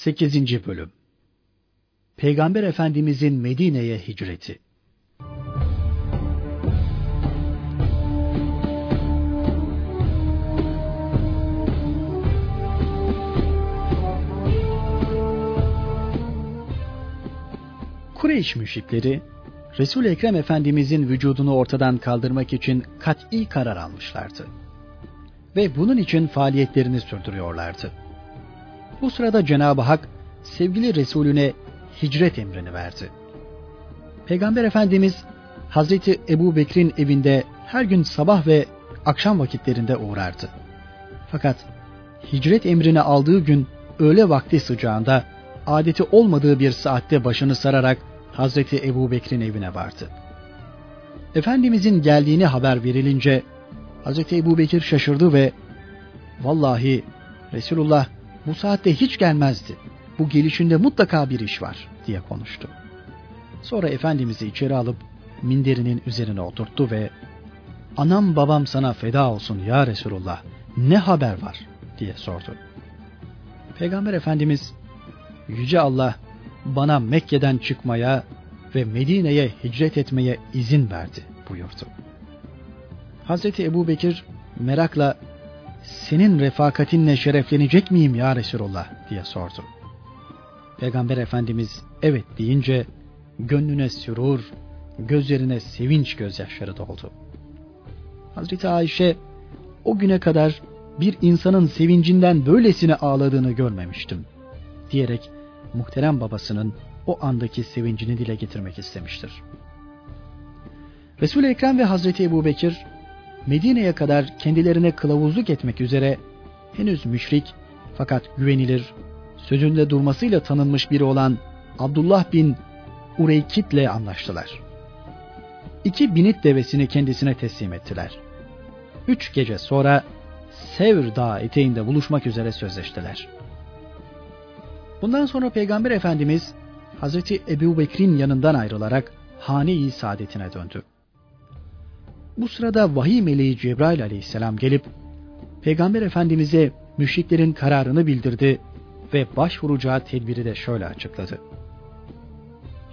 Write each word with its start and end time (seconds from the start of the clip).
8. 0.00 0.66
Bölüm 0.66 0.90
Peygamber 2.16 2.62
Efendimizin 2.62 3.34
Medine'ye 3.34 3.98
hicreti 3.98 4.58
Kureyş 18.14 18.56
müşrikleri 18.56 19.22
Resul 19.78 20.04
Ekrem 20.04 20.36
Efendimizin 20.36 21.08
vücudunu 21.08 21.54
ortadan 21.54 21.98
kaldırmak 21.98 22.52
için 22.52 22.84
kat'i 23.00 23.48
karar 23.48 23.76
almışlardı. 23.76 24.46
Ve 25.56 25.76
bunun 25.76 25.96
için 25.96 26.26
faaliyetlerini 26.26 27.00
sürdürüyorlardı. 27.00 28.09
Bu 29.02 29.10
sırada 29.10 29.44
Cenab-ı 29.44 29.80
Hak 29.80 30.08
sevgili 30.42 30.94
Resulüne 30.94 31.52
hicret 32.02 32.38
emrini 32.38 32.74
verdi. 32.74 33.10
Peygamber 34.26 34.64
Efendimiz 34.64 35.24
Hazreti 35.70 36.20
Ebu 36.28 36.56
Bekir'in 36.56 36.94
evinde 36.98 37.44
her 37.66 37.84
gün 37.84 38.02
sabah 38.02 38.46
ve 38.46 38.66
akşam 39.06 39.38
vakitlerinde 39.38 39.96
uğrardı. 39.96 40.48
Fakat 41.32 41.56
hicret 42.32 42.66
emrini 42.66 43.00
aldığı 43.00 43.40
gün 43.40 43.66
öğle 43.98 44.28
vakti 44.28 44.60
sıcağında 44.60 45.24
adeti 45.66 46.02
olmadığı 46.02 46.60
bir 46.60 46.70
saatte 46.70 47.24
başını 47.24 47.54
sararak 47.54 47.98
Hazreti 48.32 48.76
Ebu 48.88 49.10
Bekir'in 49.10 49.40
evine 49.40 49.74
vardı. 49.74 50.08
Efendimizin 51.34 52.02
geldiğini 52.02 52.46
haber 52.46 52.84
verilince 52.84 53.42
Hazreti 54.04 54.36
Ebu 54.36 54.58
Bekir 54.58 54.80
şaşırdı 54.80 55.32
ve 55.32 55.52
vallahi 56.42 57.04
Resulullah 57.52 58.06
bu 58.46 58.54
saatte 58.54 58.94
hiç 58.94 59.18
gelmezdi. 59.18 59.76
Bu 60.18 60.28
gelişinde 60.28 60.76
mutlaka 60.76 61.30
bir 61.30 61.40
iş 61.40 61.62
var 61.62 61.88
diye 62.06 62.20
konuştu. 62.20 62.68
Sonra 63.62 63.88
Efendimiz'i 63.88 64.46
içeri 64.46 64.74
alıp 64.74 64.96
minderinin 65.42 66.02
üzerine 66.06 66.40
oturttu 66.40 66.90
ve 66.90 67.10
anam 67.96 68.36
babam 68.36 68.66
sana 68.66 68.92
feda 68.92 69.30
olsun 69.30 69.58
ya 69.58 69.86
Resulullah 69.86 70.42
ne 70.76 70.96
haber 70.96 71.42
var 71.42 71.60
diye 71.98 72.14
sordu. 72.14 72.54
Peygamber 73.78 74.14
Efendimiz 74.14 74.72
Yüce 75.48 75.80
Allah 75.80 76.14
bana 76.64 77.00
Mekke'den 77.00 77.58
çıkmaya 77.58 78.24
ve 78.74 78.84
Medine'ye 78.84 79.50
hicret 79.64 79.98
etmeye 79.98 80.38
izin 80.54 80.90
verdi 80.90 81.20
buyurdu. 81.50 81.86
Hazreti 83.24 83.64
Ebu 83.64 83.88
Bekir 83.88 84.24
merakla 84.60 85.16
senin 85.82 86.38
refakatinle 86.38 87.16
şereflenecek 87.16 87.90
miyim 87.90 88.14
ya 88.14 88.36
Resulullah 88.36 88.86
diye 89.10 89.24
sordu. 89.24 89.64
Peygamber 90.78 91.16
Efendimiz 91.16 91.82
evet 92.02 92.24
deyince 92.38 92.86
gönlüne 93.38 93.88
sürur, 93.88 94.40
gözlerine 94.98 95.60
sevinç 95.60 96.16
gözyaşları 96.16 96.76
doldu. 96.76 97.10
Hazreti 98.34 98.68
Ayşe 98.68 99.16
o 99.84 99.98
güne 99.98 100.20
kadar 100.20 100.62
bir 101.00 101.16
insanın 101.22 101.66
sevincinden 101.66 102.46
böylesine 102.46 102.94
ağladığını 102.94 103.52
görmemiştim 103.52 104.24
diyerek 104.90 105.30
muhterem 105.74 106.20
babasının 106.20 106.74
o 107.06 107.18
andaki 107.22 107.62
sevincini 107.62 108.18
dile 108.18 108.34
getirmek 108.34 108.78
istemiştir. 108.78 109.42
Resul-i 111.20 111.46
Ekrem 111.46 111.78
ve 111.78 111.84
Hazreti 111.84 112.24
Ebu 112.24 112.44
Bekir 112.44 112.78
Medine'ye 113.46 113.92
kadar 113.92 114.38
kendilerine 114.38 114.90
kılavuzluk 114.90 115.50
etmek 115.50 115.80
üzere 115.80 116.18
henüz 116.72 117.06
müşrik 117.06 117.54
fakat 117.94 118.22
güvenilir, 118.36 118.94
sözünde 119.36 119.90
durmasıyla 119.90 120.40
tanınmış 120.40 120.90
biri 120.90 121.04
olan 121.04 121.38
Abdullah 121.78 122.32
bin 122.32 122.56
Ureykit 123.18 123.72
ile 123.72 123.90
anlaştılar. 123.90 124.60
İki 125.84 126.14
binit 126.14 126.44
devesini 126.44 126.86
kendisine 126.86 127.34
teslim 127.34 127.72
ettiler. 127.72 128.10
Üç 129.08 129.32
gece 129.32 129.58
sonra 129.58 130.04
Sevr 130.50 131.16
Dağı 131.16 131.40
eteğinde 131.40 131.86
buluşmak 131.86 132.26
üzere 132.26 132.52
sözleştiler. 132.52 133.28
Bundan 135.02 135.26
sonra 135.26 135.50
Peygamber 135.50 135.90
Efendimiz 135.90 136.54
Hazreti 137.00 137.42
Ebu 137.48 137.78
Bekir'in 137.78 138.16
yanından 138.16 138.54
ayrılarak 138.54 139.12
hane-i 139.38 139.90
saadetine 139.90 140.52
döndü. 140.52 140.82
Bu 142.38 142.48
sırada 142.48 142.96
vahiy 142.96 143.22
meleği 143.22 143.58
Cebrail 143.58 144.02
aleyhisselam 144.02 144.56
gelip 144.56 144.84
Peygamber 145.62 146.02
Efendimiz'e 146.02 146.72
müşriklerin 146.98 147.52
kararını 147.52 148.06
bildirdi 148.06 148.58
ve 149.14 149.26
başvuracağı 149.36 150.04
tedbiri 150.04 150.44
de 150.44 150.54
şöyle 150.54 150.86
açıkladı. 150.86 151.38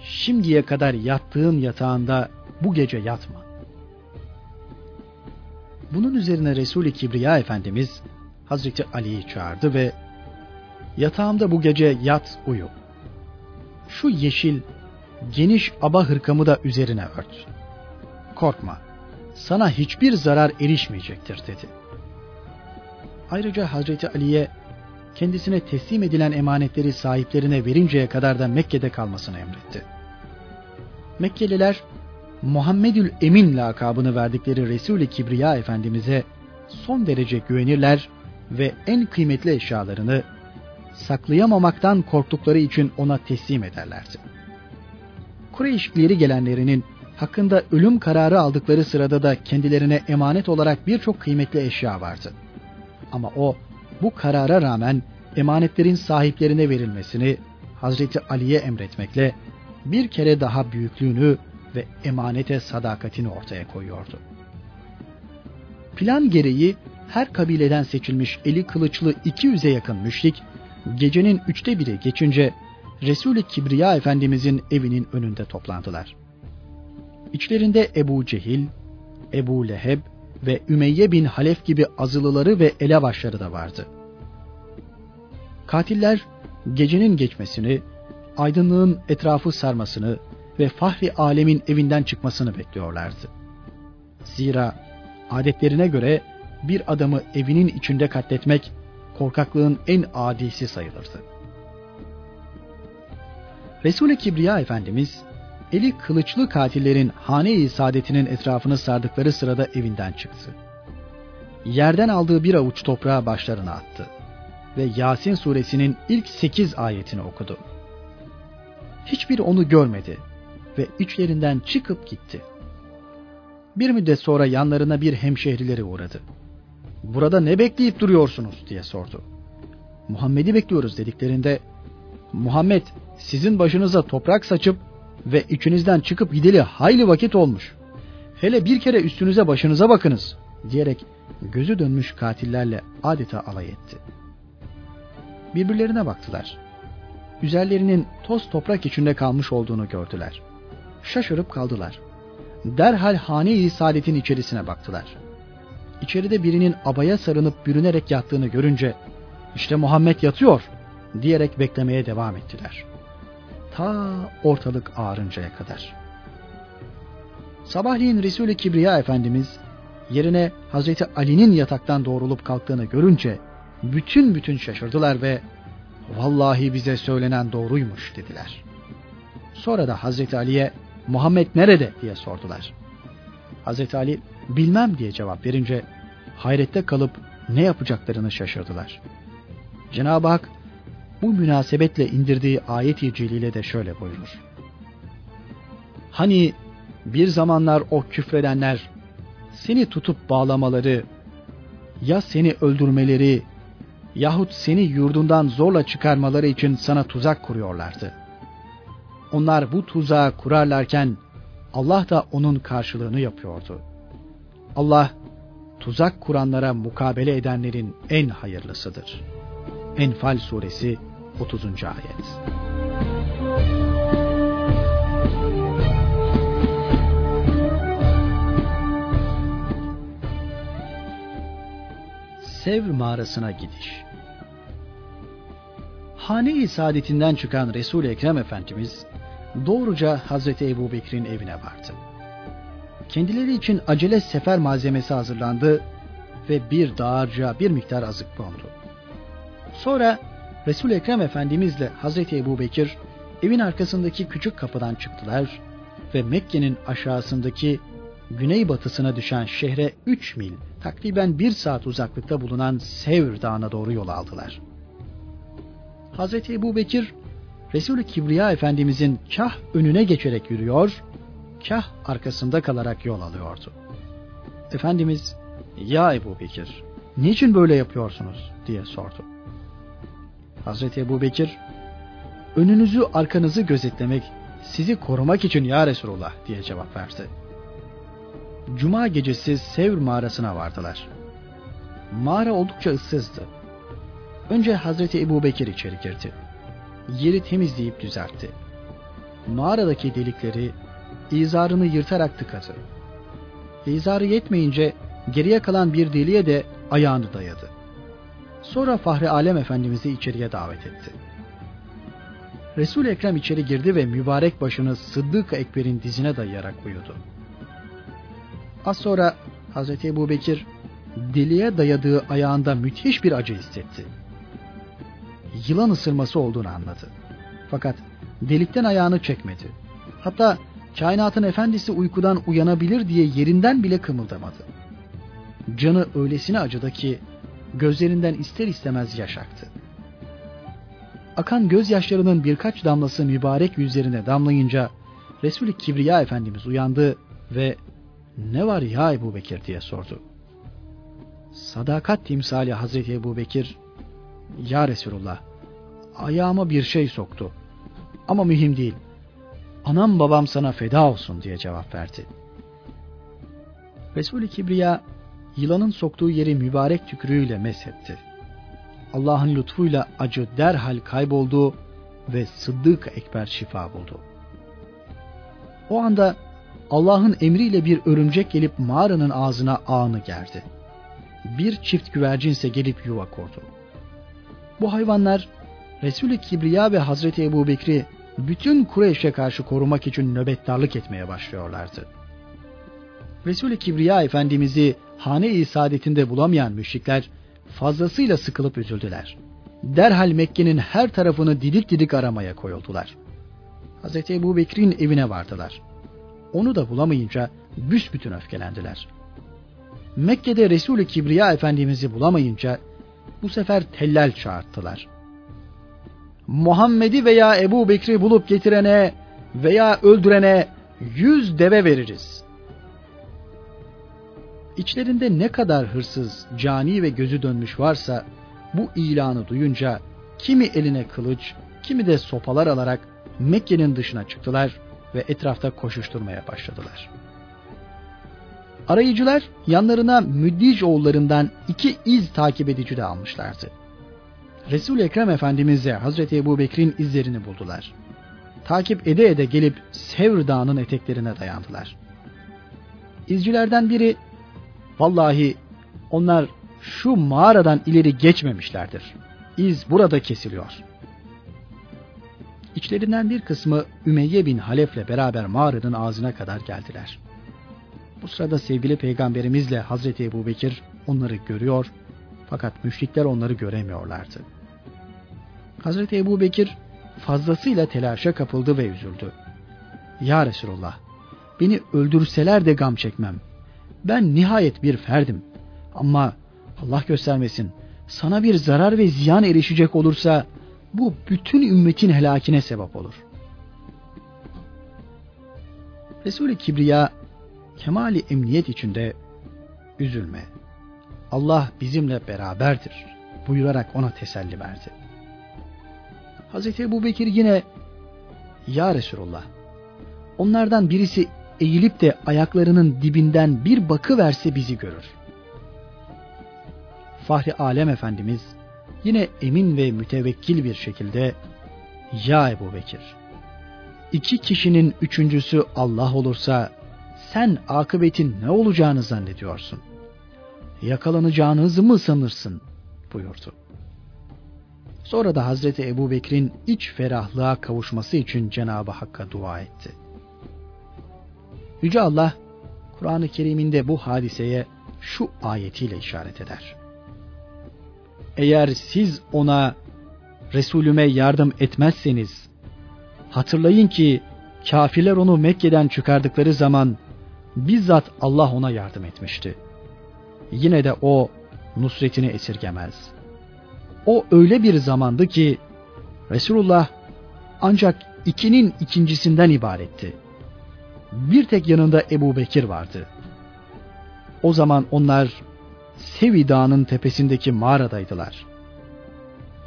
Şimdiye 0.03 0.61
kadar 0.61 0.93
yattığın 0.93 1.57
yatağında 1.59 2.29
bu 2.63 2.73
gece 2.73 2.97
yatma. 2.97 3.45
Bunun 5.93 6.15
üzerine 6.15 6.55
Resul-i 6.55 6.93
Kibriya 6.93 7.39
Efendimiz 7.39 8.01
Hazreti 8.45 8.85
Ali'yi 8.93 9.27
çağırdı 9.27 9.73
ve 9.73 9.91
yatağımda 10.97 11.51
bu 11.51 11.61
gece 11.61 11.97
yat 12.03 12.39
uyu. 12.47 12.67
Şu 13.89 14.09
yeşil 14.09 14.59
geniş 15.35 15.73
aba 15.81 16.03
hırkamı 16.03 16.45
da 16.45 16.59
üzerine 16.63 17.05
ört. 17.17 17.47
Korkma 18.35 18.86
sana 19.37 19.69
hiçbir 19.69 20.13
zarar 20.13 20.51
erişmeyecektir 20.59 21.41
dedi. 21.47 21.67
Ayrıca 23.31 23.73
Hazreti 23.73 24.09
Ali'ye 24.09 24.47
kendisine 25.15 25.59
teslim 25.59 26.03
edilen 26.03 26.31
emanetleri 26.31 26.93
sahiplerine 26.93 27.65
verinceye 27.65 28.07
kadar 28.07 28.39
da 28.39 28.47
Mekke'de 28.47 28.89
kalmasını 28.89 29.39
emretti. 29.39 29.85
Mekkeliler 31.19 31.81
Muhammedül 32.41 33.11
Emin 33.21 33.57
lakabını 33.57 34.15
verdikleri 34.15 34.69
Resul-i 34.69 35.09
Kibriya 35.09 35.55
Efendimiz'e 35.57 36.23
son 36.67 37.07
derece 37.07 37.41
güvenirler 37.49 38.09
ve 38.51 38.71
en 38.87 39.05
kıymetli 39.05 39.51
eşyalarını 39.51 40.23
saklayamamaktan 40.93 42.01
korktukları 42.01 42.57
için 42.57 42.91
ona 42.97 43.17
teslim 43.17 43.63
ederlerdi. 43.63 44.17
Kureyş 45.51 45.91
ileri 45.95 46.17
gelenlerinin 46.17 46.83
hakkında 47.17 47.63
ölüm 47.71 47.99
kararı 47.99 48.39
aldıkları 48.39 48.83
sırada 48.83 49.23
da 49.23 49.43
kendilerine 49.43 50.01
emanet 50.07 50.49
olarak 50.49 50.87
birçok 50.87 51.19
kıymetli 51.19 51.59
eşya 51.59 52.01
vardı. 52.01 52.33
Ama 53.11 53.31
o 53.35 53.55
bu 54.01 54.15
karara 54.15 54.61
rağmen 54.61 55.03
emanetlerin 55.35 55.95
sahiplerine 55.95 56.69
verilmesini 56.69 57.37
Hazreti 57.81 58.19
Ali'ye 58.19 58.59
emretmekle 58.59 59.35
bir 59.85 60.07
kere 60.07 60.39
daha 60.39 60.71
büyüklüğünü 60.71 61.37
ve 61.75 61.85
emanete 62.03 62.59
sadakatini 62.59 63.29
ortaya 63.29 63.67
koyuyordu. 63.67 64.19
Plan 65.95 66.29
gereği 66.29 66.75
her 67.09 67.33
kabileden 67.33 67.83
seçilmiş 67.83 68.39
eli 68.45 68.63
kılıçlı 68.63 69.11
200'e 69.11 69.69
yakın 69.69 69.97
müşrik 69.97 70.43
gecenin 70.95 71.41
üçte 71.47 71.79
biri 71.79 71.99
geçince 72.03 72.53
Resul-i 73.01 73.43
Kibriya 73.43 73.95
Efendimizin 73.95 74.63
evinin 74.71 75.07
önünde 75.13 75.45
toplandılar. 75.45 76.26
İçlerinde 77.33 77.91
Ebu 77.95 78.25
Cehil, 78.25 78.65
Ebu 79.33 79.67
Leheb 79.67 79.99
ve 80.45 80.59
Ümeyye 80.69 81.11
bin 81.11 81.25
Halef 81.25 81.65
gibi 81.65 81.85
azılıları 81.97 82.59
ve 82.59 82.73
elebaşları 82.79 83.39
da 83.39 83.51
vardı. 83.51 83.85
Katiller 85.67 86.25
gecenin 86.73 87.17
geçmesini, 87.17 87.81
aydınlığın 88.37 88.99
etrafı 89.09 89.51
sarmasını 89.51 90.17
ve 90.59 90.69
Fahri 90.69 91.13
Alemin 91.13 91.63
evinden 91.67 92.03
çıkmasını 92.03 92.57
bekliyorlardı. 92.57 93.27
Zira 94.23 94.75
adetlerine 95.31 95.87
göre 95.87 96.21
bir 96.63 96.93
adamı 96.93 97.21
evinin 97.33 97.67
içinde 97.67 98.07
katletmek 98.07 98.71
korkaklığın 99.17 99.79
en 99.87 100.05
adisi 100.13 100.67
sayılırdı. 100.67 101.21
Resul-i 103.85 104.17
Kibriya 104.17 104.59
Efendimiz 104.59 105.21
eli 105.71 105.97
kılıçlı 105.97 106.49
katillerin 106.49 107.11
hane-i 107.15 107.69
saadetinin 107.69 108.25
etrafını 108.25 108.77
sardıkları 108.77 109.31
sırada 109.31 109.67
evinden 109.75 110.11
çıktı. 110.11 110.55
Yerden 111.65 112.09
aldığı 112.09 112.43
bir 112.43 112.53
avuç 112.53 112.83
toprağı 112.83 113.25
başlarına 113.25 113.71
attı 113.71 114.07
ve 114.77 114.89
Yasin 114.95 115.35
suresinin 115.35 115.95
ilk 116.09 116.27
sekiz 116.27 116.75
ayetini 116.79 117.21
okudu. 117.21 117.57
Hiçbir 119.05 119.39
onu 119.39 119.69
görmedi 119.69 120.17
ve 120.77 120.87
içlerinden 120.99 121.59
çıkıp 121.59 122.07
gitti. 122.07 122.41
Bir 123.75 123.89
müddet 123.89 124.19
sonra 124.19 124.45
yanlarına 124.45 125.01
bir 125.01 125.13
hemşehrileri 125.13 125.83
uğradı. 125.83 126.19
Burada 127.03 127.39
ne 127.39 127.59
bekleyip 127.59 127.99
duruyorsunuz 127.99 128.65
diye 128.69 128.83
sordu. 128.83 129.21
Muhammed'i 130.07 130.53
bekliyoruz 130.53 130.97
dediklerinde 130.97 131.59
Muhammed 132.33 132.81
sizin 133.17 133.59
başınıza 133.59 134.01
toprak 134.01 134.45
saçıp 134.45 134.77
ve 135.31 135.43
içinizden 135.49 135.99
çıkıp 135.99 136.33
gideli 136.33 136.61
hayli 136.61 137.07
vakit 137.07 137.35
olmuş. 137.35 137.75
Hele 138.41 138.65
bir 138.65 138.79
kere 138.79 139.01
üstünüze 139.01 139.47
başınıza 139.47 139.89
bakınız 139.89 140.37
diyerek 140.69 141.05
gözü 141.41 141.79
dönmüş 141.79 142.11
katillerle 142.11 142.81
adeta 143.03 143.43
alay 143.47 143.65
etti. 143.65 143.97
Birbirlerine 145.55 146.05
baktılar 146.05 146.67
üzerlerinin 147.41 148.07
toz 148.23 148.49
toprak 148.49 148.85
içinde 148.85 149.13
kalmış 149.13 149.51
olduğunu 149.51 149.89
gördüler. 149.89 150.41
Şaşırıp 151.03 151.51
kaldılar. 151.51 151.99
Derhal 152.65 153.15
hane-i 153.15 153.69
saadetin 153.69 154.15
içerisine 154.15 154.67
baktılar. 154.67 155.05
İçeride 156.01 156.43
birinin 156.43 156.75
abaya 156.85 157.17
sarınıp 157.17 157.67
bürünerek 157.67 158.11
yattığını 158.11 158.47
görünce 158.47 158.93
işte 159.55 159.75
Muhammed 159.75 160.21
yatıyor 160.21 160.61
diyerek 161.21 161.59
beklemeye 161.59 162.05
devam 162.05 162.35
ettiler. 162.35 162.83
Ta 163.77 164.15
ortalık 164.43 164.91
ağarıncaya 164.95 165.55
kadar. 165.55 165.93
Sabahleyin 167.65 168.23
Resul-i 168.23 168.57
Kibriya 168.57 168.99
Efendimiz 168.99 169.59
yerine 170.11 170.51
Hazreti 170.71 171.05
Ali'nin 171.15 171.51
yataktan 171.51 172.05
doğrulup 172.05 172.45
kalktığını 172.45 172.85
görünce 172.85 173.39
bütün 173.83 174.35
bütün 174.35 174.57
şaşırdılar 174.57 175.21
ve 175.21 175.41
vallahi 176.17 176.73
bize 176.73 176.97
söylenen 176.97 177.51
doğruymuş 177.51 178.13
dediler. 178.15 178.63
Sonra 179.53 179.87
da 179.87 180.03
Hazreti 180.03 180.37
Ali'ye 180.37 180.71
Muhammed 181.07 181.47
nerede 181.55 181.93
diye 182.01 182.15
sordular. 182.15 182.73
Hazreti 183.65 183.97
Ali 183.97 184.19
bilmem 184.49 184.97
diye 184.97 185.11
cevap 185.11 185.45
verince 185.45 185.81
hayrette 186.37 186.85
kalıp 186.85 187.11
ne 187.49 187.61
yapacaklarını 187.61 188.31
şaşırdılar. 188.31 189.01
Cenab-ı 189.91 190.27
Hak 190.27 190.49
bu 191.21 191.33
münasebetle 191.33 192.07
indirdiği 192.07 192.61
ayet-i 192.61 193.13
celile 193.13 193.53
de 193.53 193.63
şöyle 193.63 193.99
buyurur. 193.99 194.39
Hani 196.11 196.53
bir 197.05 197.27
zamanlar 197.27 197.83
o 197.91 198.03
küfredenler 198.09 198.89
seni 199.53 199.85
tutup 199.85 200.29
bağlamaları 200.29 201.03
ya 202.01 202.21
seni 202.21 202.55
öldürmeleri 202.61 203.41
yahut 204.15 204.51
seni 204.51 204.81
yurdundan 204.81 205.47
zorla 205.47 205.83
çıkarmaları 205.83 206.47
için 206.47 206.75
sana 206.75 207.03
tuzak 207.03 207.43
kuruyorlardı. 207.43 208.13
Onlar 209.31 209.71
bu 209.71 209.85
tuzağı 209.85 210.37
kurarlarken 210.37 211.17
Allah 211.73 212.09
da 212.09 212.25
onun 212.31 212.55
karşılığını 212.55 213.19
yapıyordu. 213.19 213.81
Allah 214.75 215.11
tuzak 215.79 216.21
kuranlara 216.21 216.73
mukabele 216.73 217.37
edenlerin 217.37 217.95
en 218.09 218.29
hayırlısıdır. 218.29 219.21
Enfal 219.97 220.37
suresi 220.37 220.97
30. 221.39 221.65
ayet. 221.83 222.25
Sevr 232.41 232.89
mağarasına 232.89 233.51
gidiş. 233.51 234.03
Hane-i 236.15 236.67
saadetinden 236.67 237.35
çıkan 237.35 237.73
Resul-i 237.73 238.07
Ekrem 238.07 238.37
Efendimiz 238.37 239.05
doğruca 239.65 240.21
Hazreti 240.27 240.69
Ebu 240.69 240.91
Bekir'in 240.91 241.25
evine 241.25 241.55
vardı. 241.55 241.93
Kendileri 243.09 243.53
için 243.53 243.81
acele 243.87 244.19
sefer 244.19 244.57
malzemesi 244.59 245.13
hazırlandı 245.13 245.83
ve 246.49 246.71
bir 246.71 246.97
dağarcığa 246.97 247.59
bir 247.59 247.71
miktar 247.71 248.03
azık 248.03 248.37
kondu. 248.37 248.63
Sonra 249.77 250.19
Resul-i 250.67 250.93
Ekrem 250.93 251.21
Efendimizle 251.21 251.87
Hazreti 251.87 252.37
Ebu 252.37 252.59
Bekir 252.59 252.97
evin 253.43 253.59
arkasındaki 253.59 254.27
küçük 254.27 254.57
kapıdan 254.57 254.95
çıktılar 254.95 255.59
ve 256.13 256.23
Mekke'nin 256.23 256.77
aşağısındaki 256.87 257.79
güneybatısına 258.31 259.15
düşen 259.15 259.45
şehre 259.45 259.93
3 260.05 260.37
mil, 260.37 260.51
takriben 260.81 261.39
1 261.39 261.51
saat 261.51 261.87
uzaklıkta 261.87 262.41
bulunan 262.41 262.77
Sevr 262.77 263.41
Dağı'na 263.41 263.71
doğru 263.71 263.93
yol 263.93 264.07
aldılar. 264.07 264.61
Hazreti 266.17 266.53
Ebu 266.53 266.75
Bekir, 266.75 267.13
Resul-i 267.73 268.05
Kibriya 268.05 268.51
Efendimizin 268.51 269.19
kah 269.35 269.57
önüne 269.73 270.03
geçerek 270.03 270.51
yürüyor, 270.51 271.03
kah 271.67 271.87
arkasında 272.05 272.61
kalarak 272.61 273.05
yol 273.05 273.21
alıyordu. 273.21 273.71
Efendimiz, 274.71 275.35
ya 275.77 276.13
Ebu 276.13 276.39
Bekir, 276.39 276.83
niçin 277.17 277.53
böyle 277.53 277.75
yapıyorsunuz 277.75 278.51
diye 278.67 278.85
sordu. 278.85 279.36
Hazreti 280.67 281.01
Ebu 281.01 281.21
Bekir, 281.21 281.57
önünüzü 282.55 283.03
arkanızı 283.13 283.61
gözetlemek, 283.61 284.23
sizi 284.63 284.95
korumak 284.95 285.45
için 285.45 285.63
ya 285.63 285.87
Resulullah 285.87 286.31
diye 286.47 286.63
cevap 286.63 286.95
verdi. 286.95 287.29
Cuma 288.75 289.07
gecesi 289.07 289.57
Sevr 289.57 289.97
mağarasına 289.97 290.55
vardılar. 290.55 291.07
Mağara 292.23 292.53
oldukça 292.53 292.91
ıssızdı. 292.91 293.41
Önce 294.49 294.73
Hazreti 294.73 295.21
Ebu 295.21 295.43
Bekir 295.43 295.67
içeri 295.67 295.95
girdi. 296.03 296.31
Yeri 297.19 297.43
temizleyip 297.43 298.01
düzeltti. 298.01 298.49
Mağaradaki 299.47 300.15
delikleri 300.15 300.71
izarını 301.31 301.85
yırtarak 301.85 302.37
tıkadı. 302.37 302.75
İzarı 303.85 304.25
yetmeyince 304.25 304.93
geriye 305.31 305.59
kalan 305.59 305.93
bir 305.93 306.13
deliğe 306.13 306.45
de 306.45 306.63
ayağını 306.91 307.33
dayadı. 307.33 307.76
Sonra 308.73 308.97
Fahri 308.97 309.29
Alem 309.29 309.57
Efendimiz'i 309.57 310.11
içeriye 310.11 310.51
davet 310.51 310.85
etti. 310.85 311.11
resul 312.77 313.05
Ekrem 313.05 313.35
içeri 313.35 313.65
girdi 313.65 313.95
ve 313.95 314.05
mübarek 314.05 314.61
başını 314.61 314.95
Sıddık 314.95 315.53
Ekber'in 315.53 316.01
dizine 316.01 316.35
dayayarak 316.37 316.75
uyudu. 316.85 317.15
Az 318.85 318.97
sonra 318.97 319.35
Hazreti 319.73 320.07
Ebu 320.07 320.29
Bekir 320.29 320.65
deliğe 321.15 321.77
dayadığı 321.77 322.25
ayağında 322.29 322.75
müthiş 322.75 323.23
bir 323.23 323.31
acı 323.31 323.53
hissetti. 323.53 324.05
Yılan 325.67 325.89
ısırması 325.89 326.39
olduğunu 326.39 326.67
anladı. 326.67 327.09
Fakat 327.71 327.95
delikten 328.41 328.83
ayağını 328.83 329.19
çekmedi. 329.19 329.67
Hatta 330.21 330.57
kainatın 330.99 331.43
efendisi 331.43 331.91
uykudan 331.91 332.41
uyanabilir 332.47 333.07
diye 333.07 333.25
yerinden 333.35 333.83
bile 333.83 333.97
kımıldamadı. 333.97 334.65
Canı 335.77 336.07
öylesine 336.15 336.59
acıdı 336.59 336.91
ki 336.91 337.19
gözlerinden 337.73 338.33
ister 338.33 338.67
istemez 338.67 339.19
yaş 339.19 339.37
aktı. 339.37 339.67
Akan 341.37 341.69
gözyaşlarının 341.69 342.43
birkaç 342.43 342.85
damlası 342.85 343.25
mübarek 343.25 343.77
yüzlerine 343.77 344.25
damlayınca 344.25 344.89
Resul-i 345.43 345.77
Kibriya 345.77 346.21
Efendimiz 346.21 346.67
uyandı 346.67 347.15
ve 347.51 347.75
ne 348.37 348.67
var 348.67 348.81
ya 348.81 349.13
Ebu 349.13 349.35
Bekir 349.35 349.63
diye 349.65 349.81
sordu. 349.81 350.19
Sadakat 351.53 352.25
timsali 352.25 352.73
Hazreti 352.73 353.13
Ebu 353.13 353.37
Bekir, 353.37 353.77
Ya 354.69 354.87
Resulullah, 354.87 355.39
ayağıma 356.15 356.69
bir 356.69 356.83
şey 356.83 357.07
soktu. 357.07 357.51
Ama 358.27 358.43
mühim 358.43 358.77
değil. 358.77 358.95
Anam 359.85 360.19
babam 360.19 360.47
sana 360.47 360.71
feda 360.71 361.05
olsun 361.05 361.41
diye 361.41 361.57
cevap 361.57 361.95
verdi. 361.95 362.25
Resul-i 364.15 364.47
Kibriya 364.47 365.01
yılanın 365.57 365.89
soktuğu 365.89 366.29
yeri 366.29 366.55
mübarek 366.55 367.07
tükürüğüyle 367.07 367.57
mesetti. 367.57 368.17
Allah'ın 369.13 369.55
lütfuyla 369.55 370.07
acı 370.19 370.47
derhal 370.57 370.99
kayboldu 370.99 371.73
ve 372.29 372.45
Sıddık 372.45 373.07
Ekber 373.15 373.45
şifa 373.45 373.93
buldu. 373.93 374.19
O 375.89 375.99
anda 375.99 376.35
Allah'ın 376.89 377.37
emriyle 377.41 377.85
bir 377.85 377.99
örümcek 378.05 378.51
gelip 378.51 378.79
mağaranın 378.79 379.29
ağzına 379.29 379.81
ağını 379.87 380.19
gerdi. 380.19 380.63
Bir 381.57 381.75
çift 381.75 382.13
güvercin 382.13 382.49
ise 382.49 382.69
gelip 382.69 383.05
yuva 383.05 383.25
kurdu. 383.25 383.61
Bu 384.81 384.93
hayvanlar 384.93 385.47
Resul-i 386.03 386.37
Kibriya 386.37 386.91
ve 386.91 386.99
Hazreti 386.99 387.43
Ebu 387.43 387.67
Bekri 387.67 388.05
bütün 388.37 388.85
Kureyş'e 388.85 389.31
karşı 389.31 389.63
korumak 389.63 390.07
için 390.07 390.35
nöbettarlık 390.35 390.95
etmeye 390.95 391.27
başlıyorlardı. 391.27 392.05
Resul-i 393.45 393.79
Kibriya 393.79 394.23
Efendimiz'i 394.23 394.95
hane-i 395.17 395.65
saadetinde 395.65 396.29
bulamayan 396.29 396.71
müşrikler 396.71 397.29
fazlasıyla 397.67 398.37
sıkılıp 398.37 398.77
üzüldüler. 398.77 399.37
Derhal 399.83 400.31
Mekke'nin 400.31 400.77
her 400.77 401.09
tarafını 401.09 401.61
didik 401.61 401.89
didik 401.89 402.13
aramaya 402.13 402.55
koyuldular. 402.55 403.15
Hz. 404.03 404.15
Ebu 404.29 404.57
Bekir'in 404.57 404.95
evine 404.99 405.29
vardılar. 405.29 405.81
Onu 406.53 406.75
da 406.75 406.89
bulamayınca 406.89 407.49
büsbütün 407.77 408.31
öfkelendiler. 408.31 409.07
Mekke'de 410.15 410.69
Resul-i 410.69 411.07
Kibriya 411.07 411.53
Efendimiz'i 411.53 412.13
bulamayınca 412.13 412.79
bu 413.41 413.49
sefer 413.49 413.83
tellal 413.83 414.31
çağırttılar. 414.31 415.07
Muhammed'i 416.47 417.25
veya 417.25 417.57
Ebu 417.61 417.89
Bekir'i 417.89 418.21
bulup 418.21 418.47
getirene 418.47 419.13
veya 419.55 419.99
öldürene 420.03 420.67
yüz 421.15 421.59
deve 421.59 421.83
veririz. 421.83 422.43
İçlerinde 424.77 425.39
ne 425.39 425.47
kadar 425.47 425.87
hırsız, 425.87 426.45
cani 426.57 427.01
ve 427.01 427.09
gözü 427.09 427.41
dönmüş 427.41 427.79
varsa 427.79 428.25
bu 428.73 428.89
ilanı 428.95 429.47
duyunca 429.47 429.99
kimi 430.39 430.65
eline 430.65 431.07
kılıç, 431.07 431.53
kimi 431.83 432.05
de 432.07 432.17
sopalar 432.17 432.67
alarak 432.67 432.99
Mekke'nin 433.39 433.95
dışına 433.95 434.27
çıktılar 434.27 434.79
ve 435.15 435.23
etrafta 435.27 435.69
koşuşturmaya 435.69 436.43
başladılar. 436.47 437.09
Arayıcılar 438.87 439.43
yanlarına 439.67 440.21
Müddic 440.21 440.85
oğullarından 440.85 441.49
iki 441.67 441.95
iz 442.05 442.33
takip 442.33 442.69
edici 442.69 442.97
de 442.97 443.03
almışlardı. 443.03 443.69
Resul-i 444.71 445.01
Ekrem 445.01 445.29
Efendimiz'e 445.29 445.93
Hazreti 445.93 446.37
Ebu 446.37 446.59
Bekir'in 446.59 446.95
izlerini 446.97 447.45
buldular. 447.45 447.93
Takip 448.65 449.07
ede 449.07 449.27
ede 449.27 449.45
gelip 449.45 449.75
Sevr 449.91 450.47
Dağı'nın 450.47 450.77
eteklerine 450.77 451.39
dayandılar. 451.39 451.95
İzcilerden 453.27 453.89
biri, 453.89 454.15
vallahi 454.99 455.55
onlar 456.11 456.45
şu 456.81 457.15
mağaradan 457.15 457.81
ileri 457.85 458.17
geçmemişlerdir. 458.17 459.15
İz 459.57 459.85
burada 459.89 460.19
kesiliyor. 460.19 460.71
İçlerinden 462.75 463.29
bir 463.29 463.41
kısmı 463.41 463.85
Ümeyye 464.05 464.45
bin 464.45 464.57
Halef'le 464.57 465.09
beraber 465.09 465.45
mağaranın 465.45 465.93
ağzına 465.93 466.35
kadar 466.35 466.59
geldiler. 466.59 467.19
Bu 468.21 468.27
sırada 468.27 468.59
sevgili 468.59 468.95
peygamberimizle 468.95 469.79
Hazreti 469.79 470.23
Ebu 470.23 470.45
Bekir 470.45 470.81
onları 471.07 471.35
görüyor 471.35 471.91
fakat 472.49 472.83
müşrikler 472.83 473.25
onları 473.25 473.53
göremiyorlardı. 473.53 474.39
Hazreti 475.83 476.17
Ebu 476.17 476.39
Bekir 476.39 476.77
fazlasıyla 477.19 477.85
telaşa 477.85 478.31
kapıldı 478.31 478.77
ve 478.77 478.87
üzüldü. 478.87 479.31
Ya 480.21 480.45
Resulullah, 480.45 480.97
beni 481.59 481.79
öldürseler 481.93 482.65
de 482.65 482.73
gam 482.73 482.95
çekmem. 482.95 483.35
Ben 484.07 484.35
nihayet 484.35 484.83
bir 484.83 484.97
ferdim. 484.97 485.41
Ama 485.95 486.33
Allah 486.83 487.03
göstermesin, 487.07 487.71
sana 488.07 488.43
bir 488.43 488.55
zarar 488.55 488.97
ve 488.97 489.07
ziyan 489.07 489.43
erişecek 489.43 489.95
olursa 489.95 490.45
bu 490.93 491.13
bütün 491.29 491.61
ümmetin 491.61 492.09
helakine 492.09 492.61
sebep 492.61 492.95
olur. 492.95 493.13
Resul-i 496.25 496.57
Kibriya 496.57 497.09
kemali 497.77 498.23
emniyet 498.29 498.69
içinde 498.69 499.13
üzülme. 499.99 500.43
Allah 501.31 501.71
bizimle 501.81 502.21
beraberdir 502.27 503.05
buyurarak 503.47 503.95
ona 503.95 504.09
teselli 504.09 504.59
verdi. 504.59 504.89
Hazreti 506.51 506.83
Ebu 506.83 507.03
Bekir 507.03 507.27
yine 507.27 507.63
Ya 508.67 508.95
Resulullah 508.95 509.43
onlardan 510.37 510.89
birisi 510.89 511.27
eğilip 511.59 512.01
de 512.01 512.17
ayaklarının 512.25 513.01
dibinden 513.01 513.65
bir 513.65 513.89
bakı 513.89 514.17
verse 514.17 514.55
bizi 514.55 514.77
görür. 514.77 515.05
Fahri 517.27 517.53
Alem 517.53 517.89
Efendimiz 517.89 518.41
yine 519.03 519.27
emin 519.41 519.77
ve 519.77 519.91
mütevekkil 519.91 520.63
bir 520.63 520.73
şekilde 520.73 521.35
Ya 522.25 522.49
Ebu 522.49 522.73
Bekir 522.73 523.01
iki 524.11 524.37
kişinin 524.37 524.93
üçüncüsü 525.01 525.63
Allah 525.75 526.13
olursa 526.13 526.71
sen 527.33 527.57
akıbetin 527.67 528.35
ne 528.41 528.49
olacağını 528.49 529.03
zannediyorsun? 529.03 529.79
Yakalanacağınızı 530.81 531.83
mı 531.83 531.99
sanırsın? 531.99 532.61
buyurdu. 533.13 533.53
Sonra 535.03 535.35
da 535.35 535.45
Hazreti 535.45 535.87
Ebu 535.87 536.11
Bekir'in 536.11 536.53
iç 536.67 536.91
ferahlığa 536.91 537.55
kavuşması 537.61 538.17
için 538.17 538.49
Cenab-ı 538.49 538.91
Hakk'a 538.91 539.31
dua 539.31 539.59
etti. 539.59 539.91
Yüce 541.81 542.01
Allah, 542.01 542.33
Kur'an-ı 542.99 543.27
Kerim'inde 543.27 543.87
bu 543.87 543.97
hadiseye 543.97 544.65
şu 545.01 545.29
ayetiyle 545.43 545.97
işaret 545.97 546.41
eder. 546.41 546.75
Eğer 548.37 548.67
siz 548.67 549.21
ona 549.33 549.75
Resulüme 550.53 551.03
yardım 551.03 551.53
etmezseniz, 551.59 552.49
hatırlayın 553.29 553.87
ki 553.87 554.21
kafirler 554.69 555.11
onu 555.11 555.37
Mekke'den 555.37 555.87
çıkardıkları 555.87 556.53
zaman 556.53 556.97
bizzat 557.55 558.03
Allah 558.21 558.51
ona 558.51 558.71
yardım 558.71 559.05
etmişti. 559.05 559.55
Yine 560.51 560.83
de 560.83 560.93
o 561.01 561.29
nusretini 561.77 562.25
esirgemez. 562.27 563.11
O 564.05 564.25
öyle 564.31 564.63
bir 564.63 564.73
zamandı 564.73 565.27
ki 565.27 565.57
Resulullah 566.31 566.87
ancak 567.61 567.95
ikinin 568.25 568.73
ikincisinden 568.79 569.49
ibaretti. 569.49 570.13
Bir 571.11 571.45
tek 571.45 571.67
yanında 571.67 572.03
Ebu 572.11 572.35
Bekir 572.35 572.63
vardı. 572.63 573.07
O 574.43 574.53
zaman 574.53 574.85
onlar 574.91 575.33
Sevi 575.97 576.47
Dağı'nın 576.47 576.83
tepesindeki 576.83 577.51
mağaradaydılar. 577.51 578.45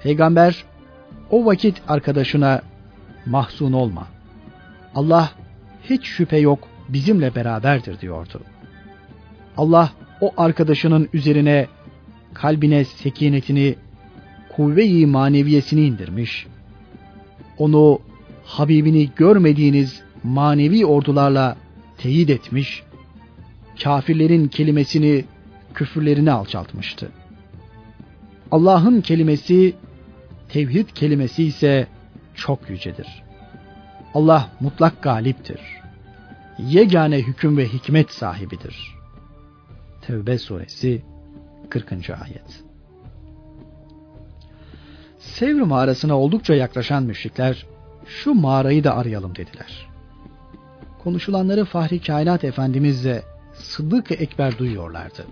Peygamber 0.03 0.65
o 1.31 1.47
vakit 1.47 1.83
arkadaşına 1.89 2.63
mahzun 3.27 3.73
olma. 3.73 4.07
Allah 4.95 5.31
hiç 5.91 6.05
şüphe 6.05 6.37
yok 6.37 6.69
bizimle 6.89 7.35
beraberdir 7.35 8.01
diyordu. 8.01 8.41
Allah 9.57 9.91
o 10.21 10.33
arkadaşının 10.37 11.09
üzerine 11.13 11.67
kalbine 12.35 12.85
sekinetini, 12.85 13.75
kuvve-i 14.57 15.07
maneviyesini 15.07 15.81
indirmiş. 15.81 16.47
Onu 17.59 18.01
Habibini 18.45 19.11
görmediğiniz 19.17 20.03
manevi 20.25 20.87
ordularla 20.87 21.57
teyit 21.99 22.31
etmiş. 22.31 22.83
Kafirlerin 23.83 24.49
kelimesini, 24.49 25.25
küfürlerini 25.75 26.33
alçaltmıştı. 26.33 27.11
Allah'ın 28.51 29.01
kelimesi, 29.01 29.75
tevhid 30.49 30.89
kelimesi 30.89 31.45
ise 31.45 31.87
çok 32.35 32.71
yücedir. 32.71 33.23
Allah 34.15 34.51
mutlak 34.61 35.03
galiptir. 35.03 35.61
Yegane 36.59 37.19
hüküm 37.19 37.57
ve 37.57 37.69
hikmet 37.69 38.11
sahibidir. 38.11 38.97
Tevbe 40.03 40.39
suresi 40.39 41.03
40. 41.71 41.93
ayet. 42.11 42.65
Sevr 45.19 45.61
mağarasına 45.61 46.19
oldukça 46.19 46.55
yaklaşan 46.55 47.03
müşrikler 47.03 47.67
şu 48.07 48.35
mağarayı 48.35 48.85
da 48.85 48.97
arayalım 48.97 49.37
dediler. 49.37 49.90
Konuşulanları 51.05 51.65
Fahri 51.65 52.01
Kainat 52.01 52.45
Efendimizle 52.45 53.23
Sıddık 53.55 54.11
Ekber 54.11 54.59
duyuyorlardı. 54.59 55.27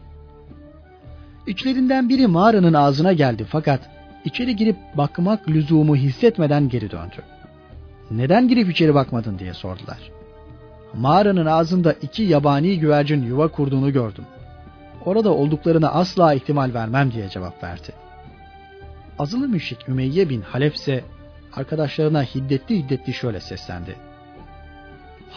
İçlerinden 1.47 2.09
biri 2.09 2.27
mağaranın 2.27 2.75
ağzına 2.75 3.13
geldi 3.13 3.47
fakat 3.51 3.81
içeri 4.25 4.57
girip 4.57 4.77
bakmak 4.95 5.49
lüzumu 5.49 5.97
hissetmeden 5.97 6.69
geri 6.69 6.91
döndü. 6.91 7.23
Neden 8.11 8.49
girip 8.49 8.71
içeri 8.71 8.95
bakmadın 8.95 9.39
diye 9.39 9.55
sordular. 9.55 10.11
Mağaranın 10.95 11.47
ağzında 11.47 11.93
iki 11.93 12.23
yabani 12.23 12.79
güvercin 12.79 13.23
yuva 13.23 13.49
kurduğunu 13.49 13.93
gördüm. 13.93 14.25
Orada 15.05 15.31
olduklarına 15.31 15.89
asla 15.89 16.35
ihtimal 16.35 16.75
vermem 16.75 17.13
diye 17.13 17.29
cevap 17.29 17.63
verdi. 17.65 17.93
Azılı 19.19 19.49
müşrik 19.49 19.89
Ümeyye 19.89 20.29
bin 20.29 20.41
Halef 20.41 20.75
ise 20.75 21.05
arkadaşlarına 21.55 22.23
hiddetli 22.23 22.79
hiddetli 22.79 23.13
şöyle 23.13 23.41
seslendi. 23.41 24.08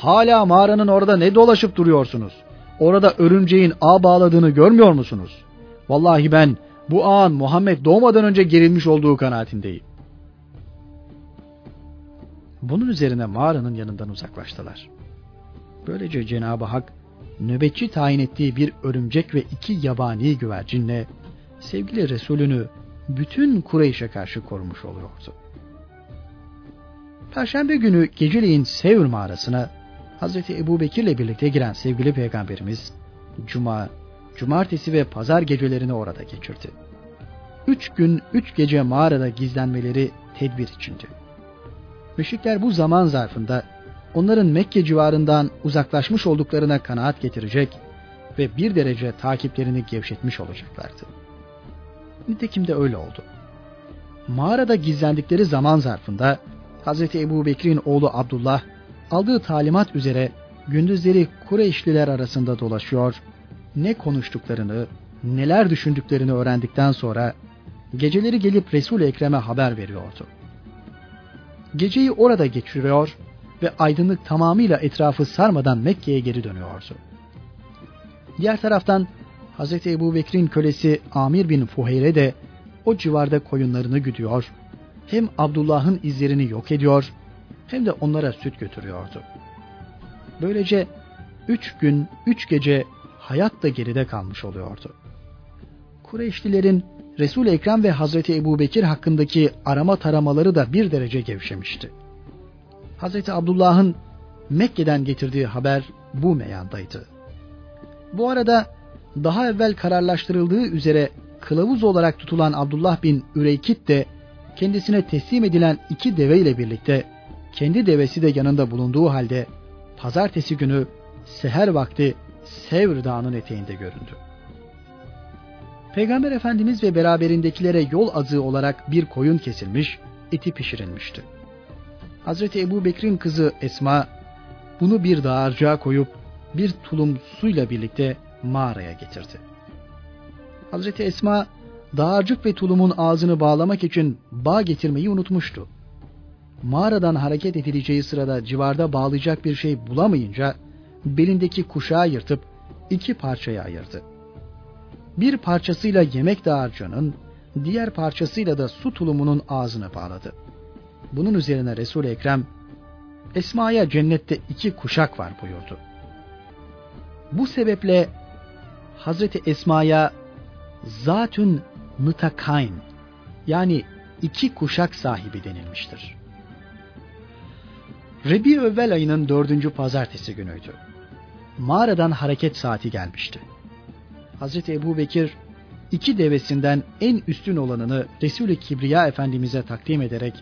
Hala 0.02 0.46
mağaranın 0.46 0.88
orada 0.88 1.18
ne 1.18 1.36
dolaşıp 1.36 1.76
duruyorsunuz? 1.76 2.34
Orada 2.80 3.14
örümceğin 3.18 3.74
ağ 3.82 4.04
bağladığını 4.04 4.50
görmüyor 4.50 4.92
musunuz? 4.92 5.42
Vallahi 5.90 6.32
ben 6.32 6.58
bu 6.90 7.06
ağın 7.06 7.34
Muhammed 7.34 7.86
doğmadan 7.86 8.26
önce 8.26 8.44
gerilmiş 8.44 8.88
olduğu 8.88 9.18
kanaatindeyim. 9.18 9.84
Bunun 12.62 12.88
üzerine 12.88 13.26
mağaranın 13.26 13.76
yanından 13.76 14.10
uzaklaştılar. 14.10 14.90
Böylece 15.88 16.26
Cenab-ı 16.26 16.66
Hak 16.66 16.94
nöbetçi 17.40 17.88
tayin 17.88 18.20
ettiği 18.20 18.56
bir 18.56 18.74
örümcek 18.84 19.36
ve 19.36 19.42
iki 19.42 19.88
yabani 19.88 20.38
güvercinle 20.38 21.08
sevgili 21.60 22.10
Resulünü 22.10 22.68
bütün 23.10 23.62
Kureyş'e 23.62 24.08
karşı 24.08 24.42
korumuş 24.46 24.86
oluyordu. 24.86 25.34
Perşembe 27.34 27.76
günü 27.76 28.06
geceleyin 28.06 28.64
Sevr 28.64 29.06
mağarasına 29.06 29.81
Hazreti 30.22 30.58
Ebu 30.58 30.80
Bekir 30.80 31.04
ile 31.04 31.18
birlikte 31.18 31.50
giren 31.50 31.74
sevgili 31.74 32.14
peygamberimiz 32.14 32.94
Cuma, 33.46 33.90
Cumartesi 34.38 34.94
ve 34.94 35.04
Pazar 35.04 35.42
gecelerini 35.42 35.94
orada 35.94 36.24
geçirdi. 36.24 36.72
Üç 37.68 37.90
gün, 37.90 38.22
üç 38.34 38.56
gece 38.56 38.82
mağarada 38.82 39.30
gizlenmeleri 39.30 40.12
tedbir 40.40 40.68
içindi. 40.78 41.04
Müşrikler 42.18 42.62
bu 42.62 42.72
zaman 42.72 43.06
zarfında 43.06 43.64
onların 44.14 44.46
Mekke 44.46 44.86
civarından 44.86 45.52
uzaklaşmış 45.64 46.28
olduklarına 46.28 46.80
kanaat 46.80 47.22
getirecek 47.22 47.80
ve 48.40 48.58
bir 48.58 48.76
derece 48.76 49.12
takiplerini 49.12 49.86
gevşetmiş 49.86 50.40
olacaklardı. 50.40 51.02
Nitekim 52.28 52.68
de 52.68 52.76
öyle 52.76 52.98
oldu. 52.98 53.24
Mağarada 54.28 54.76
gizlendikleri 54.76 55.46
zaman 55.46 55.80
zarfında 55.80 56.40
Hz. 56.86 57.16
Ebu 57.16 57.46
Bekir'in 57.46 57.82
oğlu 57.86 58.10
Abdullah 58.14 58.62
aldığı 59.12 59.40
talimat 59.40 59.96
üzere 59.96 60.32
gündüzleri 60.68 61.28
Kureyşliler 61.50 62.08
arasında 62.08 62.60
dolaşıyor, 62.60 63.16
ne 63.76 63.94
konuştuklarını, 63.94 64.88
neler 65.24 65.70
düşündüklerini 65.70 66.34
öğrendikten 66.34 66.92
sonra 66.92 67.34
geceleri 67.96 68.40
gelip 68.40 68.74
Resul-i 68.74 69.04
Ekrem'e 69.04 69.38
haber 69.38 69.78
veriyordu. 69.78 70.28
Geceyi 71.76 72.12
orada 72.12 72.46
geçiriyor 72.46 73.18
ve 73.64 73.74
aydınlık 73.80 74.26
tamamıyla 74.26 74.78
etrafı 74.78 75.26
sarmadan 75.26 75.78
Mekke'ye 75.78 76.20
geri 76.20 76.44
dönüyordu. 76.44 76.96
Diğer 78.38 78.62
taraftan 78.62 79.08
Hz. 79.58 79.88
Ebu 79.88 80.16
Bekir'in 80.16 80.48
kölesi 80.48 81.02
Amir 81.12 81.50
bin 81.50 81.66
Fuheyre 81.66 82.16
de 82.16 82.34
o 82.86 82.98
civarda 82.98 83.40
koyunlarını 83.40 84.00
güdüyor, 84.00 84.52
hem 85.08 85.30
Abdullah'ın 85.38 86.00
izlerini 86.04 86.50
yok 86.50 86.72
ediyor, 86.72 87.14
hem 87.72 87.86
de 87.86 87.92
onlara 87.92 88.34
süt 88.34 88.60
götürüyordu. 88.60 89.22
Böylece 90.42 90.88
üç 91.48 91.74
gün, 91.78 92.08
üç 92.26 92.48
gece 92.50 92.84
hayat 93.20 93.64
da 93.64 93.70
geride 93.70 94.06
kalmış 94.06 94.46
oluyordu. 94.46 94.94
Kureyşlilerin 96.04 96.84
Resul 97.20 97.48
Ekrem 97.48 97.84
ve 97.84 97.92
Hazreti 97.92 98.36
Ebu 98.36 98.60
Bekir 98.60 98.84
hakkındaki 98.84 99.52
arama 99.66 99.96
taramaları 99.96 100.56
da 100.56 100.74
bir 100.74 100.92
derece 100.92 101.22
gevşemişti. 101.22 101.92
Hazreti 102.98 103.34
Abdullah'ın 103.34 103.96
Mekke'den 104.50 105.04
getirdiği 105.04 105.46
haber 105.46 105.84
bu 106.14 106.36
meyandaydı. 106.36 107.06
Bu 108.14 108.30
arada 108.30 108.66
daha 109.24 109.50
evvel 109.50 109.74
kararlaştırıldığı 109.74 110.62
üzere 110.62 111.10
kılavuz 111.42 111.84
olarak 111.84 112.20
tutulan 112.20 112.54
Abdullah 112.54 113.04
bin 113.04 113.24
Üreykit 113.36 113.88
de 113.88 114.06
kendisine 114.56 115.08
teslim 115.08 115.44
edilen 115.44 115.78
iki 115.90 116.18
deve 116.18 116.38
ile 116.38 116.58
birlikte 116.58 117.06
kendi 117.52 117.86
devesi 117.86 118.22
de 118.22 118.32
yanında 118.36 118.72
bulunduğu 118.72 119.10
halde 119.10 119.46
pazartesi 119.98 120.58
günü 120.58 120.88
seher 121.26 121.68
vakti 121.68 122.16
Sevr 122.44 123.04
Dağı'nın 123.04 123.34
eteğinde 123.34 123.74
göründü. 123.74 124.16
Peygamber 125.96 126.32
Efendimiz 126.32 126.84
ve 126.84 126.96
beraberindekilere 126.96 127.88
yol 127.92 128.16
azığı 128.16 128.44
olarak 128.44 128.92
bir 128.92 129.06
koyun 129.06 129.38
kesilmiş, 129.38 130.00
eti 130.32 130.52
pişirilmişti. 130.52 131.22
Hazreti 132.26 132.62
Ebu 132.62 132.86
Bekir'in 132.86 133.18
kızı 133.18 133.54
Esma 133.62 134.08
bunu 134.80 135.04
bir 135.04 135.24
dağarcığa 135.24 135.80
koyup 135.80 136.08
bir 136.54 136.72
tulum 136.84 137.20
suyla 137.40 137.70
birlikte 137.70 138.18
mağaraya 138.44 138.92
getirdi. 138.92 139.38
Hazreti 140.72 141.04
Esma 141.04 141.48
dağarcık 141.98 142.46
ve 142.46 142.54
tulumun 142.54 142.94
ağzını 142.98 143.40
bağlamak 143.40 143.84
için 143.84 144.18
bağ 144.32 144.62
getirmeyi 144.62 145.10
unutmuştu. 145.10 145.68
Mağaradan 146.64 147.16
hareket 147.16 147.56
edileceği 147.56 148.04
sırada 148.04 148.46
civarda 148.46 148.94
bağlayacak 148.94 149.46
bir 149.46 149.56
şey 149.56 149.88
bulamayınca 149.88 150.56
belindeki 151.06 151.64
kuşağı 151.64 152.10
yırtıp 152.10 152.44
iki 152.90 153.14
parçaya 153.14 153.64
ayırdı. 153.64 154.02
Bir 155.18 155.38
parçasıyla 155.38 156.02
yemek 156.02 156.46
dağarcığının, 156.46 157.14
diğer 157.64 157.90
parçasıyla 157.90 158.58
da 158.58 158.68
su 158.68 158.94
tulumunun 158.94 159.42
ağzını 159.50 159.94
bağladı. 159.94 160.34
Bunun 161.12 161.34
üzerine 161.34 161.78
Resul-i 161.78 162.08
Ekrem, 162.08 162.48
Esma'ya 163.36 163.90
cennette 163.90 164.38
iki 164.50 164.72
kuşak 164.72 165.20
var 165.20 165.34
buyurdu. 165.42 165.78
Bu 167.32 167.48
sebeple 167.48 168.10
Hazreti 168.98 169.42
Esma'ya 169.46 170.12
zatün 170.84 171.62
mutakayn 171.98 172.74
yani 173.48 173.84
iki 174.22 174.54
kuşak 174.54 174.96
sahibi 174.96 175.44
denilmiştir. 175.44 176.21
Rebi 178.26 178.54
Evvel 178.54 178.94
ayının 178.94 179.30
dördüncü 179.30 179.70
pazartesi 179.70 180.36
günüydü. 180.36 180.74
Mağaradan 181.58 182.12
hareket 182.12 182.58
saati 182.58 182.92
gelmişti. 182.92 183.40
Hazreti 184.40 184.74
Ebu 184.74 184.98
Bekir 184.98 185.34
iki 185.92 186.18
devesinden 186.18 186.84
en 187.02 187.22
üstün 187.28 187.56
olanını 187.56 188.06
Resul-i 188.22 188.60
Kibriya 188.60 189.08
Efendimiz'e 189.08 189.62
takdim 189.62 190.02
ederek 190.02 190.34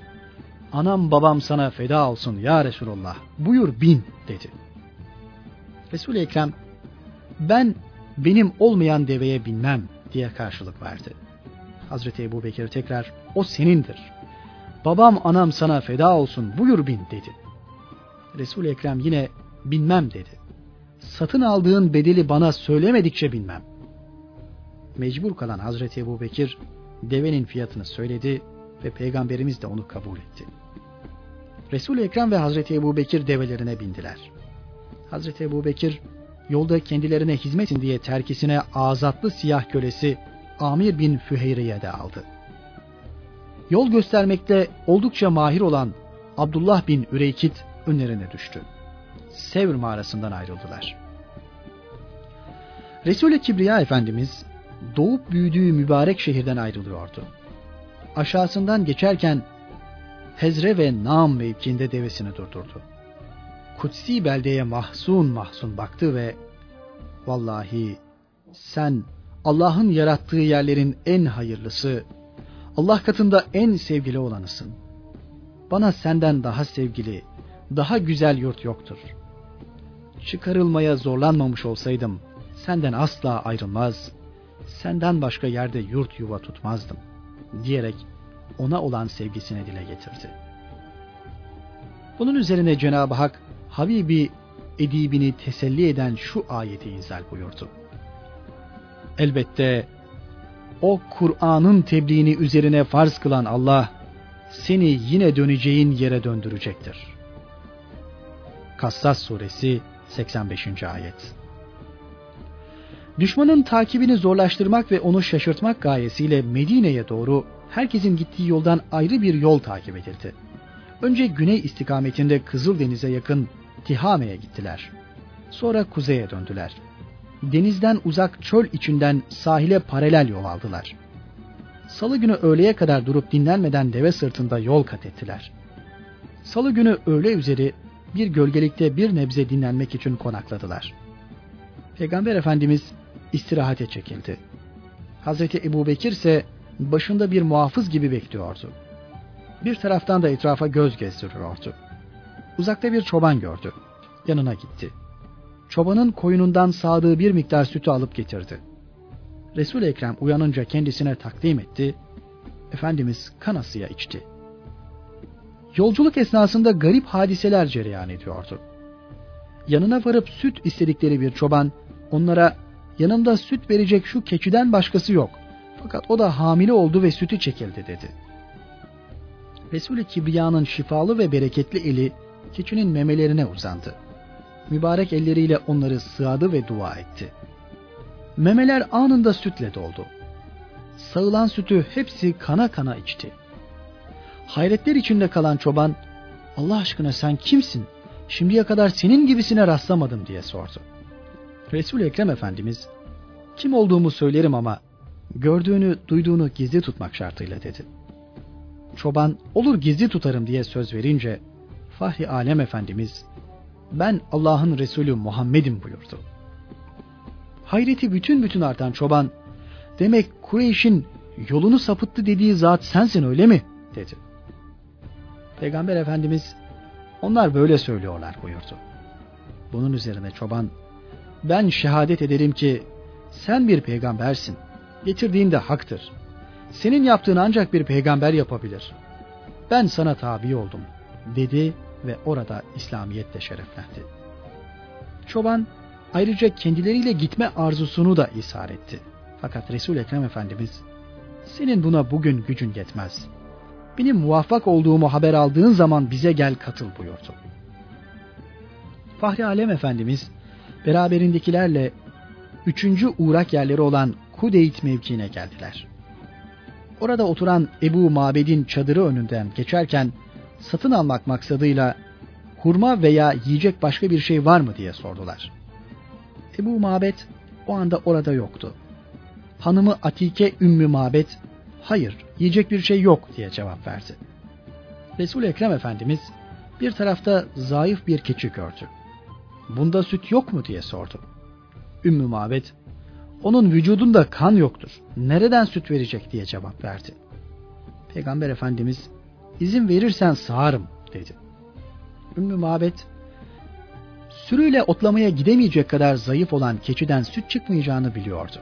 anam 0.73 1.11
babam 1.11 1.41
sana 1.41 1.69
feda 1.69 2.09
olsun 2.09 2.39
ya 2.39 2.65
Resulullah 2.65 3.15
buyur 3.37 3.81
bin 3.81 4.03
dedi. 4.27 4.47
Resul-i 5.93 6.19
Ekrem 6.19 6.53
ben 7.39 7.75
benim 8.17 8.51
olmayan 8.59 9.07
deveye 9.07 9.45
binmem 9.45 9.83
diye 10.13 10.29
karşılık 10.37 10.81
verdi. 10.81 11.13
Hazreti 11.89 12.23
Ebu 12.23 12.43
Bekir 12.43 12.67
tekrar 12.67 13.13
o 13.35 13.43
senindir. 13.43 13.97
Babam 14.85 15.21
anam 15.23 15.51
sana 15.51 15.81
feda 15.81 16.15
olsun 16.15 16.53
buyur 16.57 16.87
bin 16.87 16.99
dedi. 17.11 17.48
Resul 18.39 18.65
Ekrem 18.65 18.99
yine 18.99 19.29
binmem 19.65 20.11
dedi. 20.11 20.29
Satın 20.99 21.41
aldığın 21.41 21.93
bedeli 21.93 22.29
bana 22.29 22.51
söylemedikçe 22.51 23.31
binmem. 23.31 23.63
Mecbur 24.97 25.35
kalan 25.35 25.59
Hazreti 25.59 25.99
Ebu 25.99 26.21
Bekir 26.21 26.57
devenin 27.03 27.43
fiyatını 27.43 27.85
söyledi 27.85 28.41
ve 28.83 28.89
peygamberimiz 28.89 29.61
de 29.61 29.67
onu 29.67 29.87
kabul 29.87 30.17
etti. 30.17 30.45
Resul-i 31.71 32.01
Ekrem 32.01 32.31
ve 32.31 32.37
Hazreti 32.37 32.75
Ebu 32.75 32.97
Bekir 32.97 33.27
develerine 33.27 33.79
bindiler. 33.79 34.31
Hazreti 35.09 35.43
Ebu 35.43 35.65
Bekir 35.65 35.99
yolda 36.49 36.79
kendilerine 36.79 37.37
hizmetin 37.37 37.81
diye 37.81 37.99
terkisine 37.99 38.61
azatlı 38.73 39.31
siyah 39.31 39.69
kölesi 39.69 40.17
Amir 40.59 40.99
bin 40.99 41.17
Füheyre'ye 41.17 41.81
de 41.81 41.91
aldı. 41.91 42.23
Yol 43.69 43.91
göstermekte 43.91 44.67
oldukça 44.87 45.29
mahir 45.29 45.61
olan 45.61 45.93
Abdullah 46.37 46.87
bin 46.87 47.07
Üreykit 47.11 47.65
önlerine 47.89 48.31
düştü. 48.31 48.61
Sevr 49.29 49.75
mağarasından 49.75 50.31
ayrıldılar. 50.31 50.97
Resul-i 53.05 53.41
Kibriya 53.41 53.81
Efendimiz 53.81 54.45
doğup 54.95 55.31
büyüdüğü 55.31 55.73
mübarek 55.73 56.19
şehirden 56.19 56.57
ayrılıyordu. 56.57 57.23
Aşağısından 58.15 58.85
geçerken 58.85 59.41
Hezre 60.35 60.77
ve 60.77 61.03
Nam 61.03 61.35
mevkinde 61.35 61.91
devesini 61.91 62.29
durdurdu. 62.29 62.81
Kutsi 63.77 64.25
beldeye 64.25 64.63
mahzun 64.63 65.25
mahzun 65.25 65.77
baktı 65.77 66.15
ve 66.15 66.35
vallahi 67.27 67.97
sen 68.53 69.03
Allah'ın 69.45 69.89
yarattığı 69.89 70.37
yerlerin 70.37 70.97
en 71.05 71.25
hayırlısı, 71.25 72.03
Allah 72.77 73.03
katında 73.03 73.45
en 73.53 73.75
sevgili 73.75 74.19
olanısın. 74.19 74.71
Bana 75.71 75.91
senden 75.91 76.43
daha 76.43 76.65
sevgili, 76.65 77.23
daha 77.75 77.97
güzel 77.97 78.37
yurt 78.37 78.65
yoktur. 78.65 78.97
Çıkarılmaya 80.25 80.95
zorlanmamış 80.95 81.65
olsaydım, 81.65 82.19
senden 82.55 82.93
asla 82.93 83.41
ayrılmaz, 83.41 84.11
senden 84.67 85.21
başka 85.21 85.47
yerde 85.47 85.79
yurt 85.79 86.19
yuva 86.19 86.39
tutmazdım, 86.39 86.97
diyerek 87.63 87.95
ona 88.57 88.81
olan 88.81 89.07
sevgisini 89.07 89.65
dile 89.65 89.83
getirdi. 89.83 90.29
Bunun 92.19 92.35
üzerine 92.35 92.77
Cenab-ı 92.77 93.13
Hak, 93.13 93.41
Habibi 93.69 94.29
edibini 94.79 95.31
teselli 95.31 95.89
eden 95.89 96.15
şu 96.15 96.45
ayeti 96.49 96.89
inzal 96.89 97.21
buyurdu. 97.31 97.67
Elbette 99.17 99.87
o 100.81 101.01
Kur'an'ın 101.09 101.81
tebliğini 101.81 102.35
üzerine 102.35 102.83
farz 102.83 103.19
kılan 103.19 103.45
Allah 103.45 103.89
seni 104.51 104.85
yine 104.85 105.35
döneceğin 105.35 105.91
yere 105.91 106.23
döndürecektir. 106.23 107.18
Kassas 108.79 109.19
suresi 109.19 109.81
85. 110.07 110.83
ayet. 110.83 111.33
Düşmanın 113.19 113.63
takibini 113.63 114.17
zorlaştırmak 114.17 114.91
ve 114.91 114.99
onu 114.99 115.23
şaşırtmak 115.23 115.81
gayesiyle 115.81 116.41
Medine'ye 116.41 117.07
doğru 117.07 117.45
herkesin 117.69 118.17
gittiği 118.17 118.49
yoldan 118.49 118.81
ayrı 118.91 119.21
bir 119.21 119.33
yol 119.33 119.59
takip 119.59 119.97
edildi. 119.97 120.35
Önce 121.01 121.27
güney 121.27 121.59
istikametinde 121.59 122.39
Kızıldeniz'e 122.39 123.09
yakın 123.09 123.47
Tihame'ye 123.85 124.35
gittiler. 124.35 124.89
Sonra 125.51 125.83
kuzeye 125.83 126.29
döndüler 126.29 126.75
denizden 127.43 127.99
uzak 128.05 128.43
çöl 128.43 128.65
içinden 128.73 129.23
sahile 129.29 129.79
paralel 129.79 130.27
yol 130.29 130.45
aldılar. 130.45 130.95
Salı 131.87 132.17
günü 132.17 132.33
öğleye 132.33 132.73
kadar 132.73 133.05
durup 133.05 133.31
dinlenmeden 133.31 133.93
deve 133.93 134.11
sırtında 134.11 134.59
yol 134.59 134.83
kat 134.83 135.05
ettiler. 135.05 135.51
Salı 136.43 136.71
günü 136.71 136.97
öğle 137.05 137.33
üzeri 137.33 137.73
bir 138.15 138.27
gölgelikte 138.27 138.97
bir 138.97 139.15
nebze 139.15 139.49
dinlenmek 139.49 139.95
için 139.95 140.15
konakladılar. 140.15 140.93
Peygamber 141.97 142.35
Efendimiz 142.35 142.91
istirahate 143.33 143.85
çekildi. 143.85 144.37
Hazreti 145.25 145.57
Ebu 145.57 145.87
Bekir 145.87 146.11
ise 146.11 146.45
başında 146.79 147.31
bir 147.31 147.41
muhafız 147.41 147.89
gibi 147.89 148.11
bekliyordu. 148.11 148.71
Bir 149.65 149.75
taraftan 149.75 150.21
da 150.21 150.29
etrafa 150.29 150.67
göz 150.67 150.97
gezdiriyordu. 150.97 151.73
Uzakta 152.57 152.93
bir 152.93 153.01
çoban 153.01 153.39
gördü. 153.39 153.73
Yanına 154.27 154.53
gitti 154.53 154.89
çobanın 155.69 156.11
koyunundan 156.11 156.71
sağdığı 156.71 157.19
bir 157.19 157.31
miktar 157.31 157.65
sütü 157.65 157.91
alıp 157.91 158.15
getirdi. 158.15 158.59
Resul 159.55 159.81
Ekrem 159.81 160.17
uyanınca 160.19 160.63
kendisine 160.63 161.15
takdim 161.15 161.59
etti. 161.59 161.95
Efendimiz 162.71 163.31
kanasıya 163.39 163.87
içti. 163.87 164.23
Yolculuk 165.75 166.17
esnasında 166.17 166.71
garip 166.71 167.05
hadiseler 167.05 167.67
cereyan 167.67 168.09
ediyordu. 168.09 168.59
Yanına 169.67 170.05
varıp 170.05 170.29
süt 170.29 170.65
istedikleri 170.65 171.21
bir 171.21 171.31
çoban 171.31 171.71
onlara 172.11 172.55
yanında 172.99 173.37
süt 173.37 173.69
verecek 173.69 174.05
şu 174.05 174.23
keçiden 174.23 174.71
başkası 174.71 175.13
yok. 175.13 175.29
Fakat 175.83 176.11
o 176.11 176.19
da 176.19 176.39
hamile 176.39 176.73
oldu 176.73 177.03
ve 177.03 177.11
sütü 177.11 177.39
çekildi 177.39 177.85
dedi. 177.87 178.11
Resul-i 179.73 180.03
Kibriya'nın 180.03 180.63
şifalı 180.63 181.17
ve 181.17 181.31
bereketli 181.31 181.89
eli 181.89 182.11
keçinin 182.53 182.87
memelerine 182.87 183.45
uzandı 183.45 183.95
mübarek 184.69 185.13
elleriyle 185.13 185.57
onları 185.57 185.99
sığadı 185.99 186.51
ve 186.51 186.67
dua 186.67 186.95
etti. 186.95 187.31
Memeler 188.37 188.87
anında 188.91 189.33
sütle 189.33 189.73
doldu. 189.73 190.05
sağılan 190.97 191.47
sütü 191.47 191.85
hepsi 191.95 192.33
kana 192.33 192.67
kana 192.67 192.95
içti. 192.95 193.31
Hayretler 194.49 194.95
içinde 194.95 195.27
kalan 195.27 195.57
çoban, 195.57 195.95
Allah 196.57 196.77
aşkına 196.77 197.11
sen 197.11 197.35
kimsin? 197.35 197.85
Şimdiye 198.27 198.63
kadar 198.63 198.89
senin 198.89 199.27
gibisine 199.27 199.67
rastlamadım 199.67 200.25
diye 200.25 200.41
sordu. 200.41 200.79
Resul-i 201.73 202.03
Ekrem 202.03 202.29
Efendimiz, 202.29 202.87
kim 203.57 203.73
olduğumu 203.73 204.11
söylerim 204.11 204.53
ama 204.53 204.79
gördüğünü, 205.35 205.97
duyduğunu 206.07 206.49
gizli 206.49 206.81
tutmak 206.81 207.15
şartıyla 207.15 207.63
dedi. 207.63 207.85
Çoban, 208.95 209.37
olur 209.55 209.81
gizli 209.81 210.09
tutarım 210.09 210.47
diye 210.47 210.63
söz 210.63 210.93
verince, 210.93 211.39
Fahri 211.99 212.29
Alem 212.29 212.59
Efendimiz, 212.59 213.25
ben 213.91 214.21
Allah'ın 214.31 214.77
Resulü 214.77 215.15
Muhammed'im 215.15 215.83
buyurdu. 215.83 216.19
Hayreti 217.65 218.11
bütün 218.11 218.43
bütün 218.43 218.61
artan 218.61 218.91
çoban, 218.91 219.29
demek 219.99 220.41
Kureyş'in 220.41 221.05
yolunu 221.49 221.79
sapıttı 221.79 222.25
dediği 222.25 222.53
zat 222.53 222.83
sensin 222.83 223.23
öyle 223.23 223.47
mi? 223.47 223.61
dedi. 223.95 224.28
Peygamber 225.59 225.95
Efendimiz, 225.95 226.55
onlar 227.21 227.53
böyle 227.53 227.77
söylüyorlar 227.77 228.35
buyurdu. 228.43 228.75
Bunun 229.73 229.93
üzerine 229.93 230.31
çoban, 230.31 230.69
ben 231.43 231.69
şehadet 231.69 232.21
ederim 232.21 232.51
ki 232.51 232.83
sen 233.31 233.67
bir 233.67 233.81
peygambersin. 233.81 234.55
Getirdiğin 235.05 235.51
de 235.51 235.57
haktır. 235.57 236.01
Senin 236.71 237.03
yaptığın 237.03 237.35
ancak 237.35 237.73
bir 237.73 237.83
peygamber 237.83 238.33
yapabilir. 238.33 238.91
Ben 239.71 239.85
sana 239.85 240.15
tabi 240.15 240.55
oldum 240.55 240.81
dedi 241.35 241.73
ve 242.05 242.15
orada 242.25 242.61
İslamiyetle 242.75 243.39
şereflendi. 243.39 244.03
Çoban 245.27 245.67
ayrıca 246.13 246.55
kendileriyle 246.55 247.11
gitme 247.11 247.51
arzusunu 247.55 248.17
da 248.17 248.27
ishar 248.27 248.69
etti. 248.69 248.99
Fakat 249.41 249.71
resul 249.71 249.97
Ekrem 249.97 250.23
Efendimiz 250.23 250.81
senin 251.45 251.83
buna 251.83 252.11
bugün 252.11 252.43
gücün 252.47 252.73
yetmez. 252.75 253.27
Benim 253.99 254.17
muvaffak 254.17 254.67
olduğumu 254.67 255.13
haber 255.13 255.33
aldığın 255.33 255.71
zaman 255.71 256.11
bize 256.11 256.31
gel 256.31 256.55
katıl 256.55 256.85
buyurdu. 256.99 257.33
Fahri 259.19 259.45
Alem 259.45 259.69
Efendimiz 259.69 260.31
beraberindekilerle 260.85 261.91
üçüncü 262.65 263.07
uğrak 263.17 263.53
yerleri 263.53 263.81
olan 263.81 264.15
Kudeyt 264.31 264.83
mevkiine 264.83 265.27
geldiler. 265.27 265.87
Orada 267.01 267.27
oturan 267.27 267.67
Ebu 267.83 268.09
Mabed'in 268.09 268.63
çadırı 268.63 269.05
önünden 269.05 269.47
geçerken 269.55 270.11
satın 270.59 270.91
almak 270.91 271.27
maksadıyla 271.27 271.95
hurma 272.57 273.01
veya 273.01 273.33
yiyecek 273.45 273.81
başka 273.81 274.09
bir 274.09 274.19
şey 274.19 274.45
var 274.45 274.59
mı 274.59 274.75
diye 274.77 274.93
sordular. 274.93 275.51
Ebu 276.59 276.79
Mabed 276.79 277.15
o 277.67 277.75
anda 277.75 278.01
orada 278.05 278.31
yoktu. 278.31 278.73
Hanımı 279.59 279.97
Atike 280.03 280.53
Ümmü 280.61 280.87
Mabed 280.87 281.27
hayır 281.81 282.17
yiyecek 282.39 282.71
bir 282.71 282.79
şey 282.79 283.01
yok 283.01 283.29
diye 283.37 283.49
cevap 283.49 283.87
verdi. 283.87 284.15
Resul 285.19 285.43
Ekrem 285.43 285.71
Efendimiz 285.71 286.19
bir 286.81 286.91
tarafta 286.91 287.45
zayıf 287.55 288.07
bir 288.07 288.19
keçi 288.19 288.51
gördü. 288.51 288.87
Bunda 289.69 290.03
süt 290.03 290.31
yok 290.31 290.53
mu 290.53 290.65
diye 290.65 290.81
sordu. 290.81 291.19
Ümmü 292.05 292.27
Mabed 292.27 292.63
onun 293.43 293.71
vücudunda 293.71 294.29
kan 294.29 294.55
yoktur. 294.55 294.91
Nereden 295.17 295.65
süt 295.65 295.91
verecek 295.91 296.31
diye 296.31 296.45
cevap 296.45 296.83
verdi. 296.83 297.13
Peygamber 298.13 298.49
Efendimiz 298.49 299.09
izin 299.59 299.87
verirsen 299.87 300.33
sağarım 300.33 300.87
dedi. 301.13 301.31
Ümmü 302.37 302.55
Mabet 302.55 303.07
sürüyle 304.29 304.83
otlamaya 304.83 305.29
gidemeyecek 305.29 305.89
kadar 305.89 306.15
zayıf 306.15 306.53
olan 306.53 306.77
keçiden 306.77 307.23
süt 307.23 307.49
çıkmayacağını 307.49 308.15
biliyordu. 308.15 308.57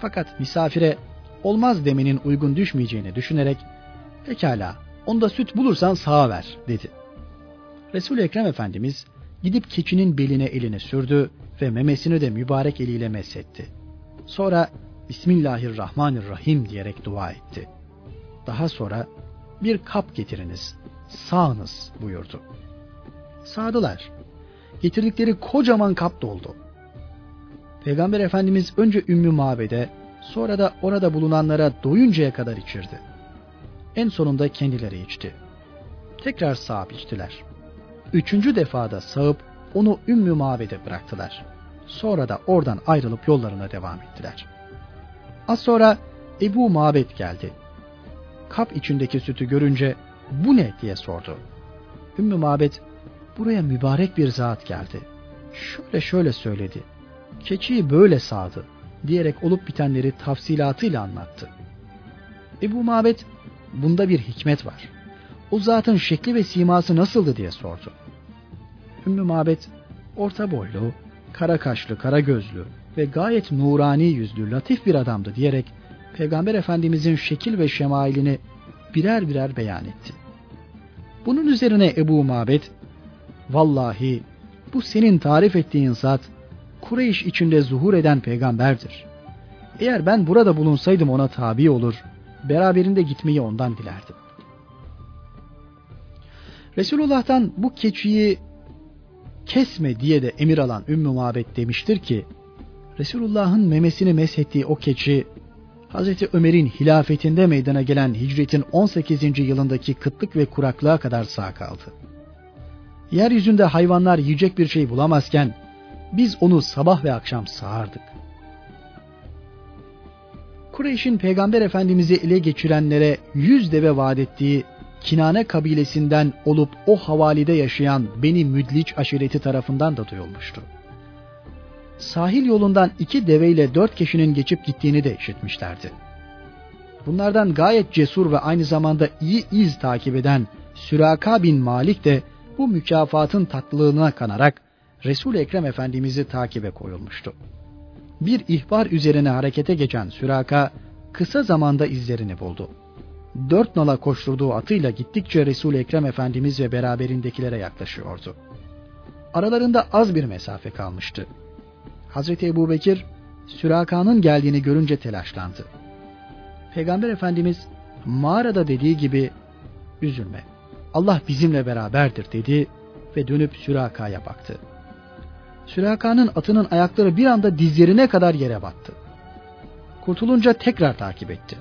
Fakat 0.00 0.40
misafire 0.40 0.96
olmaz 1.44 1.84
demenin 1.84 2.20
uygun 2.24 2.56
düşmeyeceğini 2.56 3.14
düşünerek 3.14 3.56
pekala 4.26 4.76
onda 5.06 5.28
süt 5.28 5.56
bulursan 5.56 5.94
sağa 5.94 6.28
ver 6.28 6.58
dedi. 6.68 6.90
resul 7.94 8.18
Ekrem 8.18 8.46
Efendimiz 8.46 9.06
gidip 9.42 9.70
keçinin 9.70 10.18
beline 10.18 10.44
elini 10.44 10.80
sürdü 10.80 11.30
ve 11.62 11.70
memesini 11.70 12.20
de 12.20 12.30
mübarek 12.30 12.80
eliyle 12.80 13.08
mesetti. 13.08 13.66
Sonra 14.26 14.70
Bismillahirrahmanirrahim 15.08 16.68
diyerek 16.68 17.04
dua 17.04 17.30
etti. 17.30 17.68
Daha 18.46 18.68
sonra 18.68 19.06
bir 19.62 19.78
kap 19.78 20.14
getiriniz, 20.14 20.76
sağınız 21.08 21.92
buyurdu. 22.02 22.40
Sağdılar. 23.44 24.10
Getirdikleri 24.82 25.40
kocaman 25.40 25.94
kap 25.94 26.22
doldu. 26.22 26.56
Peygamber 27.84 28.20
Efendimiz 28.20 28.72
önce 28.76 29.04
Ümmü 29.08 29.30
Mabed'e, 29.30 29.88
sonra 30.22 30.58
da 30.58 30.72
orada 30.82 31.14
bulunanlara 31.14 31.72
doyuncaya 31.82 32.32
kadar 32.32 32.56
içirdi. 32.56 33.00
En 33.96 34.08
sonunda 34.08 34.48
kendileri 34.48 35.00
içti. 35.00 35.34
Tekrar 36.24 36.54
sağıp 36.54 36.92
içtiler. 36.92 37.42
Üçüncü 38.12 38.56
defada 38.56 39.00
sağıp 39.00 39.36
onu 39.74 39.98
Ümmü 40.08 40.32
Mabed'e 40.32 40.86
bıraktılar. 40.86 41.44
Sonra 41.86 42.28
da 42.28 42.40
oradan 42.46 42.80
ayrılıp 42.86 43.28
yollarına 43.28 43.70
devam 43.70 44.00
ettiler. 44.00 44.46
Az 45.48 45.60
sonra 45.60 45.98
Ebu 46.42 46.70
Mabed 46.70 47.10
geldi. 47.18 47.52
Kap 48.48 48.76
içindeki 48.76 49.20
sütü 49.20 49.48
görünce 49.48 49.94
bu 50.30 50.56
ne 50.56 50.72
diye 50.82 50.96
sordu. 50.96 51.36
Ümmü 52.18 52.36
Mabed 52.36 52.72
buraya 53.38 53.62
mübarek 53.62 54.16
bir 54.16 54.28
zat 54.28 54.66
geldi. 54.66 55.00
Şöyle 55.54 56.00
şöyle 56.00 56.32
söyledi. 56.32 56.82
Keçiyi 57.40 57.90
böyle 57.90 58.18
sağdı 58.18 58.64
diyerek 59.06 59.44
olup 59.44 59.68
bitenleri 59.68 60.12
tafsilatıyla 60.24 61.02
anlattı. 61.02 61.48
Ebu 62.62 62.84
Mabed 62.84 63.18
bunda 63.72 64.08
bir 64.08 64.18
hikmet 64.18 64.66
var. 64.66 64.88
O 65.50 65.58
zatın 65.58 65.96
şekli 65.96 66.34
ve 66.34 66.42
siması 66.42 66.96
nasıldı 66.96 67.36
diye 67.36 67.50
sordu. 67.50 67.92
Ümmü 69.06 69.22
Mabed 69.22 69.58
orta 70.16 70.50
boylu, 70.50 70.92
kara 71.32 71.58
kaşlı, 71.58 71.98
kara 71.98 72.20
gözlü 72.20 72.64
ve 72.96 73.04
gayet 73.04 73.52
nurani 73.52 74.04
yüzlü, 74.04 74.50
latif 74.50 74.86
bir 74.86 74.94
adamdı 74.94 75.34
diyerek 75.34 75.66
Peygamber 76.16 76.54
Efendimizin 76.54 77.16
şekil 77.16 77.58
ve 77.58 77.68
şemailini 77.68 78.38
birer 78.94 79.28
birer 79.28 79.56
beyan 79.56 79.84
etti. 79.84 80.12
Bunun 81.26 81.46
üzerine 81.46 81.94
Ebu 81.96 82.24
Mabed, 82.24 82.62
vallahi 83.50 84.22
bu 84.74 84.82
senin 84.82 85.18
tarif 85.18 85.56
ettiğin 85.56 85.92
zat 85.92 86.20
Kureyş 86.82 87.22
içinde 87.22 87.60
zuhur 87.60 87.94
eden 87.94 88.20
peygamberdir. 88.20 89.04
Eğer 89.80 90.06
ben 90.06 90.26
burada 90.26 90.56
bulunsaydım 90.56 91.10
ona 91.10 91.28
tabi 91.28 91.70
olur, 91.70 91.94
beraberinde 92.48 93.02
gitmeyi 93.02 93.40
ondan 93.40 93.76
dilerdim. 93.76 94.16
Resulullah'tan 96.78 97.52
bu 97.56 97.74
keçiyi 97.74 98.38
kesme 99.46 100.00
diye 100.00 100.22
de 100.22 100.32
emir 100.38 100.58
alan 100.58 100.84
Ümmü 100.88 101.08
Mabet 101.08 101.56
demiştir 101.56 101.98
ki 101.98 102.26
Resulullah'ın 102.98 103.68
memesini 103.68 104.14
meshettiği 104.14 104.66
o 104.66 104.74
keçi 104.74 105.26
Hazreti 105.88 106.28
Ömer'in 106.32 106.66
hilafetinde 106.66 107.46
meydana 107.46 107.82
gelen 107.82 108.14
hicretin 108.14 108.64
18. 108.72 109.38
yılındaki 109.38 109.94
kıtlık 109.94 110.36
ve 110.36 110.46
kuraklığa 110.46 110.98
kadar 110.98 111.24
sağ 111.24 111.54
kaldı. 111.54 111.82
Yeryüzünde 113.10 113.64
hayvanlar 113.64 114.18
yiyecek 114.18 114.58
bir 114.58 114.66
şey 114.66 114.90
bulamazken 114.90 115.54
biz 116.12 116.36
onu 116.40 116.62
sabah 116.62 117.04
ve 117.04 117.12
akşam 117.12 117.46
sağardık. 117.46 118.02
Kureyş'in 120.72 121.18
Peygamber 121.18 121.62
Efendimiz'i 121.62 122.14
ele 122.14 122.38
geçirenlere 122.38 123.16
yüz 123.34 123.72
deve 123.72 123.96
vaat 123.96 124.18
ettiği 124.18 124.64
Kinane 125.00 125.44
kabilesinden 125.44 126.32
olup 126.44 126.68
o 126.86 126.96
havalide 126.96 127.52
yaşayan 127.52 128.06
Beni 128.16 128.44
Müdliç 128.44 128.98
aşireti 128.98 129.38
tarafından 129.38 129.96
da 129.96 130.08
duyulmuştu. 130.08 130.62
Sahil 131.98 132.46
yolundan 132.46 132.90
iki 132.98 133.26
deveyle 133.26 133.74
dört 133.74 133.94
kişinin 133.94 134.34
geçip 134.34 134.64
gittiğini 134.64 135.04
de 135.04 135.16
işitmişlerdi. 135.16 135.90
Bunlardan 137.06 137.54
gayet 137.54 137.92
cesur 137.92 138.32
ve 138.32 138.38
aynı 138.38 138.64
zamanda 138.64 139.08
iyi 139.20 139.44
iz 139.52 139.78
takip 139.78 140.16
eden 140.16 140.46
Süraka 140.74 141.42
bin 141.42 141.60
Malik 141.60 142.04
de 142.04 142.22
bu 142.58 142.68
mükafatın 142.68 143.44
tatlılığına 143.44 144.10
kanarak 144.10 144.60
Resul 145.04 145.34
Ekrem 145.34 145.66
Efendimiz'i 145.66 146.24
takibe 146.24 146.70
koyulmuştu. 146.70 147.32
Bir 148.20 148.44
ihbar 148.48 148.86
üzerine 148.86 149.28
harekete 149.28 149.74
geçen 149.74 150.08
Süraka 150.08 150.70
kısa 151.12 151.42
zamanda 151.42 151.86
izlerini 151.86 152.40
buldu 152.40 152.68
dört 153.50 153.76
nala 153.76 153.96
koşturduğu 153.96 154.52
atıyla 154.52 154.90
gittikçe 154.90 155.46
Resul 155.46 155.74
Ekrem 155.74 156.06
Efendimiz 156.06 156.60
ve 156.60 156.72
beraberindekilere 156.72 157.58
yaklaşıyordu. 157.58 158.36
Aralarında 159.34 159.86
az 159.92 160.14
bir 160.14 160.24
mesafe 160.24 160.70
kalmıştı. 160.70 161.26
Hazreti 162.08 162.46
Ebu 162.46 162.70
Bekir, 162.70 163.04
Süraka'nın 163.46 164.20
geldiğini 164.20 164.62
görünce 164.62 164.96
telaşlandı. 164.96 165.64
Peygamber 166.74 167.08
Efendimiz 167.08 167.66
mağarada 168.04 168.68
dediği 168.68 168.96
gibi 168.96 169.30
üzülme 170.02 170.44
Allah 170.94 171.20
bizimle 171.28 171.66
beraberdir 171.66 172.26
dedi 172.32 172.66
ve 173.16 173.28
dönüp 173.28 173.56
Süraka'ya 173.56 174.26
baktı. 174.26 174.58
Süraka'nın 175.74 176.30
atının 176.36 176.68
ayakları 176.70 177.16
bir 177.16 177.26
anda 177.26 177.58
dizlerine 177.58 178.06
kadar 178.06 178.34
yere 178.34 178.62
battı. 178.62 178.92
Kurtulunca 180.04 180.52
tekrar 180.52 180.96
takip 180.96 181.30
etti. 181.30 181.56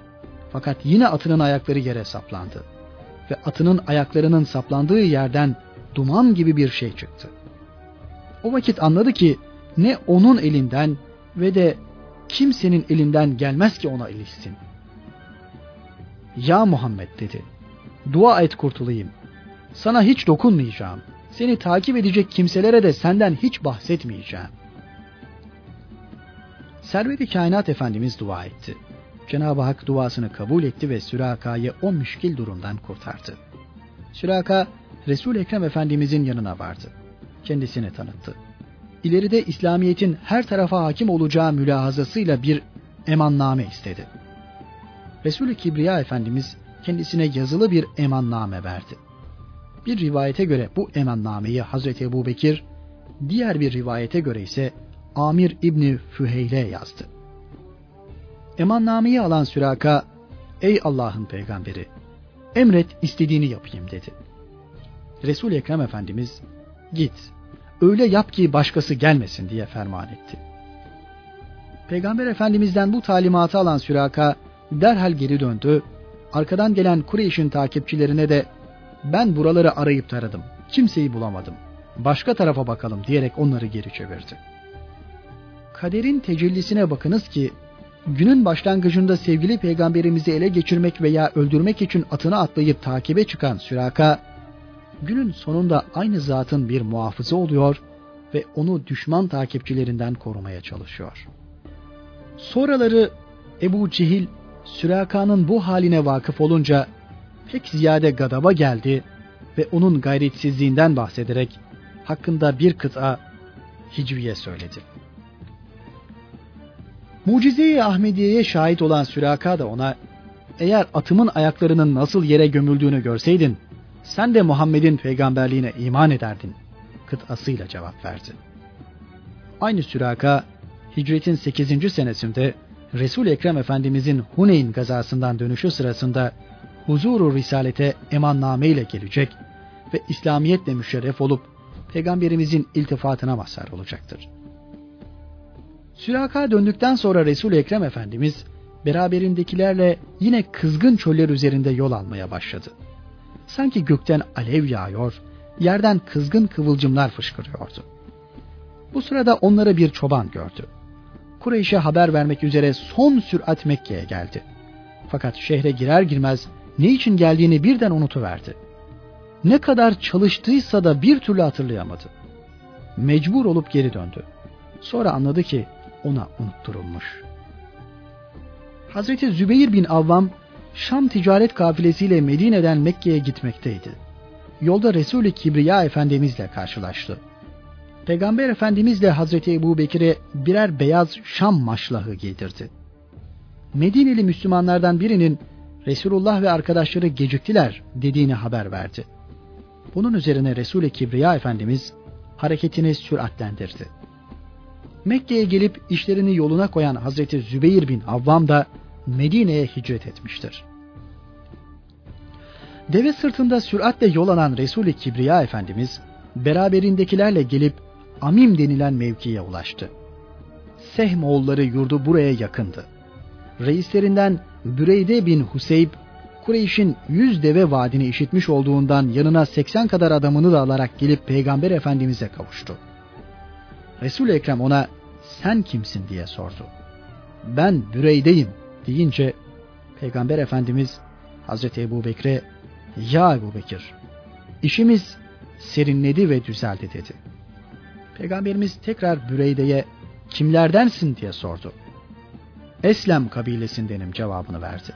Fakat 0.51 0.77
yine 0.83 1.07
atının 1.07 1.39
ayakları 1.39 1.79
yere 1.79 2.03
saplandı. 2.03 2.63
Ve 3.31 3.35
atının 3.45 3.81
ayaklarının 3.87 4.43
saplandığı 4.43 4.99
yerden 4.99 5.55
duman 5.95 6.35
gibi 6.35 6.57
bir 6.57 6.69
şey 6.69 6.95
çıktı. 6.95 7.29
O 8.43 8.53
vakit 8.53 8.83
anladı 8.83 9.13
ki 9.13 9.37
ne 9.77 9.97
onun 10.07 10.37
elinden 10.37 10.97
ve 11.35 11.55
de 11.55 11.75
kimsenin 12.29 12.85
elinden 12.89 13.37
gelmez 13.37 13.77
ki 13.77 13.87
ona 13.87 14.09
ilişsin. 14.09 14.53
Ya 16.37 16.65
Muhammed 16.65 17.09
dedi. 17.19 17.41
Dua 18.13 18.41
et 18.41 18.55
kurtulayım. 18.55 19.09
Sana 19.73 20.01
hiç 20.01 20.27
dokunmayacağım. 20.27 21.01
Seni 21.31 21.59
takip 21.59 21.97
edecek 21.97 22.31
kimselere 22.31 22.83
de 22.83 22.93
senden 22.93 23.35
hiç 23.35 23.63
bahsetmeyeceğim. 23.63 24.47
Servet-i 26.81 27.29
Kainat 27.29 27.69
Efendimiz 27.69 28.19
dua 28.19 28.45
etti. 28.45 28.75
Cenab-ı 29.27 29.61
Hak 29.61 29.85
duasını 29.85 30.31
kabul 30.31 30.63
etti 30.63 30.89
ve 30.89 30.99
Süraka'yı 30.99 31.73
o 31.81 31.91
müşkil 31.91 32.37
durumdan 32.37 32.77
kurtardı. 32.77 33.37
Süraka, 34.13 34.67
Resul 35.07 35.35
Ekrem 35.35 35.63
Efendimizin 35.63 36.23
yanına 36.23 36.59
vardı. 36.59 36.87
Kendisini 37.43 37.93
tanıttı. 37.93 38.35
İleride 39.03 39.43
İslamiyet'in 39.43 40.17
her 40.23 40.47
tarafa 40.47 40.83
hakim 40.83 41.09
olacağı 41.09 41.53
mülahazasıyla 41.53 42.43
bir 42.43 42.61
emanname 43.07 43.65
istedi. 43.65 44.07
Resul-i 45.25 45.55
Kibriya 45.55 45.99
Efendimiz 45.99 46.57
kendisine 46.83 47.29
yazılı 47.33 47.71
bir 47.71 47.85
emanname 47.97 48.63
verdi. 48.63 48.95
Bir 49.85 49.97
rivayete 49.97 50.45
göre 50.45 50.69
bu 50.75 50.89
emannameyi 50.95 51.61
Hazreti 51.61 52.03
Ebu 52.03 52.25
Bekir, 52.25 52.63
diğer 53.29 53.59
bir 53.59 53.71
rivayete 53.71 54.19
göre 54.19 54.41
ise 54.41 54.71
Amir 55.15 55.57
İbni 55.61 55.97
Füheyle 55.97 56.59
yazdı. 56.59 57.03
Emannameyi 58.57 59.21
alan 59.21 59.43
Süraka, 59.43 60.03
''Ey 60.61 60.79
Allah'ın 60.83 61.25
peygamberi, 61.25 61.85
emret 62.55 62.87
istediğini 63.01 63.45
yapayım.'' 63.47 63.91
dedi. 63.91 64.11
Resul-i 65.23 65.55
Ekrem 65.55 65.81
Efendimiz, 65.81 66.41
''Git, 66.93 67.13
öyle 67.81 68.05
yap 68.05 68.33
ki 68.33 68.53
başkası 68.53 68.93
gelmesin.'' 68.93 69.49
diye 69.49 69.65
ferman 69.65 70.07
etti. 70.07 70.37
Peygamber 71.89 72.27
Efendimiz'den 72.27 72.93
bu 72.93 73.01
talimatı 73.01 73.57
alan 73.57 73.77
Süraka, 73.77 74.35
derhal 74.71 75.11
geri 75.11 75.39
döndü, 75.39 75.83
arkadan 76.33 76.73
gelen 76.73 77.01
Kureyş'in 77.01 77.49
takipçilerine 77.49 78.29
de 78.29 78.45
ben 79.03 79.35
buraları 79.35 79.77
arayıp 79.77 80.09
taradım, 80.09 80.43
kimseyi 80.71 81.13
bulamadım, 81.13 81.53
başka 81.97 82.33
tarafa 82.33 82.67
bakalım 82.67 83.01
diyerek 83.07 83.37
onları 83.37 83.65
geri 83.65 83.93
çevirdi. 83.93 84.37
Kaderin 85.73 86.19
tecellisine 86.19 86.89
bakınız 86.89 87.27
ki 87.27 87.51
günün 88.07 88.45
başlangıcında 88.45 89.17
sevgili 89.17 89.57
peygamberimizi 89.57 90.31
ele 90.31 90.47
geçirmek 90.47 91.01
veya 91.01 91.31
öldürmek 91.35 91.81
için 91.81 92.05
atına 92.11 92.39
atlayıp 92.39 92.81
takibe 92.81 93.23
çıkan 93.23 93.57
Süraka, 93.57 94.19
günün 95.01 95.31
sonunda 95.31 95.83
aynı 95.95 96.19
zatın 96.19 96.69
bir 96.69 96.81
muhafızı 96.81 97.35
oluyor 97.35 97.81
ve 98.33 98.43
onu 98.55 98.87
düşman 98.87 99.27
takipçilerinden 99.27 100.13
korumaya 100.13 100.61
çalışıyor. 100.61 101.27
Sonraları 102.37 103.11
Ebu 103.61 103.89
Cehil, 103.89 104.27
Süraka'nın 104.65 105.47
bu 105.47 105.67
haline 105.67 106.05
vakıf 106.05 106.41
olunca 106.41 106.87
pek 107.51 107.67
ziyade 107.67 108.11
gadaba 108.11 108.51
geldi 108.51 109.03
ve 109.57 109.67
onun 109.71 110.01
gayretsizliğinden 110.01 110.95
bahsederek 110.95 111.59
hakkında 112.03 112.59
bir 112.59 112.73
kıta 112.73 113.19
Hicviye 113.97 114.35
söyledi. 114.35 114.79
Mucize-i 117.25 117.83
Ahmediye'ye 117.83 118.43
şahit 118.43 118.81
olan 118.81 119.03
Süraka 119.03 119.59
da 119.59 119.67
ona 119.67 119.95
eğer 120.59 120.85
atımın 120.93 121.29
ayaklarının 121.35 121.95
nasıl 121.95 122.23
yere 122.23 122.47
gömüldüğünü 122.47 123.03
görseydin 123.03 123.57
sen 124.03 124.33
de 124.33 124.41
Muhammed'in 124.41 124.97
peygamberliğine 124.97 125.71
iman 125.79 126.11
ederdin 126.11 126.53
kıtasıyla 127.05 127.67
cevap 127.67 128.05
verdi. 128.05 128.31
Aynı 129.61 129.83
Süraka 129.83 130.43
hicretin 130.97 131.35
8. 131.35 131.93
senesinde 131.93 132.53
Resul 132.93 133.27
Ekrem 133.27 133.57
Efendimizin 133.57 134.23
Huneyn 134.35 134.71
gazasından 134.71 135.39
dönüşü 135.39 135.71
sırasında 135.71 136.31
huzuru 136.85 137.35
risalete 137.35 137.93
emanname 138.11 138.67
ile 138.67 138.83
gelecek 138.83 139.29
ve 139.93 140.01
İslamiyetle 140.09 140.73
müşerref 140.73 141.21
olup 141.21 141.41
peygamberimizin 141.93 142.67
iltifatına 142.75 143.35
mazhar 143.35 143.67
olacaktır. 143.71 144.29
Süraka 145.93 146.51
döndükten 146.51 146.95
sonra 146.95 147.25
Resul 147.25 147.53
Ekrem 147.53 147.83
Efendimiz 147.83 148.45
beraberindekilerle 148.85 149.99
yine 150.19 150.43
kızgın 150.51 150.95
çöller 150.95 151.29
üzerinde 151.29 151.69
yol 151.69 151.91
almaya 151.91 152.31
başladı. 152.31 152.69
Sanki 153.47 153.85
gökten 153.85 154.21
alev 154.35 154.65
yağıyor, 154.65 155.21
yerden 155.59 156.01
kızgın 156.05 156.47
kıvılcımlar 156.47 157.09
fışkırıyordu. 157.09 157.83
Bu 158.93 159.01
sırada 159.01 159.35
onları 159.35 159.77
bir 159.77 159.89
çoban 159.89 160.31
gördü. 160.31 160.65
Kureyş'e 161.39 161.77
haber 161.77 162.13
vermek 162.13 162.43
üzere 162.43 162.73
son 162.73 163.19
sürat 163.19 163.65
Mekke'ye 163.65 164.03
geldi. 164.03 164.43
Fakat 165.09 165.35
şehre 165.35 165.71
girer 165.71 166.01
girmez 166.01 166.47
ne 166.81 166.91
için 166.91 167.17
geldiğini 167.17 167.63
birden 167.63 167.91
unutuverdi. 167.91 168.55
Ne 169.43 169.57
kadar 169.57 169.99
çalıştıysa 169.99 170.83
da 170.83 171.01
bir 171.01 171.19
türlü 171.19 171.41
hatırlayamadı. 171.41 172.03
Mecbur 172.97 173.45
olup 173.45 173.71
geri 173.71 173.93
döndü. 173.93 174.23
Sonra 174.81 175.11
anladı 175.11 175.43
ki 175.43 175.65
ona 176.03 176.27
unutturulmuş. 176.39 177.05
Hazreti 178.89 179.31
Zübeyir 179.31 179.73
bin 179.73 179.83
Avvam 179.83 180.29
Şam 180.73 181.07
ticaret 181.07 181.53
kafilesiyle 181.53 182.21
Medine'den 182.21 182.77
Mekke'ye 182.77 183.17
gitmekteydi. 183.17 183.89
Yolda 184.61 184.93
Resul-i 184.93 185.31
Kibriya 185.31 185.83
Efendimizle 185.83 186.47
karşılaştı. 186.47 187.17
Peygamber 188.05 188.49
Efendimizle 188.49 189.09
Hazreti 189.09 189.53
Ebu 189.53 189.77
Bekir'e 189.77 190.15
birer 190.33 190.79
beyaz 190.79 191.17
Şam 191.23 191.61
maşlahı 191.61 192.13
giydirdi. 192.13 192.69
Medineli 193.73 194.23
Müslümanlardan 194.23 194.99
birinin 194.99 195.39
Resulullah 195.87 196.41
ve 196.41 196.51
arkadaşları 196.51 197.07
geciktiler 197.07 197.81
dediğini 197.95 198.33
haber 198.33 198.71
verdi. 198.71 199.05
Bunun 199.95 200.13
üzerine 200.13 200.55
Resul-i 200.55 200.89
Kibriya 200.89 201.35
Efendimiz 201.35 201.93
hareketini 202.37 202.95
süratlendirdi. 202.95 203.87
Mekke'ye 205.05 205.43
gelip 205.43 205.81
işlerini 205.89 206.35
yoluna 206.35 206.67
koyan 206.71 206.95
Hazreti 206.95 207.41
Zübeyir 207.41 207.87
bin 207.87 208.01
Avvam 208.07 208.47
da 208.47 208.65
Medine'ye 209.07 209.65
hicret 209.65 210.07
etmiştir. 210.07 210.63
Deve 212.93 213.13
sırtında 213.13 213.61
süratle 213.61 214.07
yol 214.07 214.27
alan 214.27 214.57
Resul-i 214.57 214.93
Kibriya 214.93 215.41
Efendimiz 215.41 216.01
beraberindekilerle 216.35 217.43
gelip 217.43 217.73
Amim 218.21 218.57
denilen 218.57 218.93
mevkiye 218.93 219.41
ulaştı. 219.41 219.89
Sehm 220.95 221.23
oğulları 221.23 221.63
yurdu 221.63 222.05
buraya 222.05 222.31
yakındı. 222.31 222.85
Reislerinden 223.59 224.39
Büreyde 224.65 225.25
bin 225.25 225.41
Huseyb, 225.41 225.89
Kureyş'in 226.45 226.95
yüz 227.09 227.43
deve 227.43 227.71
vaadini 227.71 228.07
işitmiş 228.07 228.49
olduğundan 228.49 229.07
yanına 229.07 229.45
80 229.45 229.87
kadar 229.87 230.11
adamını 230.11 230.51
da 230.51 230.59
alarak 230.59 230.99
gelip 230.99 231.27
Peygamber 231.27 231.71
Efendimiz'e 231.71 232.27
kavuştu. 232.27 232.77
resul 234.01 234.29
Ekrem 234.29 234.61
ona 234.61 234.87
sen 235.23 235.61
kimsin 235.61 236.07
diye 236.07 236.27
sordu. 236.27 236.65
Ben 237.47 237.83
Büreyde'yim 237.93 238.49
deyince 238.87 239.33
Peygamber 239.99 240.37
Efendimiz 240.37 240.99
Hazreti 241.47 241.81
Ebu 241.81 242.03
Bekir'e 242.03 242.41
ya 243.11 243.35
Ebu 243.35 243.53
Bekir 243.55 243.93
işimiz 244.63 245.17
serinledi 245.59 246.29
ve 246.29 246.45
düzeldi 246.45 246.89
dedi. 246.93 247.13
Peygamberimiz 248.17 248.75
tekrar 248.75 249.29
Büreyde'ye 249.29 249.85
kimlerdensin 250.29 251.15
diye 251.15 251.33
sordu. 251.33 251.73
Eslem 252.83 253.29
kabilesindenim 253.29 254.11
cevabını 254.11 254.61
verdi. 254.61 254.93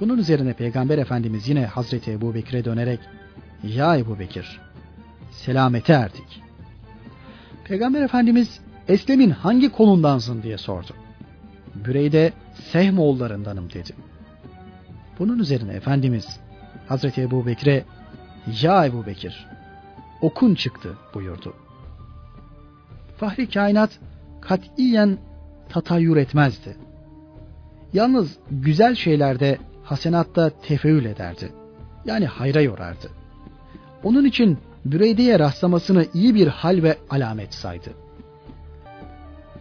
Bunun 0.00 0.18
üzerine 0.18 0.52
Peygamber 0.52 0.98
Efendimiz 0.98 1.48
yine 1.48 1.66
Hazreti 1.66 2.10
Ebu 2.10 2.34
Bekir'e 2.34 2.64
dönerek 2.64 3.00
Ya 3.62 3.96
Ebu 3.96 4.18
Bekir 4.18 4.60
selamete 5.30 5.92
erdik. 5.92 6.42
Peygamber 7.64 8.02
Efendimiz 8.02 8.60
Eslem'in 8.88 9.30
hangi 9.30 9.72
kolundansın 9.72 10.42
diye 10.42 10.58
sordu. 10.58 10.92
Büreyde 11.74 12.32
Sehmoğullarındanım 12.54 13.72
dedi. 13.72 13.92
Bunun 15.18 15.38
üzerine 15.38 15.72
Efendimiz 15.72 16.40
Hazreti 16.88 17.20
Ebu 17.20 17.46
Bekir'e 17.46 17.84
Ya 18.62 18.86
Ebu 18.86 19.06
Bekir 19.06 19.46
okun 20.20 20.54
çıktı 20.54 20.98
buyurdu. 21.14 21.54
Fahri 23.16 23.48
kainat 23.48 23.90
katiyen 24.40 25.18
tatayyür 25.72 26.16
etmezdi. 26.16 26.76
Yalnız 27.92 28.38
güzel 28.50 28.94
şeylerde 28.94 29.58
hasenatta 29.84 30.50
tefeül 30.50 31.04
ederdi. 31.04 31.52
Yani 32.04 32.26
hayra 32.26 32.60
yorardı. 32.60 33.10
Onun 34.04 34.24
için 34.24 34.58
Büreyde'ye 34.84 35.38
rastlamasını 35.38 36.06
iyi 36.14 36.34
bir 36.34 36.46
hal 36.46 36.82
ve 36.82 36.96
alamet 37.10 37.54
saydı. 37.54 37.90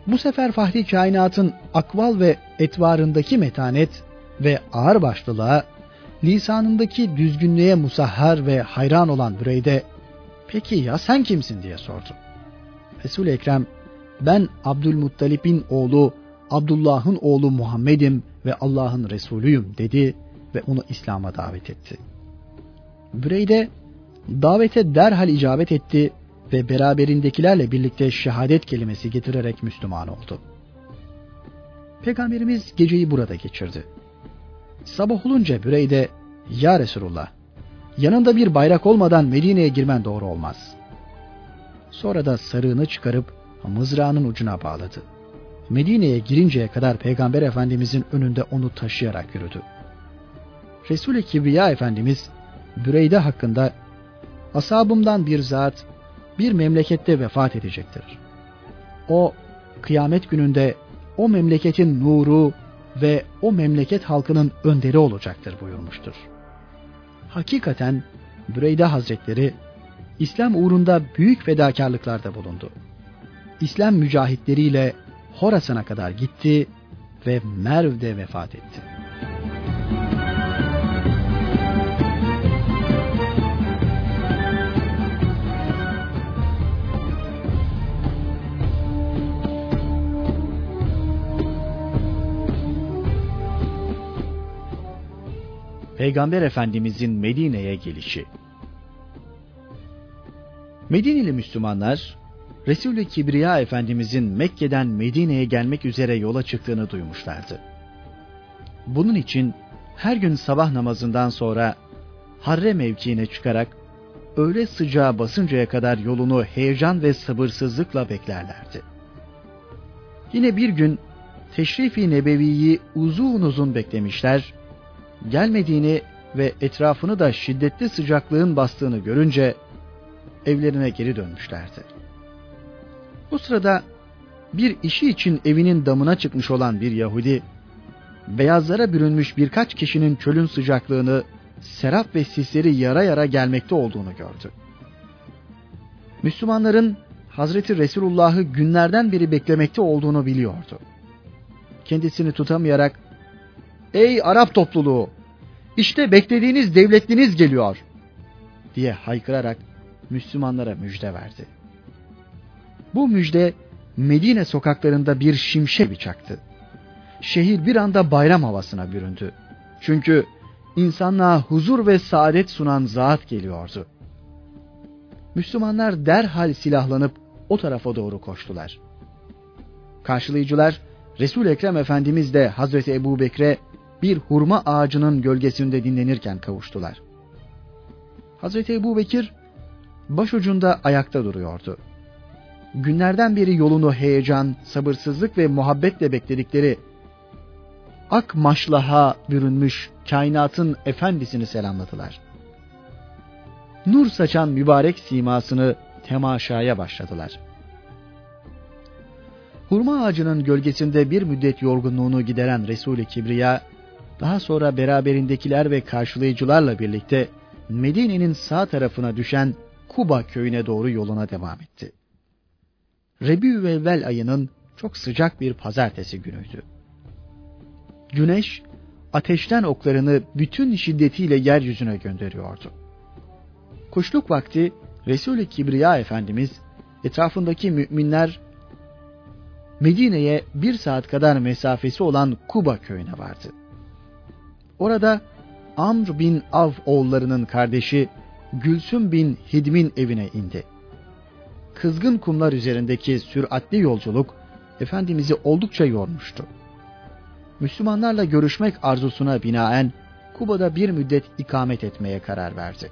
Bu 0.08 0.18
sefer 0.18 0.52
Fahri 0.52 0.86
kainatın 0.86 1.54
akval 1.74 2.20
ve 2.20 2.38
etvarındaki 2.60 3.38
metanet 3.38 4.04
ve 4.42 4.60
ağırbaşlılığa, 4.74 5.64
lisanındaki 6.24 7.18
düzgünlüğe 7.18 7.76
musahhar 7.76 8.46
ve 8.46 8.62
hayran 8.62 9.10
olan 9.10 9.40
Büreyde, 9.40 9.84
peki 10.48 10.76
ya 10.76 10.98
sen 10.98 11.24
kimsin 11.24 11.64
diye 11.64 11.78
sordu. 11.78 12.10
resul 13.04 13.28
Ekrem, 13.28 13.68
ben 14.26 14.50
Abdülmuttalip'in 14.66 15.66
oğlu, 15.70 16.14
Abdullah'ın 16.50 17.20
oğlu 17.22 17.52
Muhammed'im 17.52 18.24
ve 18.46 18.56
Allah'ın 18.56 19.10
Resulüyüm 19.10 19.74
dedi 19.78 20.16
ve 20.56 20.62
onu 20.68 20.84
İslam'a 20.90 21.36
davet 21.36 21.70
etti. 21.70 21.98
Büreyde 23.14 23.70
davete 24.30 24.96
derhal 24.96 25.30
icabet 25.30 25.72
etti 25.72 26.14
ve 26.54 26.70
beraberindekilerle 26.70 27.72
birlikte 27.72 28.12
şehadet 28.12 28.66
kelimesi 28.66 29.10
getirerek 29.10 29.64
Müslüman 29.64 30.08
oldu. 30.08 30.40
Peygamberimiz 32.04 32.76
geceyi 32.76 33.12
burada 33.12 33.36
geçirdi. 33.36 33.84
Sabah 34.86 35.26
olunca 35.26 35.64
Büreyde, 35.64 36.10
Ya 36.62 36.80
Resulullah, 36.80 37.28
yanında 37.98 38.36
bir 38.36 38.56
bayrak 38.56 38.86
olmadan 38.86 39.26
Medine'ye 39.26 39.68
girmen 39.68 40.04
doğru 40.04 40.26
olmaz. 40.26 40.76
Sonra 41.92 42.26
da 42.26 42.38
sarığını 42.38 42.86
çıkarıp 42.86 43.41
mızrağının 43.68 44.30
ucuna 44.30 44.62
bağladı. 44.62 45.02
Medine'ye 45.70 46.20
girinceye 46.20 46.68
kadar 46.68 46.98
Peygamber 46.98 47.42
Efendimizin 47.42 48.06
önünde 48.12 48.44
onu 48.44 48.70
taşıyarak 48.76 49.36
yürüdü. 49.36 49.62
Resul-i 50.90 51.24
Kibriya 51.26 51.72
Efendimiz 51.72 52.30
Büreyde 52.86 53.18
hakkında 53.18 53.74
asabımdan 54.54 55.26
bir 55.26 55.40
zat 55.40 55.86
bir 56.40 56.52
memlekette 56.52 57.20
vefat 57.20 57.56
edecektir. 57.56 58.04
O 59.10 59.34
kıyamet 59.82 60.30
gününde 60.30 60.76
o 61.18 61.30
memleketin 61.30 62.02
nuru 62.04 62.54
ve 63.02 63.24
o 63.42 63.52
memleket 63.52 64.04
halkının 64.04 64.52
önderi 64.64 64.98
olacaktır 64.98 65.56
buyurmuştur. 65.62 66.14
Hakikaten 67.30 68.04
Büreyde 68.50 68.86
Hazretleri 68.86 69.54
İslam 70.20 70.56
uğrunda 70.56 71.02
büyük 71.18 71.44
fedakarlıklarda 71.44 72.36
bulundu. 72.36 72.70
İslam 73.62 73.96
mücahitleriyle 73.96 74.94
Horasan'a 75.34 75.84
kadar 75.84 76.12
gitti 76.12 76.68
ve 77.28 77.42
Merv'de 77.58 78.18
vefat 78.18 78.56
etti. 78.56 78.82
Peygamber 95.98 96.42
Efendimizin 96.42 97.12
Medine'ye 97.12 97.76
gelişi. 97.76 98.26
Medineli 100.90 101.32
Müslümanlar 101.32 102.21
Resulü 102.68 103.06
Kibriya 103.06 103.60
Efendimizin 103.60 104.24
Mekke'den 104.24 104.88
Medine'ye 104.88 105.46
gelmek 105.46 105.86
üzere 105.86 106.16
yola 106.16 106.44
çıktığını 106.44 106.90
duymuşlardı. 106.90 107.60
Bunun 108.88 109.16
için 109.16 109.54
her 109.96 110.16
gün 110.16 110.36
sabah 110.36 110.72
namazından 110.72 111.30
sonra 111.30 111.76
Harre 112.42 112.74
mevkiine 112.74 113.26
çıkarak 113.26 113.68
öğle 114.38 114.68
sıcağı 114.68 115.20
basıncaya 115.20 115.70
kadar 115.70 115.98
yolunu 115.98 116.44
heyecan 116.44 117.02
ve 117.02 117.14
sabırsızlıkla 117.14 118.10
beklerlerdi. 118.10 118.82
Yine 120.34 120.58
bir 120.58 120.70
gün 120.70 121.00
Teşrif-i 121.56 122.10
Nebevi'yi 122.10 122.80
uzun 122.96 123.42
uzun 123.42 123.76
beklemişler 123.76 124.54
gelmediğini 125.30 126.02
ve 126.36 126.54
etrafını 126.62 127.20
da 127.20 127.32
şiddetli 127.32 127.90
sıcaklığın 127.90 128.56
bastığını 128.56 128.98
görünce 128.98 129.56
evlerine 130.46 130.90
geri 130.90 131.16
dönmüşlerdi. 131.16 132.01
Bu 133.32 133.40
sırada 133.40 133.84
bir 134.54 134.78
işi 134.84 135.10
için 135.10 135.42
evinin 135.46 135.86
damına 135.86 136.16
çıkmış 136.16 136.52
olan 136.52 136.82
bir 136.82 136.92
Yahudi, 136.92 137.44
beyazlara 138.28 138.94
bürünmüş 138.94 139.38
birkaç 139.38 139.74
kişinin 139.74 140.16
çölün 140.16 140.46
sıcaklığını, 140.46 141.24
serap 141.62 142.16
ve 142.16 142.24
sisleri 142.24 142.76
yara 142.76 143.04
yara 143.04 143.26
gelmekte 143.26 143.76
olduğunu 143.76 144.10
gördü. 144.18 144.52
Müslümanların 146.24 146.98
Hazreti 147.30 147.78
Resulullah'ı 147.78 148.42
günlerden 148.42 149.12
beri 149.12 149.32
beklemekte 149.32 149.82
olduğunu 149.82 150.26
biliyordu. 150.26 150.80
Kendisini 151.86 152.32
tutamayarak 152.32 153.00
Ey 153.94 154.22
Arap 154.24 154.54
topluluğu! 154.54 155.10
İşte 155.78 156.12
beklediğiniz 156.12 156.76
devletliniz 156.76 157.36
geliyor! 157.36 157.78
diye 158.76 158.92
haykırarak 158.92 159.58
Müslümanlara 160.10 160.76
müjde 160.76 161.14
verdi. 161.14 161.61
Bu 162.96 163.08
müjde 163.08 163.54
Medine 163.98 164.46
sokaklarında 164.46 165.20
bir 165.20 165.34
şimşek 165.34 166.00
çaktı. 166.00 166.40
Şehir 167.22 167.66
bir 167.66 167.76
anda 167.76 168.12
bayram 168.12 168.44
havasına 168.44 168.92
büründü. 168.92 169.32
Çünkü 169.82 170.26
insanlığa 170.76 171.42
huzur 171.42 171.88
ve 171.88 172.00
saadet 172.00 172.50
sunan 172.50 172.86
zat 172.86 173.28
geliyordu. 173.28 173.86
Müslümanlar 175.36 176.06
derhal 176.06 176.54
silahlanıp 176.54 177.12
o 177.50 177.58
tarafa 177.58 177.96
doğru 177.96 178.22
koştular. 178.22 178.80
Karşılayıcılar 180.04 180.82
Resul 181.20 181.46
Ekrem 181.46 181.78
Efendimiz 181.78 182.34
de 182.34 182.48
Hazreti 182.48 182.94
Ebu 182.94 183.20
Bekre 183.20 183.58
bir 184.02 184.18
hurma 184.18 184.64
ağacının 184.66 185.22
gölgesinde 185.22 185.84
dinlenirken 185.84 186.38
kavuştular. 186.38 187.02
Hazreti 188.38 188.74
Ebu 188.74 188.98
Bekir 188.98 189.34
başucunda 190.10 190.80
ayakta 190.84 191.24
duruyordu. 191.24 191.78
Günlerden 192.76 193.36
beri 193.36 193.56
yolunu 193.56 193.94
heyecan, 193.94 194.56
sabırsızlık 194.64 195.38
ve 195.38 195.48
muhabbetle 195.48 196.12
bekledikleri 196.12 196.78
ak 198.12 198.36
maşlaha 198.36 199.16
bürünmüş 199.30 199.90
kainatın 200.10 200.76
efendisini 200.86 201.46
selamladılar. 201.46 202.20
Nur 203.86 204.08
saçan 204.08 204.50
mübarek 204.50 205.00
simasını 205.00 205.76
temaşaya 206.04 206.78
başladılar. 206.78 207.40
Hurma 209.70 210.04
ağacının 210.04 210.44
gölgesinde 210.44 211.12
bir 211.12 211.24
müddet 211.24 211.62
yorgunluğunu 211.62 212.22
gideren 212.22 212.68
Resul-i 212.68 213.06
Kibriya, 213.06 213.62
daha 214.20 214.40
sonra 214.40 214.78
beraberindekiler 214.78 215.72
ve 215.72 215.82
karşılayıcılarla 215.82 216.80
birlikte 216.80 217.28
Medine'nin 217.70 218.34
sağ 218.34 218.66
tarafına 218.66 219.16
düşen 219.18 219.56
Kuba 219.88 220.24
köyüne 220.24 220.66
doğru 220.66 220.90
yoluna 220.90 221.30
devam 221.30 221.62
etti. 221.62 221.92
Rebiüvevvel 223.22 224.08
ayının 224.08 224.50
çok 224.78 224.98
sıcak 224.98 225.42
bir 225.42 225.54
pazartesi 225.54 226.22
günüydü. 226.22 226.62
Güneş 228.14 228.62
ateşten 229.14 229.64
oklarını 229.64 230.22
bütün 230.36 230.76
şiddetiyle 230.76 231.36
yeryüzüne 231.36 231.98
gönderiyordu. 231.98 232.72
Kuşluk 233.92 234.32
vakti 234.32 234.74
Resul-i 235.08 235.50
Kibriya 235.50 235.98
Efendimiz 235.98 236.52
etrafındaki 237.04 237.72
müminler 237.72 238.40
Medine'ye 239.80 240.44
bir 240.56 240.74
saat 240.74 241.08
kadar 241.08 241.38
mesafesi 241.38 242.04
olan 242.04 242.38
Kuba 242.48 242.78
köyüne 242.78 243.12
vardı. 243.12 243.48
Orada 244.80 245.22
Amr 245.78 246.20
bin 246.20 246.44
Av 246.52 246.72
oğullarının 246.86 247.46
kardeşi 247.46 248.10
Gülsüm 248.54 249.12
bin 249.12 249.38
Hidm'in 249.54 249.94
evine 249.98 250.28
indi. 250.28 250.64
Kızgın 251.82 252.18
kumlar 252.18 252.54
üzerindeki 252.54 253.20
süratli 253.20 253.80
yolculuk 253.80 254.36
Efendimiz'i 254.80 255.36
oldukça 255.44 255.86
yormuştu. 255.86 256.46
Müslümanlarla 257.60 258.24
görüşmek 258.24 258.76
arzusuna 258.84 259.44
binaen 259.44 259.94
Kuba'da 260.38 260.76
bir 260.76 260.90
müddet 260.90 261.24
ikamet 261.38 261.84
etmeye 261.84 262.20
karar 262.20 262.56
verdi. 262.56 262.92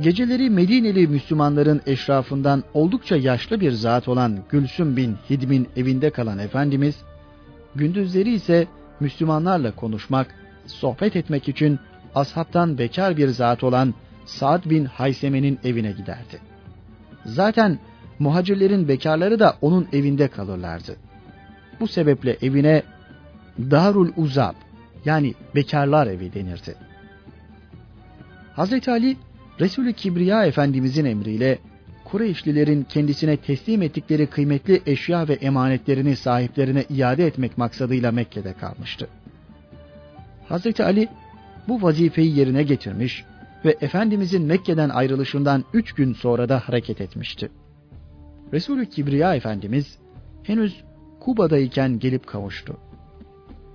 Geceleri 0.00 0.50
Medineli 0.50 1.08
Müslümanların 1.08 1.80
eşrafından 1.86 2.64
oldukça 2.74 3.16
yaşlı 3.16 3.60
bir 3.60 3.72
zat 3.72 4.08
olan 4.08 4.38
Gülsüm 4.50 4.96
bin 4.96 5.16
Hidm'in 5.30 5.68
evinde 5.76 6.10
kalan 6.10 6.38
Efendimiz, 6.38 6.96
gündüzleri 7.74 8.34
ise 8.34 8.66
Müslümanlarla 9.00 9.74
konuşmak, 9.74 10.34
sohbet 10.66 11.16
etmek 11.16 11.48
için 11.48 11.78
ashabtan 12.14 12.78
bekar 12.78 13.16
bir 13.16 13.28
zat 13.28 13.64
olan 13.64 13.94
Sa'd 14.24 14.70
bin 14.70 14.84
Hayseme'nin 14.84 15.58
evine 15.64 15.92
giderdi. 15.92 16.55
Zaten 17.26 17.78
muhacirlerin 18.18 18.88
bekarları 18.88 19.38
da 19.38 19.56
onun 19.60 19.88
evinde 19.92 20.28
kalırlardı. 20.28 20.96
Bu 21.80 21.88
sebeple 21.88 22.36
evine 22.42 22.82
Darul 23.58 24.12
Uzab 24.16 24.54
yani 25.04 25.34
bekarlar 25.54 26.06
evi 26.06 26.34
denirdi. 26.34 26.74
Hazreti 28.52 28.90
Ali 28.90 29.16
Resulü 29.60 29.92
Kibriya 29.92 30.46
Efendimizin 30.46 31.04
emriyle 31.04 31.58
Kureyşlilerin 32.04 32.82
kendisine 32.82 33.36
teslim 33.36 33.82
ettikleri 33.82 34.26
kıymetli 34.26 34.82
eşya 34.86 35.28
ve 35.28 35.32
emanetlerini 35.32 36.16
sahiplerine 36.16 36.84
iade 36.90 37.26
etmek 37.26 37.58
maksadıyla 37.58 38.12
Mekke'de 38.12 38.52
kalmıştı. 38.52 39.08
Hazreti 40.48 40.84
Ali 40.84 41.08
bu 41.68 41.82
vazifeyi 41.82 42.38
yerine 42.38 42.62
getirmiş 42.62 43.24
ve 43.64 43.76
Efendimizin 43.80 44.42
Mekke'den 44.42 44.88
ayrılışından 44.88 45.64
üç 45.72 45.92
gün 45.92 46.12
sonra 46.12 46.48
da 46.48 46.58
hareket 46.58 47.00
etmişti. 47.00 47.50
Resulü 48.52 48.86
Kibriya 48.86 49.34
Efendimiz 49.34 49.98
henüz 50.42 50.84
Kuba'dayken 51.20 51.98
gelip 51.98 52.26
kavuştu. 52.26 52.76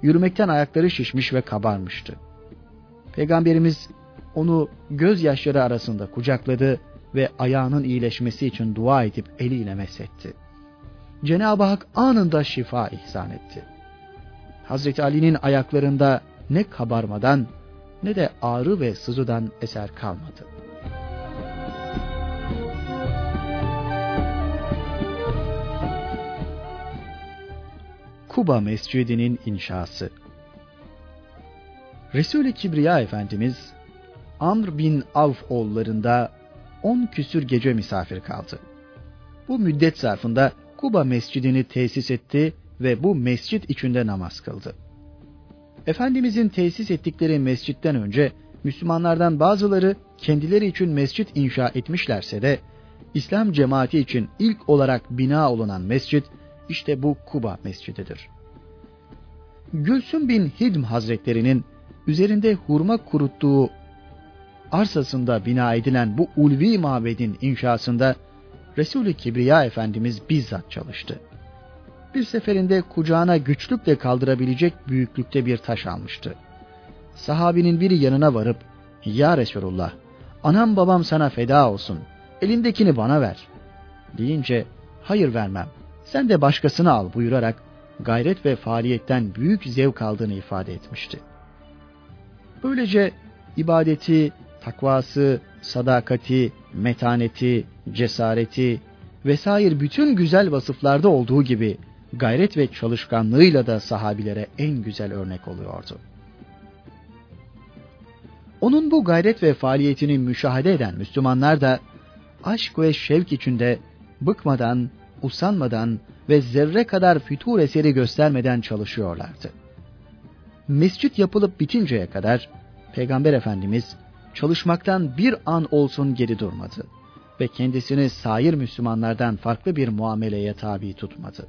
Yürümekten 0.01 0.47
ayakları 0.47 0.89
şişmiş 0.89 1.33
ve 1.33 1.41
kabarmıştı. 1.41 2.15
Peygamberimiz 3.13 3.89
onu 4.35 4.69
gözyaşları 4.89 5.63
arasında 5.63 6.11
kucakladı 6.11 6.79
ve 7.15 7.29
ayağının 7.39 7.83
iyileşmesi 7.83 8.47
için 8.47 8.75
dua 8.75 9.03
edip 9.03 9.25
eliyle 9.39 9.75
mesetti. 9.75 10.33
Cenab-ı 11.25 11.63
Hak 11.63 11.87
anında 11.95 12.43
şifa 12.43 12.87
ihsan 12.87 13.31
etti. 13.31 13.63
Hazreti 14.65 15.03
Ali'nin 15.03 15.37
ayaklarında 15.41 16.21
ne 16.49 16.63
kabarmadan 16.63 17.47
ne 18.03 18.15
de 18.15 18.29
ağrı 18.41 18.79
ve 18.79 18.95
sızıdan 18.95 19.51
eser 19.61 19.95
kalmadı. 19.95 20.45
Kuba 28.27 28.59
Mescidi'nin 28.59 29.39
inşası 29.45 30.09
Resul-i 32.13 32.53
Kibriya 32.53 32.99
Efendimiz 32.99 33.73
Amr 34.39 34.77
bin 34.77 35.03
Avf 35.15 35.51
oğullarında 35.51 36.31
on 36.83 37.05
küsür 37.05 37.43
gece 37.43 37.73
misafir 37.73 38.19
kaldı. 38.19 38.59
Bu 39.47 39.59
müddet 39.59 39.97
zarfında 39.97 40.51
Kuba 40.77 41.03
Mescidini 41.03 41.63
tesis 41.63 42.11
etti 42.11 42.53
ve 42.81 43.03
bu 43.03 43.15
mescit 43.15 43.69
içinde 43.69 44.07
namaz 44.07 44.41
kıldı. 44.41 44.75
Efendimizin 45.87 46.49
tesis 46.49 46.91
ettikleri 46.91 47.39
mescitten 47.39 47.95
önce 47.95 48.31
Müslümanlardan 48.63 49.39
bazıları 49.39 49.95
kendileri 50.17 50.65
için 50.65 50.89
mescit 50.89 51.27
inşa 51.35 51.71
etmişlerse 51.75 52.41
de 52.41 52.59
İslam 53.13 53.51
cemaati 53.51 53.99
için 53.99 54.29
ilk 54.39 54.69
olarak 54.69 55.01
bina 55.09 55.51
olunan 55.51 55.81
mescit 55.81 56.23
işte 56.69 57.03
bu 57.03 57.17
Kuba 57.25 57.57
Mescididir. 57.63 58.29
Gülsüm 59.73 60.29
bin 60.29 60.47
Hidm 60.47 60.83
Hazretlerinin 60.83 61.65
üzerinde 62.07 62.53
hurma 62.53 62.97
kuruttuğu 62.97 63.69
arsasında 64.71 65.45
bina 65.45 65.73
edilen 65.73 66.17
bu 66.17 66.27
ulvi 66.37 66.77
mabedin 66.77 67.37
inşasında 67.41 68.15
Resul-i 68.77 69.13
Kibriya 69.13 69.65
Efendimiz 69.65 70.21
bizzat 70.29 70.71
çalıştı. 70.71 71.19
Bir 72.15 72.23
seferinde 72.23 72.81
kucağına 72.81 73.37
güçlükle 73.37 73.97
kaldırabilecek 73.97 74.73
büyüklükte 74.87 75.45
bir 75.45 75.57
taş 75.57 75.87
almıştı. 75.87 76.35
Sahabinin 77.15 77.79
biri 77.79 77.97
yanına 77.97 78.33
varıp, 78.33 78.57
''Ya 79.05 79.37
Resulullah, 79.37 79.91
anam 80.43 80.75
babam 80.75 81.03
sana 81.03 81.29
feda 81.29 81.71
olsun, 81.71 81.99
elindekini 82.41 82.97
bana 82.97 83.21
ver.'' 83.21 83.47
deyince, 84.17 84.65
''Hayır 85.03 85.33
vermem, 85.33 85.67
sen 86.03 86.29
de 86.29 86.41
başkasını 86.41 86.91
al.'' 86.91 87.13
buyurarak 87.13 87.63
gayret 87.99 88.45
ve 88.45 88.55
faaliyetten 88.55 89.35
büyük 89.35 89.63
zevk 89.63 90.01
aldığını 90.01 90.33
ifade 90.33 90.73
etmişti. 90.73 91.19
Böylece 92.63 93.11
ibadeti, 93.57 94.31
takvası, 94.61 95.41
sadakati, 95.61 96.51
metaneti, 96.73 97.65
cesareti 97.91 98.81
vesaire 99.25 99.79
bütün 99.79 100.15
güzel 100.15 100.51
vasıflarda 100.51 101.09
olduğu 101.09 101.43
gibi 101.43 101.77
gayret 102.13 102.57
ve 102.57 102.67
çalışkanlığıyla 102.67 103.67
da 103.67 103.79
sahabilere 103.79 104.47
en 104.57 104.81
güzel 104.81 105.13
örnek 105.13 105.47
oluyordu. 105.47 105.97
Onun 108.61 108.91
bu 108.91 109.03
gayret 109.03 109.43
ve 109.43 109.53
faaliyetini 109.53 110.17
müşahede 110.17 110.73
eden 110.73 110.95
Müslümanlar 110.95 111.61
da 111.61 111.79
aşk 112.43 112.79
ve 112.79 112.93
şevk 112.93 113.31
içinde 113.31 113.79
bıkmadan, 114.21 114.89
usanmadan 115.21 115.99
ve 116.29 116.41
zerre 116.41 116.83
kadar 116.83 117.19
fütur 117.19 117.59
eseri 117.59 117.93
göstermeden 117.93 118.61
çalışıyorlardı. 118.61 119.49
Mescit 120.67 121.19
yapılıp 121.19 121.59
bitinceye 121.59 122.09
kadar 122.09 122.49
Peygamber 122.93 123.33
Efendimiz 123.33 123.95
çalışmaktan 124.33 125.17
bir 125.17 125.35
an 125.45 125.67
olsun 125.71 126.15
geri 126.15 126.39
durmadı 126.39 126.83
ve 127.39 127.47
kendisini 127.47 128.09
sair 128.09 128.53
Müslümanlardan 128.53 129.35
farklı 129.35 129.75
bir 129.75 129.87
muameleye 129.87 130.53
tabi 130.53 130.93
tutmadı. 130.93 131.47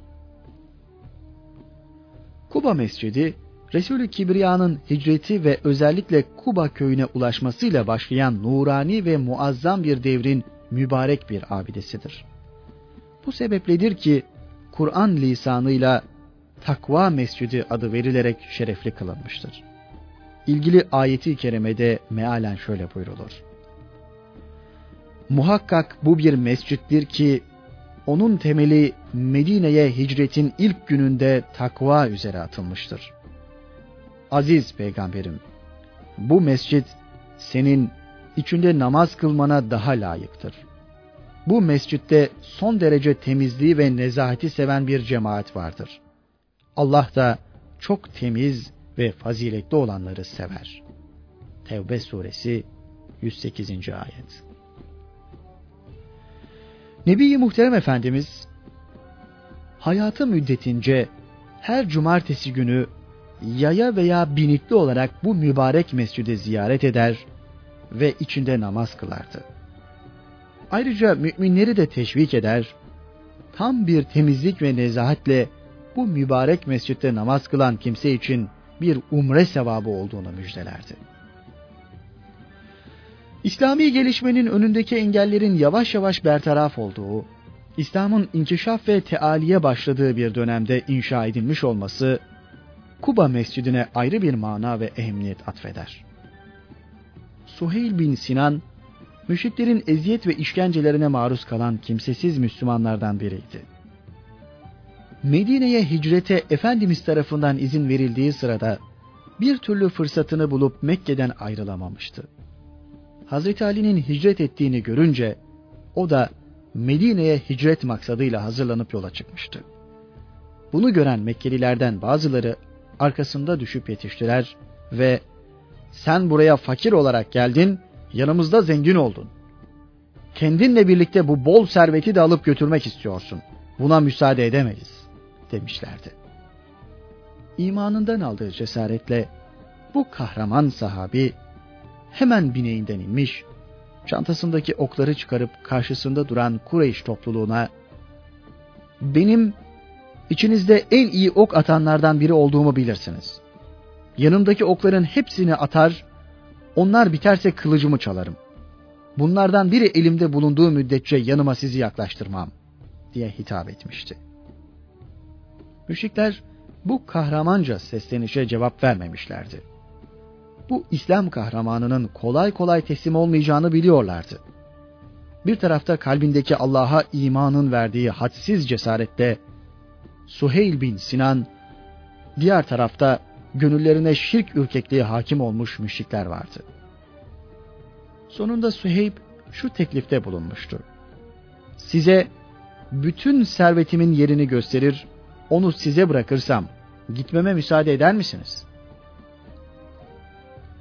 Kuba 2.53 2.73
Mescidi, 2.73 3.33
Resulü 3.73 4.07
Kibriya'nın 4.07 4.79
hicreti 4.89 5.43
ve 5.43 5.57
özellikle 5.63 6.23
Kuba 6.37 6.69
köyüne 6.69 7.05
ulaşmasıyla 7.05 7.87
başlayan 7.87 8.43
nurani 8.43 9.05
ve 9.05 9.17
muazzam 9.17 9.83
bir 9.83 10.03
devrin 10.03 10.43
mübarek 10.71 11.29
bir 11.29 11.43
abidesidir. 11.49 12.25
Bu 13.25 13.31
sebepledir 13.31 13.97
ki 13.97 14.23
Kur'an 14.71 15.15
lisanıyla 15.15 16.01
Takva 16.61 17.09
Mescidi 17.09 17.65
adı 17.69 17.93
verilerek 17.93 18.37
şerefli 18.49 18.91
kılınmıştır. 18.91 19.63
İlgili 20.47 20.87
ayeti 20.91 21.35
kerimede 21.35 21.99
mealen 22.09 22.55
şöyle 22.55 22.87
buyrulur. 22.95 23.43
Muhakkak 25.29 25.97
bu 26.03 26.17
bir 26.17 26.33
mescittir 26.33 27.05
ki 27.05 27.43
onun 28.07 28.37
temeli 28.37 28.93
Medine'ye 29.13 29.91
hicretin 29.91 30.53
ilk 30.57 30.87
gününde 30.87 31.43
takva 31.53 32.07
üzere 32.07 32.39
atılmıştır. 32.39 33.11
Aziz 34.31 34.75
peygamberim, 34.75 35.39
bu 36.17 36.41
mescit 36.41 36.85
senin 37.37 37.89
içinde 38.37 38.79
namaz 38.79 39.15
kılmana 39.15 39.71
daha 39.71 39.91
layıktır. 39.91 40.53
Bu 41.47 41.61
mescitte 41.61 42.29
son 42.41 42.79
derece 42.79 43.13
temizliği 43.13 43.77
ve 43.77 43.95
nezaheti 43.95 44.49
seven 44.49 44.87
bir 44.87 45.01
cemaat 45.01 45.55
vardır. 45.55 46.01
Allah 46.75 47.09
da 47.15 47.37
çok 47.79 48.13
temiz 48.13 48.71
ve 48.97 49.11
faziletli 49.11 49.77
olanları 49.77 50.25
sever. 50.25 50.83
Tevbe 51.65 51.99
suresi 51.99 52.63
108. 53.21 53.69
ayet. 53.89 54.43
Nebi 57.07 57.37
Muhterem 57.37 57.73
Efendimiz 57.73 58.47
hayatı 59.79 60.27
müddetince 60.27 61.07
her 61.61 61.89
cumartesi 61.89 62.53
günü 62.53 62.87
yaya 63.57 63.95
veya 63.95 64.35
binikli 64.35 64.75
olarak 64.75 65.23
bu 65.23 65.35
mübarek 65.35 65.93
mescidi 65.93 66.37
ziyaret 66.37 66.83
eder 66.83 67.17
ve 67.91 68.13
içinde 68.19 68.59
namaz 68.59 68.97
kılardı. 68.97 69.43
Ayrıca 70.71 71.15
müminleri 71.15 71.77
de 71.77 71.85
teşvik 71.85 72.33
eder, 72.33 72.73
tam 73.55 73.87
bir 73.87 74.03
temizlik 74.03 74.61
ve 74.61 74.75
nezahatle 74.75 75.49
bu 75.95 76.07
mübarek 76.07 76.67
mescitte 76.67 77.15
namaz 77.15 77.47
kılan 77.47 77.77
kimse 77.77 78.11
için 78.11 78.47
bir 78.81 78.99
umre 79.11 79.45
sevabı 79.45 79.89
olduğunu 79.89 80.31
müjdelerdi. 80.31 80.95
İslami 83.43 83.91
gelişmenin 83.91 84.45
önündeki 84.45 84.95
engellerin 84.95 85.55
yavaş 85.55 85.95
yavaş 85.95 86.25
bertaraf 86.25 86.79
olduğu, 86.79 87.25
İslam'ın 87.77 88.29
inkişaf 88.33 88.87
ve 88.87 89.01
tealiye 89.01 89.63
başladığı 89.63 90.17
bir 90.17 90.35
dönemde 90.35 90.81
inşa 90.87 91.25
edilmiş 91.25 91.63
olması, 91.63 92.19
Kuba 93.01 93.27
Mescidine 93.27 93.87
ayrı 93.95 94.21
bir 94.21 94.33
mana 94.33 94.79
ve 94.79 94.91
ehemmiyet 94.97 95.47
atfeder. 95.47 96.05
Suheyl 97.45 97.99
bin 97.99 98.15
Sinan, 98.15 98.61
müşriklerin 99.27 99.83
eziyet 99.87 100.27
ve 100.27 100.33
işkencelerine 100.33 101.07
maruz 101.07 101.45
kalan 101.45 101.77
kimsesiz 101.77 102.37
Müslümanlardan 102.37 103.19
biriydi. 103.19 103.65
Medine'ye 105.23 105.83
hicrete 105.83 106.43
Efendimiz 106.49 107.05
tarafından 107.05 107.57
izin 107.57 107.89
verildiği 107.89 108.33
sırada 108.33 108.79
bir 109.41 109.57
türlü 109.57 109.89
fırsatını 109.89 110.51
bulup 110.51 110.83
Mekke'den 110.83 111.31
ayrılamamıştı. 111.39 112.23
Hazreti 113.33 113.65
Ali'nin 113.65 113.97
hicret 113.97 114.41
ettiğini 114.41 114.83
görünce 114.83 115.35
o 115.95 116.09
da 116.09 116.29
Medine'ye 116.73 117.37
hicret 117.37 117.83
maksadıyla 117.83 118.43
hazırlanıp 118.43 118.93
yola 118.93 119.09
çıkmıştı. 119.09 119.63
Bunu 120.73 120.93
gören 120.93 121.19
Mekkelilerden 121.19 122.01
bazıları 122.01 122.55
arkasında 122.99 123.59
düşüp 123.59 123.89
yetiştiler 123.89 124.55
ve 124.91 125.19
sen 125.91 126.29
buraya 126.29 126.57
fakir 126.57 126.91
olarak 126.91 127.31
geldin, 127.31 127.79
yanımızda 128.13 128.61
zengin 128.61 128.95
oldun. 128.95 129.29
Kendinle 130.35 130.87
birlikte 130.87 131.27
bu 131.27 131.45
bol 131.45 131.65
serveti 131.65 132.15
de 132.15 132.21
alıp 132.21 132.45
götürmek 132.45 132.87
istiyorsun. 132.87 133.41
Buna 133.79 133.99
müsaade 133.99 134.45
edemeyiz 134.45 135.07
demişlerdi. 135.51 136.11
İmanından 137.57 138.21
aldığı 138.21 138.51
cesaretle 138.51 139.29
bu 139.93 140.05
kahraman 140.11 140.69
sahabi 140.69 141.33
hemen 142.13 142.55
bineğinden 142.55 142.99
inmiş, 142.99 143.43
çantasındaki 144.05 144.75
okları 144.75 145.13
çıkarıp 145.13 145.49
karşısında 145.63 146.27
duran 146.27 146.59
Kureyş 146.65 147.01
topluluğuna 147.01 147.69
benim 149.01 149.53
içinizde 150.29 150.83
en 150.91 151.07
iyi 151.07 151.31
ok 151.31 151.57
atanlardan 151.57 152.19
biri 152.19 152.33
olduğumu 152.33 152.75
bilirsiniz. 152.75 153.39
yanımdaki 154.17 154.65
okların 154.65 155.03
hepsini 155.03 155.55
atar, 155.55 156.05
onlar 156.75 157.13
biterse 157.13 157.51
kılıcımı 157.51 157.97
çalarım. 157.97 158.35
Bunlardan 159.17 159.71
biri 159.71 159.85
elimde 159.85 160.33
bulunduğu 160.33 160.71
müddetçe 160.71 161.17
yanıma 161.17 161.55
sizi 161.55 161.79
yaklaştırmam 161.79 162.51
diye 163.13 163.29
hitap 163.29 163.69
etmişti. 163.69 164.17
Müşrikler 165.87 166.43
bu 166.85 167.05
kahramanca 167.05 167.79
seslenişe 167.79 168.47
cevap 168.47 168.83
vermemişlerdi. 168.83 169.61
Bu 170.69 170.83
İslam 170.91 171.29
kahramanının 171.29 172.09
kolay 172.13 172.51
kolay 172.51 172.81
teslim 172.81 173.15
olmayacağını 173.15 173.71
biliyorlardı. 173.71 174.39
Bir 175.45 175.55
tarafta 175.55 175.97
kalbindeki 175.97 176.55
Allah'a 176.55 177.03
imanın 177.13 177.71
verdiği 177.71 178.09
hadsiz 178.09 178.69
cesarette 178.69 179.37
Suheyl 180.27 180.81
bin 180.81 180.97
Sinan, 180.97 181.45
diğer 182.39 182.67
tarafta 182.67 183.19
gönüllerine 183.55 184.15
şirk 184.15 184.55
ürkekliği 184.55 185.03
hakim 185.03 185.41
olmuş 185.41 185.79
müşrikler 185.79 186.25
vardı. 186.25 186.63
Sonunda 188.29 188.71
Süheyb 188.71 189.13
şu 189.51 189.69
teklifte 189.69 190.23
bulunmuştu. 190.23 190.79
Size 191.77 192.27
bütün 192.91 193.43
servetimin 193.43 194.13
yerini 194.13 194.47
gösterir, 194.47 195.07
onu 195.49 195.71
size 195.71 196.09
bırakırsam 196.09 196.65
gitmeme 197.13 197.53
müsaade 197.53 197.93
eder 197.93 198.13
misiniz? 198.13 198.65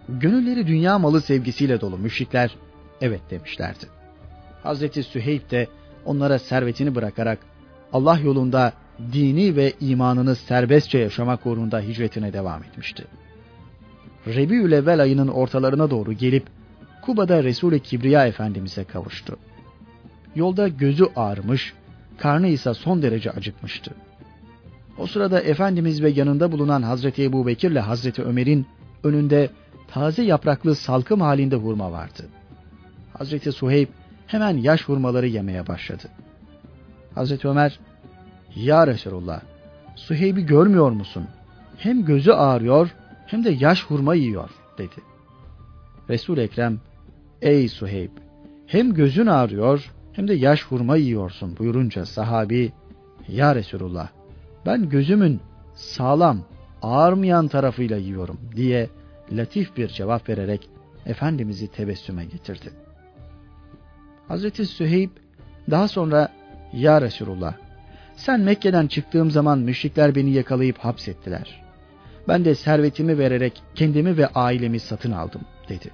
Gönülleri 0.09 0.67
dünya 0.67 0.99
malı 0.99 1.21
sevgisiyle 1.21 1.81
dolu 1.81 1.99
müşrikler 1.99 2.57
evet 3.01 3.21
demişlerdi. 3.31 3.87
Hazreti 4.63 5.03
Süheyb 5.03 5.51
de 5.51 5.67
onlara 6.05 6.39
servetini 6.39 6.95
bırakarak 6.95 7.39
Allah 7.93 8.19
yolunda 8.19 8.73
dini 9.13 9.57
ve 9.57 9.73
imanını 9.81 10.37
serbestçe 10.37 10.99
yaşamak 10.99 11.47
uğrunda 11.47 11.81
hicretine 11.81 12.33
devam 12.33 12.65
etmişti. 12.65 13.05
Rebiül 14.27 14.73
evvel 14.73 15.03
ayının 15.03 15.29
ortalarına 15.29 15.91
doğru 15.91 16.13
gelip 16.13 16.47
Kuba'da 17.03 17.45
Resul-i 17.45 17.81
Kibriya 17.81 18.27
Efendimiz'e 18.27 18.85
kavuştu. 18.85 19.37
Yolda 20.35 20.69
gözü 20.69 21.07
ağrımış, 21.17 21.75
karnı 22.19 22.49
ise 22.49 22.75
son 22.75 23.03
derece 23.03 23.31
acıkmıştı. 23.31 23.95
O 24.99 25.07
sırada 25.07 25.41
Efendimiz 25.41 26.03
ve 26.03 26.11
yanında 26.11 26.53
bulunan 26.53 26.83
Hazreti 26.83 27.25
Ebu 27.25 27.47
Bekir 27.47 27.71
ile 27.71 27.81
Hazreti 27.81 28.23
Ömer'in 28.23 28.67
önünde 29.05 29.51
taze 29.95 30.23
yapraklı 30.23 30.75
salkım 30.75 31.21
halinde 31.21 31.57
hurma 31.57 31.93
vardı. 31.93 32.23
Hazreti 33.19 33.53
Suheyb 33.53 33.89
hemen 34.27 34.57
yaş 34.57 34.89
hurmaları 34.89 35.27
yemeye 35.27 35.67
başladı. 35.67 36.09
Hazreti 37.15 37.49
Ömer, 37.49 37.81
Ya 38.57 38.87
Resulullah, 38.87 39.41
Suheyb'i 39.97 40.47
görmüyor 40.47 40.91
musun? 40.91 41.27
Hem 41.79 42.05
gözü 42.05 42.33
ağrıyor 42.33 42.95
hem 43.27 43.45
de 43.45 43.51
yaş 43.51 43.85
hurma 43.85 44.15
yiyor, 44.15 44.51
dedi. 44.79 45.03
resul 46.11 46.39
Ekrem, 46.39 46.81
Ey 47.43 47.69
Suheyb, 47.69 48.11
hem 48.67 48.95
gözün 48.95 49.27
ağrıyor 49.27 49.93
hem 50.13 50.29
de 50.29 50.35
yaş 50.35 50.65
hurma 50.65 50.97
yiyorsun 50.97 51.57
buyurunca 51.59 52.07
sahabi, 52.07 52.73
Ya 53.29 53.55
Resulullah, 53.55 54.09
ben 54.67 54.89
gözümün 54.89 55.41
sağlam, 55.75 56.39
ağırmayan 56.83 57.49
tarafıyla 57.49 57.97
yiyorum 57.97 58.41
diye 58.57 58.89
latif 59.33 59.77
bir 59.77 59.89
cevap 59.89 60.29
vererek 60.29 60.69
Efendimiz'i 61.07 61.69
tebessüme 61.69 62.25
getirdi. 62.25 62.71
Hazreti 64.29 64.67
Süheyb 64.67 65.11
daha 65.71 65.89
sonra 65.89 66.29
Ya 66.73 67.01
Resulullah 67.01 67.55
sen 68.17 68.41
Mekke'den 68.41 68.87
çıktığım 68.87 69.31
zaman 69.31 69.59
müşrikler 69.59 70.15
beni 70.15 70.31
yakalayıp 70.31 70.79
hapsettiler. 70.79 71.63
Ben 72.29 72.45
de 72.45 72.55
servetimi 72.55 73.19
vererek 73.19 73.63
kendimi 73.75 74.17
ve 74.17 74.27
ailemi 74.27 74.81
satın 74.81 75.13
aldım 75.13 75.41
dedi. 75.69 75.91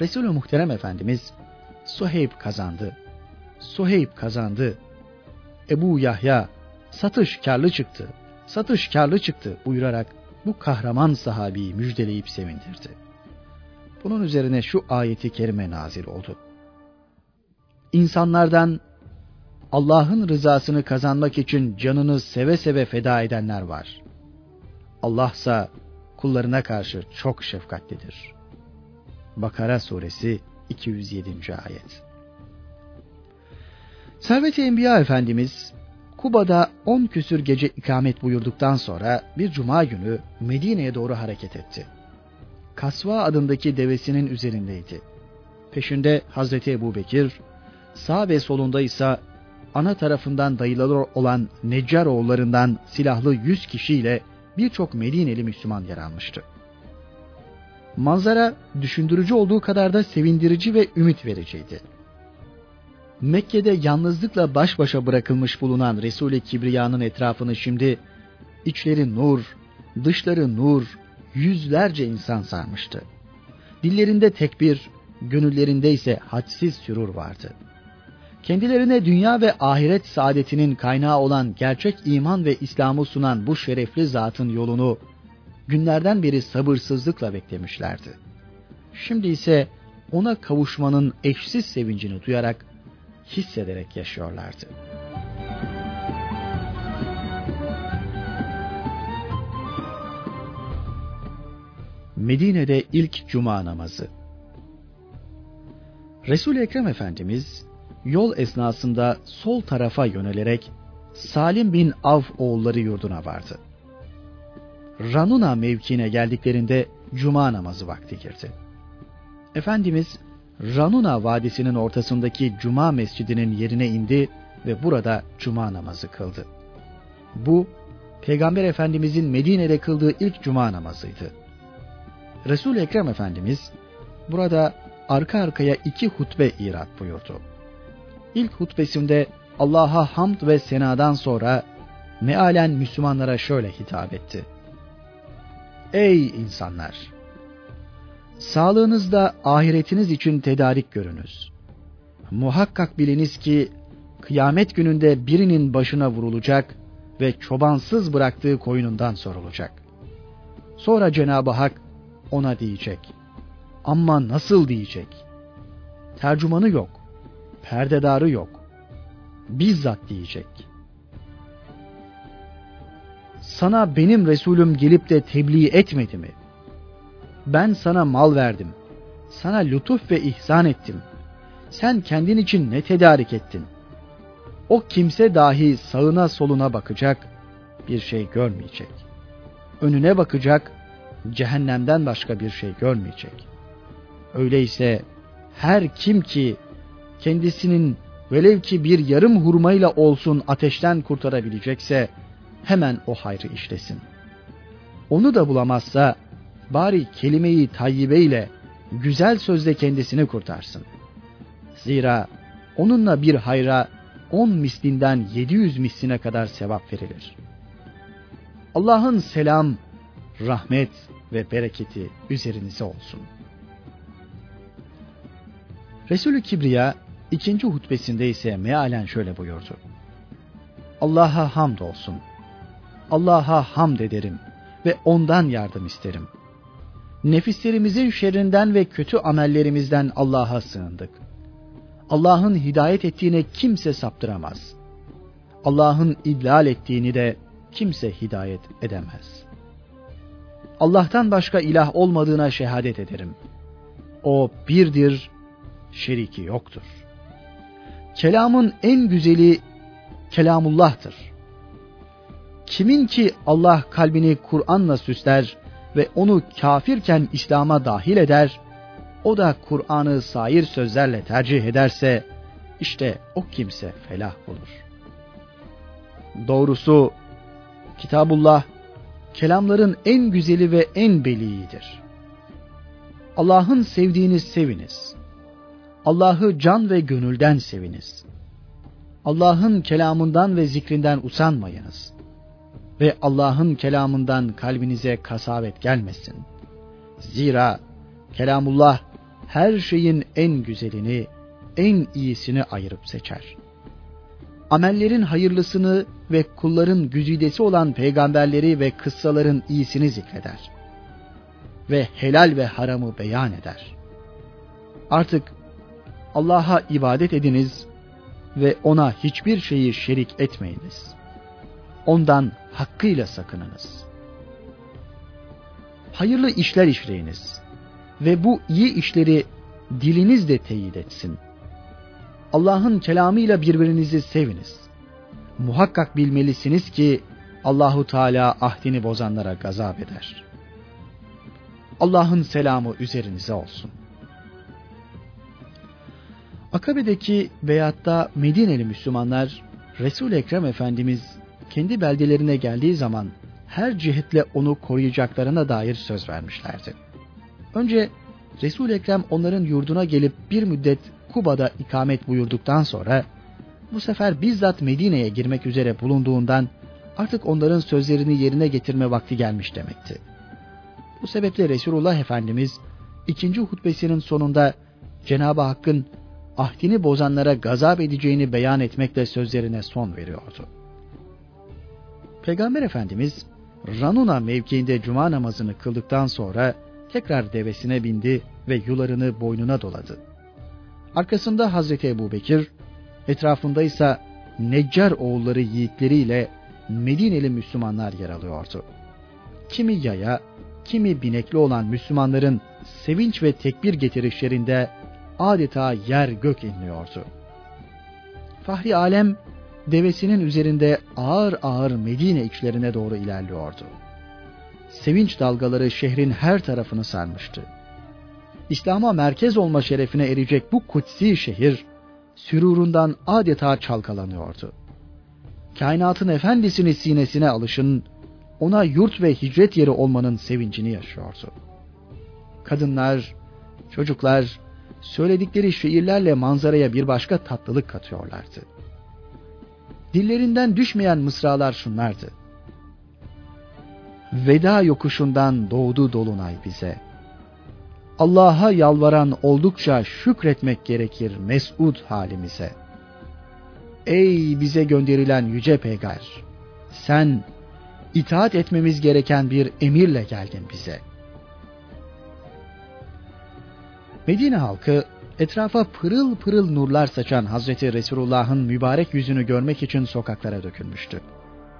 Resulü 0.00 0.30
Muhterem 0.30 0.70
Efendimiz 0.70 1.32
Suheyb 1.84 2.30
kazandı. 2.38 2.96
Suheyb 3.60 4.08
kazandı. 4.14 4.78
Ebu 5.70 5.98
Yahya 5.98 6.48
satış 6.90 7.36
karlı 7.36 7.70
çıktı. 7.70 8.08
Satış 8.46 8.88
karlı 8.88 9.18
çıktı 9.18 9.56
buyurarak 9.66 10.06
bu 10.46 10.58
kahraman 10.58 11.14
sahabiyi 11.14 11.74
müjdeleyip 11.74 12.28
sevindirdi. 12.28 12.88
Bunun 14.04 14.22
üzerine 14.22 14.62
şu 14.62 14.84
ayeti 14.88 15.30
kerime 15.30 15.70
nazil 15.70 16.06
oldu. 16.06 16.36
İnsanlardan 17.92 18.80
Allah'ın 19.72 20.28
rızasını 20.28 20.82
kazanmak 20.82 21.38
için 21.38 21.76
canını 21.76 22.20
seve 22.20 22.56
seve 22.56 22.84
feda 22.84 23.22
edenler 23.22 23.62
var. 23.62 24.02
Allah 25.02 25.30
ise 25.34 25.68
kullarına 26.16 26.62
karşı 26.62 27.02
çok 27.22 27.44
şefkatlidir. 27.44 28.32
Bakara 29.36 29.80
suresi 29.80 30.40
207. 30.68 31.30
ayet. 31.54 32.02
Servet-i 34.20 34.62
Enbiya 34.62 34.98
Efendimiz 35.00 35.72
Kuba'da 36.24 36.70
on 36.86 37.06
küsür 37.06 37.40
gece 37.40 37.66
ikamet 37.66 38.22
buyurduktan 38.22 38.76
sonra 38.76 39.22
bir 39.38 39.50
cuma 39.50 39.84
günü 39.84 40.18
Medine'ye 40.40 40.94
doğru 40.94 41.14
hareket 41.14 41.56
etti. 41.56 41.86
Kasva 42.74 43.22
adındaki 43.22 43.76
devesinin 43.76 44.26
üzerindeydi. 44.26 45.00
Peşinde 45.72 46.22
Hazreti 46.30 46.72
Ebu 46.72 46.94
Bekir, 46.94 47.32
sağ 47.94 48.28
ve 48.28 48.40
solunda 48.40 48.80
ise 48.80 49.16
ana 49.74 49.94
tarafından 49.94 50.58
dayıları 50.58 51.06
olan 51.14 51.48
Neccar 51.64 52.06
oğullarından 52.06 52.78
silahlı 52.86 53.34
yüz 53.34 53.66
kişiyle 53.66 54.20
birçok 54.58 54.94
Medineli 54.94 55.44
Müslüman 55.44 55.80
yer 55.80 55.98
almıştı. 55.98 56.42
Manzara 57.96 58.54
düşündürücü 58.80 59.34
olduğu 59.34 59.60
kadar 59.60 59.92
da 59.92 60.02
sevindirici 60.02 60.74
ve 60.74 60.86
ümit 60.96 61.26
vericiydi. 61.26 61.93
Mekke'de 63.20 63.78
yalnızlıkla 63.82 64.54
baş 64.54 64.78
başa 64.78 65.06
bırakılmış 65.06 65.60
bulunan 65.60 66.02
Resul-i 66.02 66.40
Kibriya'nın 66.40 67.00
etrafını 67.00 67.56
şimdi 67.56 67.98
içleri 68.64 69.14
nur, 69.14 69.56
dışları 70.04 70.56
nur, 70.56 70.98
yüzlerce 71.34 72.06
insan 72.06 72.42
sarmıştı. 72.42 73.02
Dillerinde 73.82 74.30
tekbir, 74.30 74.90
gönüllerinde 75.22 75.92
ise 75.92 76.18
hadsiz 76.26 76.74
sürur 76.74 77.08
vardı. 77.08 77.54
Kendilerine 78.42 79.04
dünya 79.04 79.40
ve 79.40 79.54
ahiret 79.60 80.06
saadetinin 80.06 80.74
kaynağı 80.74 81.18
olan 81.18 81.54
gerçek 81.58 81.94
iman 82.04 82.44
ve 82.44 82.54
İslam'ı 82.54 83.04
sunan 83.04 83.46
bu 83.46 83.56
şerefli 83.56 84.06
zatın 84.06 84.48
yolunu 84.48 84.98
günlerden 85.68 86.22
beri 86.22 86.42
sabırsızlıkla 86.42 87.34
beklemişlerdi. 87.34 88.08
Şimdi 88.94 89.28
ise 89.28 89.68
ona 90.12 90.34
kavuşmanın 90.34 91.14
eşsiz 91.24 91.66
sevincini 91.66 92.22
duyarak, 92.22 92.66
hissederek 93.26 93.96
yaşıyorlardı. 93.96 94.66
Medine'de 102.16 102.84
ilk 102.92 103.28
cuma 103.28 103.64
namazı. 103.64 104.08
Resul 106.28 106.56
Ekrem 106.56 106.86
Efendimiz 106.86 107.66
yol 108.04 108.38
esnasında 108.38 109.16
sol 109.24 109.60
tarafa 109.60 110.06
yönelerek 110.06 110.70
Salim 111.14 111.72
bin 111.72 111.92
Av 112.02 112.22
oğulları 112.38 112.80
yurduna 112.80 113.24
vardı. 113.24 113.58
Ranuna 115.00 115.54
mevkiine 115.54 116.08
geldiklerinde 116.08 116.86
cuma 117.14 117.52
namazı 117.52 117.86
vakti 117.86 118.18
girdi. 118.18 118.52
Efendimiz 119.54 120.18
Ranuna 120.62 121.24
vadisinin 121.24 121.74
ortasındaki 121.74 122.54
cuma 122.60 122.92
mescidinin 122.92 123.52
yerine 123.52 123.88
indi 123.88 124.28
ve 124.66 124.82
burada 124.82 125.22
cuma 125.38 125.72
namazı 125.72 126.08
kıldı. 126.08 126.46
Bu 127.34 127.66
Peygamber 128.22 128.64
Efendimizin 128.64 129.30
Medine'de 129.30 129.78
kıldığı 129.78 130.12
ilk 130.20 130.42
cuma 130.42 130.72
namazıydı. 130.72 131.32
Resul 132.46 132.76
Ekrem 132.76 133.08
Efendimiz 133.08 133.70
burada 134.28 134.74
arka 135.08 135.38
arkaya 135.40 135.74
iki 135.84 136.08
hutbe 136.08 136.50
irat 136.58 136.88
buyurdu. 137.00 137.40
İlk 138.34 138.52
hutbesinde 138.52 139.26
Allah'a 139.58 140.04
hamd 140.04 140.46
ve 140.46 140.58
senadan 140.58 141.12
sonra 141.12 141.62
mealen 142.20 142.70
Müslümanlara 142.70 143.38
şöyle 143.38 143.70
hitap 143.70 144.12
etti. 144.12 144.44
Ey 145.92 146.26
insanlar! 146.26 147.13
Sağlığınızda 148.44 149.34
ahiretiniz 149.44 150.10
için 150.10 150.40
tedarik 150.40 150.92
görünüz. 150.92 151.52
Muhakkak 152.30 152.98
biliniz 152.98 153.38
ki 153.38 153.68
kıyamet 154.20 154.76
gününde 154.76 155.26
birinin 155.26 155.74
başına 155.74 156.10
vurulacak 156.10 156.74
ve 157.20 157.32
çobansız 157.32 158.12
bıraktığı 158.12 158.58
koyunundan 158.58 159.14
sorulacak. 159.14 159.72
Sonra 160.76 161.12
Cenab-ı 161.12 161.50
Hak 161.50 161.72
ona 162.30 162.58
diyecek. 162.58 162.98
Ama 163.84 164.28
nasıl 164.28 164.68
diyecek? 164.68 165.08
Tercümanı 166.16 166.68
yok, 166.68 166.90
perdedarı 167.62 168.30
yok. 168.30 168.48
Bizzat 169.48 169.98
diyecek. 170.08 170.46
sana 173.40 173.96
benim 173.96 174.26
Resulüm 174.26 174.76
gelip 174.76 175.08
de 175.08 175.20
tebliğ 175.20 175.66
etmedi 175.66 176.16
mi? 176.16 176.28
Ben 177.46 177.72
sana 177.72 178.04
mal 178.04 178.34
verdim. 178.34 178.68
Sana 179.30 179.56
lütuf 179.56 180.10
ve 180.10 180.20
ihsan 180.20 180.66
ettim. 180.66 180.96
Sen 181.70 182.00
kendin 182.00 182.36
için 182.36 182.70
ne 182.70 182.82
tedarik 182.82 183.32
ettin? 183.32 183.64
O 184.68 184.82
kimse 184.88 185.34
dahi 185.34 185.76
sağına 185.76 186.28
soluna 186.28 186.72
bakacak, 186.72 187.26
bir 187.88 188.00
şey 188.00 188.30
görmeyecek. 188.30 188.88
Önüne 189.80 190.16
bakacak, 190.16 190.72
cehennemden 191.30 192.06
başka 192.06 192.40
bir 192.40 192.50
şey 192.50 192.72
görmeyecek. 192.80 193.46
Öyleyse 194.34 195.02
her 195.56 195.94
kim 195.94 196.20
ki 196.20 196.56
kendisinin 197.20 197.96
velev 198.32 198.60
ki 198.60 198.84
bir 198.84 198.98
yarım 198.98 199.44
hurmayla 199.44 199.90
olsun 199.90 200.42
ateşten 200.48 201.00
kurtarabilecekse 201.00 202.08
hemen 202.64 202.98
o 203.06 203.14
hayrı 203.14 203.46
işlesin. 203.46 204.00
Onu 205.10 205.34
da 205.34 205.48
bulamazsa 205.48 206.14
bari 206.74 207.06
kelimeyi 207.12 207.68
tayyibe 207.68 208.20
ile 208.20 208.48
güzel 208.92 209.38
sözle 209.38 209.74
kendisini 209.74 210.26
kurtarsın. 210.26 210.82
Zira 211.76 212.26
onunla 212.76 213.22
bir 213.22 213.34
hayra 213.34 213.88
on 214.30 214.50
mislinden 214.50 215.26
yedi 215.34 215.54
yüz 215.54 215.78
misline 215.78 216.18
kadar 216.18 216.46
sevap 216.46 216.92
verilir. 216.92 217.36
Allah'ın 218.74 219.18
selam, 219.18 219.76
rahmet 220.40 220.90
ve 221.32 221.50
bereketi 221.50 222.10
üzerinize 222.30 222.84
olsun. 222.84 223.20
Resulü 226.10 226.42
Kibriya 226.42 226.94
ikinci 227.30 227.66
hutbesinde 227.66 228.28
ise 228.28 228.56
mealen 228.56 229.06
şöyle 229.06 229.36
buyurdu. 229.36 229.76
Allah'a 231.00 231.56
hamd 231.56 231.78
olsun. 231.78 232.14
Allah'a 233.10 233.62
hamd 233.62 234.00
ederim 234.00 234.38
ve 234.86 234.96
ondan 235.04 235.48
yardım 235.48 235.86
isterim. 235.86 236.28
Nefislerimizin 237.24 238.10
şerrinden 238.10 238.74
ve 238.74 238.84
kötü 238.84 239.16
amellerimizden 239.16 240.10
Allah'a 240.16 240.60
sığındık. 240.60 241.10
Allah'ın 242.10 242.54
hidayet 242.54 243.04
ettiğine 243.04 243.42
kimse 243.42 243.92
saptıramaz. 243.92 244.74
Allah'ın 245.64 246.16
idlal 246.24 246.66
ettiğini 246.66 247.14
de 247.14 247.36
kimse 247.72 248.12
hidayet 248.12 248.60
edemez. 248.82 249.44
Allah'tan 250.80 251.30
başka 251.30 251.60
ilah 251.60 251.96
olmadığına 251.96 252.50
şehadet 252.50 252.98
ederim. 252.98 253.34
O 254.24 254.50
birdir, 254.68 255.30
şeriki 255.92 256.42
yoktur. 256.42 256.82
Kelamın 258.14 258.72
en 258.82 259.08
güzeli 259.08 259.58
kelamullah'tır. 260.30 261.14
Kimin 262.66 263.06
ki 263.06 263.30
Allah 263.46 263.84
kalbini 263.90 264.36
Kur'an'la 264.36 264.96
süsler 264.96 265.56
ve 265.96 266.08
onu 266.14 266.42
kafirken 266.60 267.28
İslam'a 267.32 267.84
dahil 267.84 268.16
eder, 268.16 268.60
o 269.24 269.36
da 269.36 269.56
Kur'an'ı 269.68 270.22
sair 270.22 270.62
sözlerle 270.62 271.22
tercih 271.22 271.64
ederse, 271.64 272.24
işte 272.80 273.18
o 273.34 273.44
kimse 273.52 273.92
felah 274.08 274.34
olur. 274.48 274.84
Doğrusu 276.48 277.12
Kitabullah 277.98 278.62
kelamların 279.34 279.96
en 280.04 280.30
güzeli 280.30 280.72
ve 280.72 280.86
en 280.94 281.24
beliğidir. 281.24 282.02
Allah'ın 283.36 283.82
sevdiğini 283.82 284.40
seviniz. 284.40 285.14
Allah'ı 286.04 286.58
can 286.58 286.90
ve 286.90 287.00
gönülden 287.00 287.58
seviniz. 287.58 288.24
Allah'ın 289.24 289.80
kelamından 289.80 290.56
ve 290.56 290.66
zikrinden 290.66 291.20
usanmayınız. 291.22 292.13
Ve 293.00 293.16
Allah'ın 293.22 293.74
kelamından 293.74 294.48
kalbinize 294.48 295.16
kasavet 295.16 295.80
gelmesin. 295.80 296.34
Zira 297.18 297.80
kelamullah 298.32 299.00
her 299.46 299.78
şeyin 299.78 300.24
en 300.36 300.62
güzelini, 300.62 301.26
en 301.76 302.06
iyisini 302.14 302.62
ayırıp 302.62 303.08
seçer. 303.08 303.56
Amellerin 304.70 305.22
hayırlısını 305.22 306.06
ve 306.30 306.42
kulların 306.42 307.10
güzidesi 307.10 307.62
olan 307.62 307.92
peygamberleri 307.92 308.80
ve 308.80 308.90
kıssaların 308.90 309.62
iyisini 309.68 310.08
zikreder. 310.08 310.70
Ve 311.90 312.08
helal 312.14 312.56
ve 312.56 312.66
haramı 312.66 313.18
beyan 313.18 313.52
eder. 313.52 313.94
Artık 315.10 315.42
Allah'a 316.34 316.82
ibadet 316.90 317.32
ediniz 317.32 317.86
ve 318.56 318.76
ona 318.82 319.12
hiçbir 319.12 319.60
şeyi 319.60 319.94
şerik 319.94 320.28
etmeyiniz. 320.38 321.14
Ondan 322.06 322.52
hakkıyla 322.72 323.26
sakınınız. 323.26 324.04
Hayırlı 326.12 326.50
işler 326.50 326.86
işleyiniz 326.86 327.60
ve 328.20 328.44
bu 328.44 328.60
iyi 328.68 328.94
işleri 328.94 329.44
diliniz 330.00 330.48
de 330.48 330.58
teyit 330.58 330.96
etsin. 330.96 331.38
Allah'ın 332.52 332.98
kelamıyla 332.98 333.62
birbirinizi 333.62 334.22
seviniz. 334.22 334.80
Muhakkak 335.58 336.16
bilmelisiniz 336.16 336.90
ki 336.90 337.20
Allahu 337.64 338.06
Teala 338.06 338.56
ahdini 338.60 339.02
bozanlara 339.02 339.54
gazap 339.54 340.00
eder. 340.00 340.44
Allah'ın 342.00 342.42
selamı 342.42 342.94
üzerinize 343.00 343.52
olsun. 343.52 343.90
Akabe'deki 346.72 347.50
veyahut 347.62 348.04
da 348.04 348.30
Medineli 348.34 348.84
Müslümanlar 348.84 349.62
resul 350.00 350.32
Ekrem 350.32 350.64
Efendimiz 350.64 351.36
kendi 351.74 352.00
beldelerine 352.00 352.56
geldiği 352.56 352.94
zaman 352.94 353.28
her 353.66 353.98
cihetle 353.98 354.44
onu 354.54 354.74
koruyacaklarına 354.74 355.68
dair 355.68 355.94
söz 355.94 356.28
vermişlerdi. 356.28 356.94
Önce 357.74 358.08
resul 358.62 358.90
Ekrem 358.90 359.24
onların 359.30 359.62
yurduna 359.64 360.04
gelip 360.04 360.32
bir 360.50 360.62
müddet 360.62 360.98
Kuba'da 361.32 361.70
ikamet 361.78 362.28
buyurduktan 362.28 362.82
sonra 362.82 363.24
bu 363.92 364.00
sefer 364.00 364.42
bizzat 364.42 364.82
Medine'ye 364.82 365.28
girmek 365.28 365.66
üzere 365.66 366.00
bulunduğundan 366.00 366.68
artık 367.16 367.46
onların 367.46 367.80
sözlerini 367.80 368.42
yerine 368.42 368.68
getirme 368.68 369.10
vakti 369.10 369.36
gelmiş 369.36 369.74
demekti. 369.74 370.18
Bu 371.22 371.26
sebeple 371.26 371.68
Resulullah 371.68 372.18
Efendimiz 372.18 372.80
ikinci 373.26 373.60
hutbesinin 373.60 374.18
sonunda 374.18 374.74
Cenab-ı 375.26 375.60
Hakk'ın 375.60 376.06
ahdini 376.56 377.02
bozanlara 377.02 377.54
gazap 377.54 378.00
edeceğini 378.00 378.52
beyan 378.52 378.80
etmekle 378.80 379.26
sözlerine 379.26 379.82
son 379.82 380.16
veriyordu. 380.16 380.68
Peygamber 382.44 382.82
Efendimiz 382.82 383.46
Ranuna 384.00 384.40
mevkiinde 384.40 385.02
cuma 385.02 385.30
namazını 385.30 385.78
kıldıktan 385.78 386.26
sonra 386.26 386.74
tekrar 387.12 387.52
devesine 387.52 388.04
bindi 388.04 388.42
ve 388.68 388.80
yularını 388.86 389.40
boynuna 389.40 389.80
doladı. 389.80 390.18
Arkasında 391.14 391.72
Hazreti 391.74 392.08
Ebu 392.08 392.32
Bekir, 392.32 392.70
etrafında 393.28 393.82
ise 393.82 394.18
Neccar 394.58 395.12
oğulları 395.12 395.60
yiğitleriyle 395.60 396.48
Medineli 396.88 397.50
Müslümanlar 397.50 398.12
yer 398.12 398.30
alıyordu. 398.30 398.84
Kimi 399.68 399.94
yaya, 399.94 400.40
kimi 400.84 401.22
binekli 401.22 401.58
olan 401.58 401.86
Müslümanların 401.86 402.60
sevinç 402.84 403.42
ve 403.42 403.52
tekbir 403.52 403.94
getirişlerinde 403.94 404.90
adeta 405.38 405.92
yer 405.92 406.28
gök 406.28 406.64
inliyordu. 406.64 407.24
Fahri 408.62 408.96
Alem 408.96 409.36
devesinin 409.86 410.40
üzerinde 410.40 410.98
ağır 411.16 411.54
ağır 411.62 411.90
Medine 411.90 412.44
içlerine 412.44 412.94
doğru 412.94 413.16
ilerliyordu. 413.16 413.84
Sevinç 414.90 415.40
dalgaları 415.40 415.90
şehrin 415.90 416.30
her 416.30 416.62
tarafını 416.62 417.04
sarmıştı. 417.04 417.62
İslam'a 418.70 419.12
merkez 419.12 419.56
olma 419.56 419.82
şerefine 419.82 420.26
erecek 420.26 420.72
bu 420.72 420.86
kutsi 420.86 421.36
şehir, 421.36 421.84
sürurundan 422.36 423.16
adeta 423.26 423.80
çalkalanıyordu. 423.80 424.72
Kainatın 425.78 426.28
efendisini 426.28 426.94
sinesine 426.94 427.48
alışın, 427.48 428.04
ona 428.60 428.84
yurt 428.84 429.22
ve 429.22 429.34
hicret 429.34 429.76
yeri 429.76 429.90
olmanın 429.90 430.36
sevincini 430.36 430.90
yaşıyordu. 430.90 431.50
Kadınlar, 432.64 433.34
çocuklar, 433.90 434.60
söyledikleri 435.00 435.72
şiirlerle 435.72 436.34
manzaraya 436.34 436.92
bir 436.92 437.08
başka 437.08 437.38
tatlılık 437.38 437.88
katıyorlardı. 437.88 438.73
Dillerinden 440.14 440.76
düşmeyen 440.76 441.18
mısralar 441.18 441.72
şunlardı. 441.72 442.30
Veda 444.32 444.82
yokuşundan 444.82 445.70
doğdu 445.70 446.12
dolunay 446.12 446.54
bize. 446.64 447.00
Allah'a 448.18 448.70
yalvaran 448.70 449.38
oldukça 449.42 450.04
şükretmek 450.04 450.84
gerekir 450.84 451.36
mesud 451.36 451.96
halimize. 452.08 452.72
Ey 454.06 454.60
bize 454.60 454.84
gönderilen 454.84 455.46
yüce 455.46 455.76
peygamber! 455.76 456.44
Sen 456.92 457.44
itaat 458.14 458.54
etmemiz 458.54 459.00
gereken 459.00 459.50
bir 459.50 459.70
emirle 459.80 460.22
geldin 460.22 460.66
bize. 460.72 461.00
Medine 464.26 464.56
halkı 464.56 465.04
etrafa 465.38 465.84
pırıl 465.84 466.36
pırıl 466.36 466.70
nurlar 466.70 467.06
saçan 467.06 467.44
Hazreti 467.44 467.92
Resulullah'ın 467.92 468.58
mübarek 468.58 469.14
yüzünü 469.14 469.46
görmek 469.46 469.82
için 469.82 470.04
sokaklara 470.04 470.62
dökülmüştü. 470.62 471.20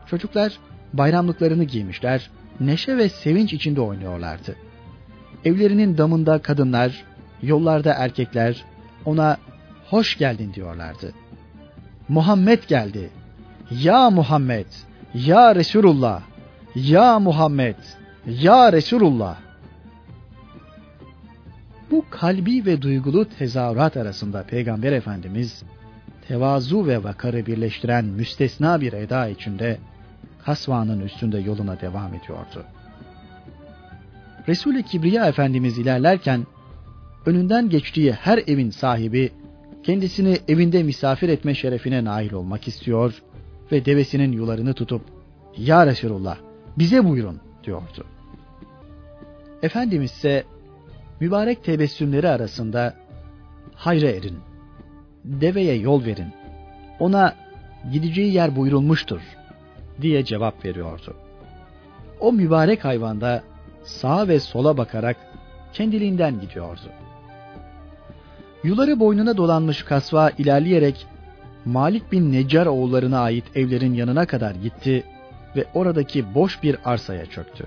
Çocuklar 0.06 0.58
bayramlıklarını 0.92 1.64
giymişler, 1.64 2.30
neşe 2.60 2.96
ve 2.96 3.08
sevinç 3.08 3.52
içinde 3.52 3.80
oynuyorlardı. 3.80 4.56
Evlerinin 5.44 5.98
damında 5.98 6.38
kadınlar, 6.38 7.04
yollarda 7.42 7.92
erkekler 7.92 8.64
ona 9.04 9.36
hoş 9.90 10.18
geldin 10.18 10.54
diyorlardı. 10.54 11.12
Muhammed 12.08 12.64
geldi. 12.68 13.10
Ya 13.70 14.10
Muhammed, 14.10 14.66
ya 15.14 15.54
Resulullah, 15.54 16.22
ya 16.74 17.18
Muhammed, 17.18 17.76
ya 18.26 18.72
Resulullah. 18.72 19.36
Bu 21.94 22.04
kalbi 22.10 22.66
ve 22.66 22.82
duygulu 22.82 23.28
tezahürat 23.28 23.96
arasında 23.96 24.42
Peygamber 24.42 24.92
Efendimiz 24.92 25.62
tevazu 26.28 26.86
ve 26.86 27.04
vakarı 27.04 27.46
birleştiren 27.46 28.04
müstesna 28.04 28.80
bir 28.80 28.92
eda 28.92 29.28
içinde 29.28 29.78
Kasva'nın 30.44 31.00
üstünde 31.00 31.38
yoluna 31.38 31.80
devam 31.80 32.14
ediyordu. 32.14 32.64
Resul-i 34.48 34.82
Kibriya 34.82 35.26
Efendimiz 35.26 35.78
ilerlerken 35.78 36.46
önünden 37.26 37.68
geçtiği 37.68 38.12
her 38.12 38.38
evin 38.38 38.70
sahibi 38.70 39.32
kendisini 39.82 40.38
evinde 40.48 40.82
misafir 40.82 41.28
etme 41.28 41.54
şerefine 41.54 42.04
nail 42.04 42.32
olmak 42.32 42.68
istiyor 42.68 43.22
ve 43.72 43.84
devesinin 43.84 44.32
yularını 44.32 44.74
tutup 44.74 45.02
Ya 45.56 45.86
Resulullah 45.86 46.36
bize 46.78 47.04
buyurun 47.04 47.40
diyordu. 47.64 48.06
Efendimiz 49.62 50.10
ise 50.10 50.44
mübarek 51.20 51.64
tebessümleri 51.64 52.28
arasında 52.28 52.94
hayra 53.74 54.08
erin, 54.08 54.38
deveye 55.24 55.74
yol 55.74 56.04
verin, 56.04 56.32
ona 57.00 57.34
gideceği 57.92 58.32
yer 58.32 58.56
buyurulmuştur 58.56 59.20
diye 60.00 60.24
cevap 60.24 60.64
veriyordu. 60.64 61.16
O 62.20 62.32
mübarek 62.32 62.84
hayvanda 62.84 63.42
sağa 63.82 64.28
ve 64.28 64.40
sola 64.40 64.76
bakarak 64.76 65.16
kendiliğinden 65.72 66.40
gidiyordu. 66.40 66.90
Yuları 68.64 69.00
boynuna 69.00 69.36
dolanmış 69.36 69.82
kasva 69.82 70.30
ilerleyerek 70.30 71.06
Malik 71.64 72.12
bin 72.12 72.32
Necar 72.32 72.66
oğullarına 72.66 73.20
ait 73.20 73.44
evlerin 73.54 73.94
yanına 73.94 74.26
kadar 74.26 74.54
gitti 74.54 75.04
ve 75.56 75.64
oradaki 75.74 76.34
boş 76.34 76.62
bir 76.62 76.76
arsaya 76.84 77.26
çöktü. 77.26 77.66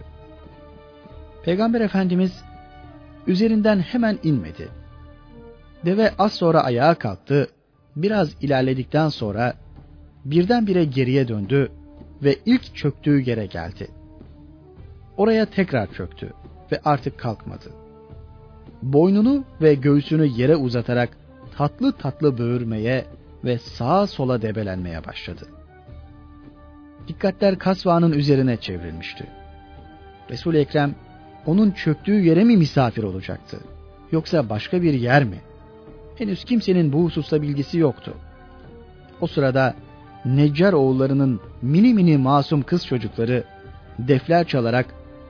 Peygamber 1.43 1.81
Efendimiz 1.81 2.43
üzerinden 3.27 3.79
hemen 3.79 4.19
inmedi. 4.23 4.69
Deve 5.85 6.11
az 6.17 6.33
sonra 6.33 6.63
ayağa 6.63 6.95
kalktı, 6.95 7.47
biraz 7.95 8.35
ilerledikten 8.41 9.09
sonra 9.09 9.53
birdenbire 10.25 10.85
geriye 10.85 11.27
döndü 11.27 11.71
ve 12.23 12.35
ilk 12.45 12.75
çöktüğü 12.75 13.29
yere 13.29 13.45
geldi. 13.45 13.87
Oraya 15.17 15.45
tekrar 15.45 15.93
çöktü 15.93 16.33
ve 16.71 16.79
artık 16.85 17.19
kalkmadı. 17.19 17.71
Boynunu 18.81 19.43
ve 19.61 19.73
göğsünü 19.75 20.25
yere 20.25 20.55
uzatarak 20.55 21.17
tatlı 21.57 21.91
tatlı 21.91 22.37
böğürmeye 22.37 23.05
ve 23.43 23.57
sağa 23.57 24.07
sola 24.07 24.41
debelenmeye 24.41 25.05
başladı. 25.05 25.47
Dikkatler 27.07 27.59
kasvanın 27.59 28.11
üzerine 28.11 28.57
çevrilmişti. 28.57 29.27
resul 30.29 30.55
Ekrem 30.55 30.95
onun 31.47 31.71
çöktüğü 31.71 32.19
yere 32.19 32.43
mi 32.43 32.57
misafir 32.57 33.03
olacaktı? 33.03 33.59
Yoksa 34.11 34.49
başka 34.49 34.81
bir 34.81 34.93
yer 34.93 35.23
mi? 35.23 35.41
Henüz 36.15 36.43
kimsenin 36.43 36.93
bu 36.93 37.03
hususta 37.03 37.41
bilgisi 37.41 37.77
yoktu. 37.77 38.13
O 39.21 39.27
sırada 39.27 39.75
Neccar 40.25 40.73
oğullarının 40.73 41.39
mini 41.61 41.93
mini 41.93 42.17
masum 42.17 42.61
kız 42.61 42.85
çocukları 42.85 43.43
defler 43.99 44.47
çalarak 44.47 44.85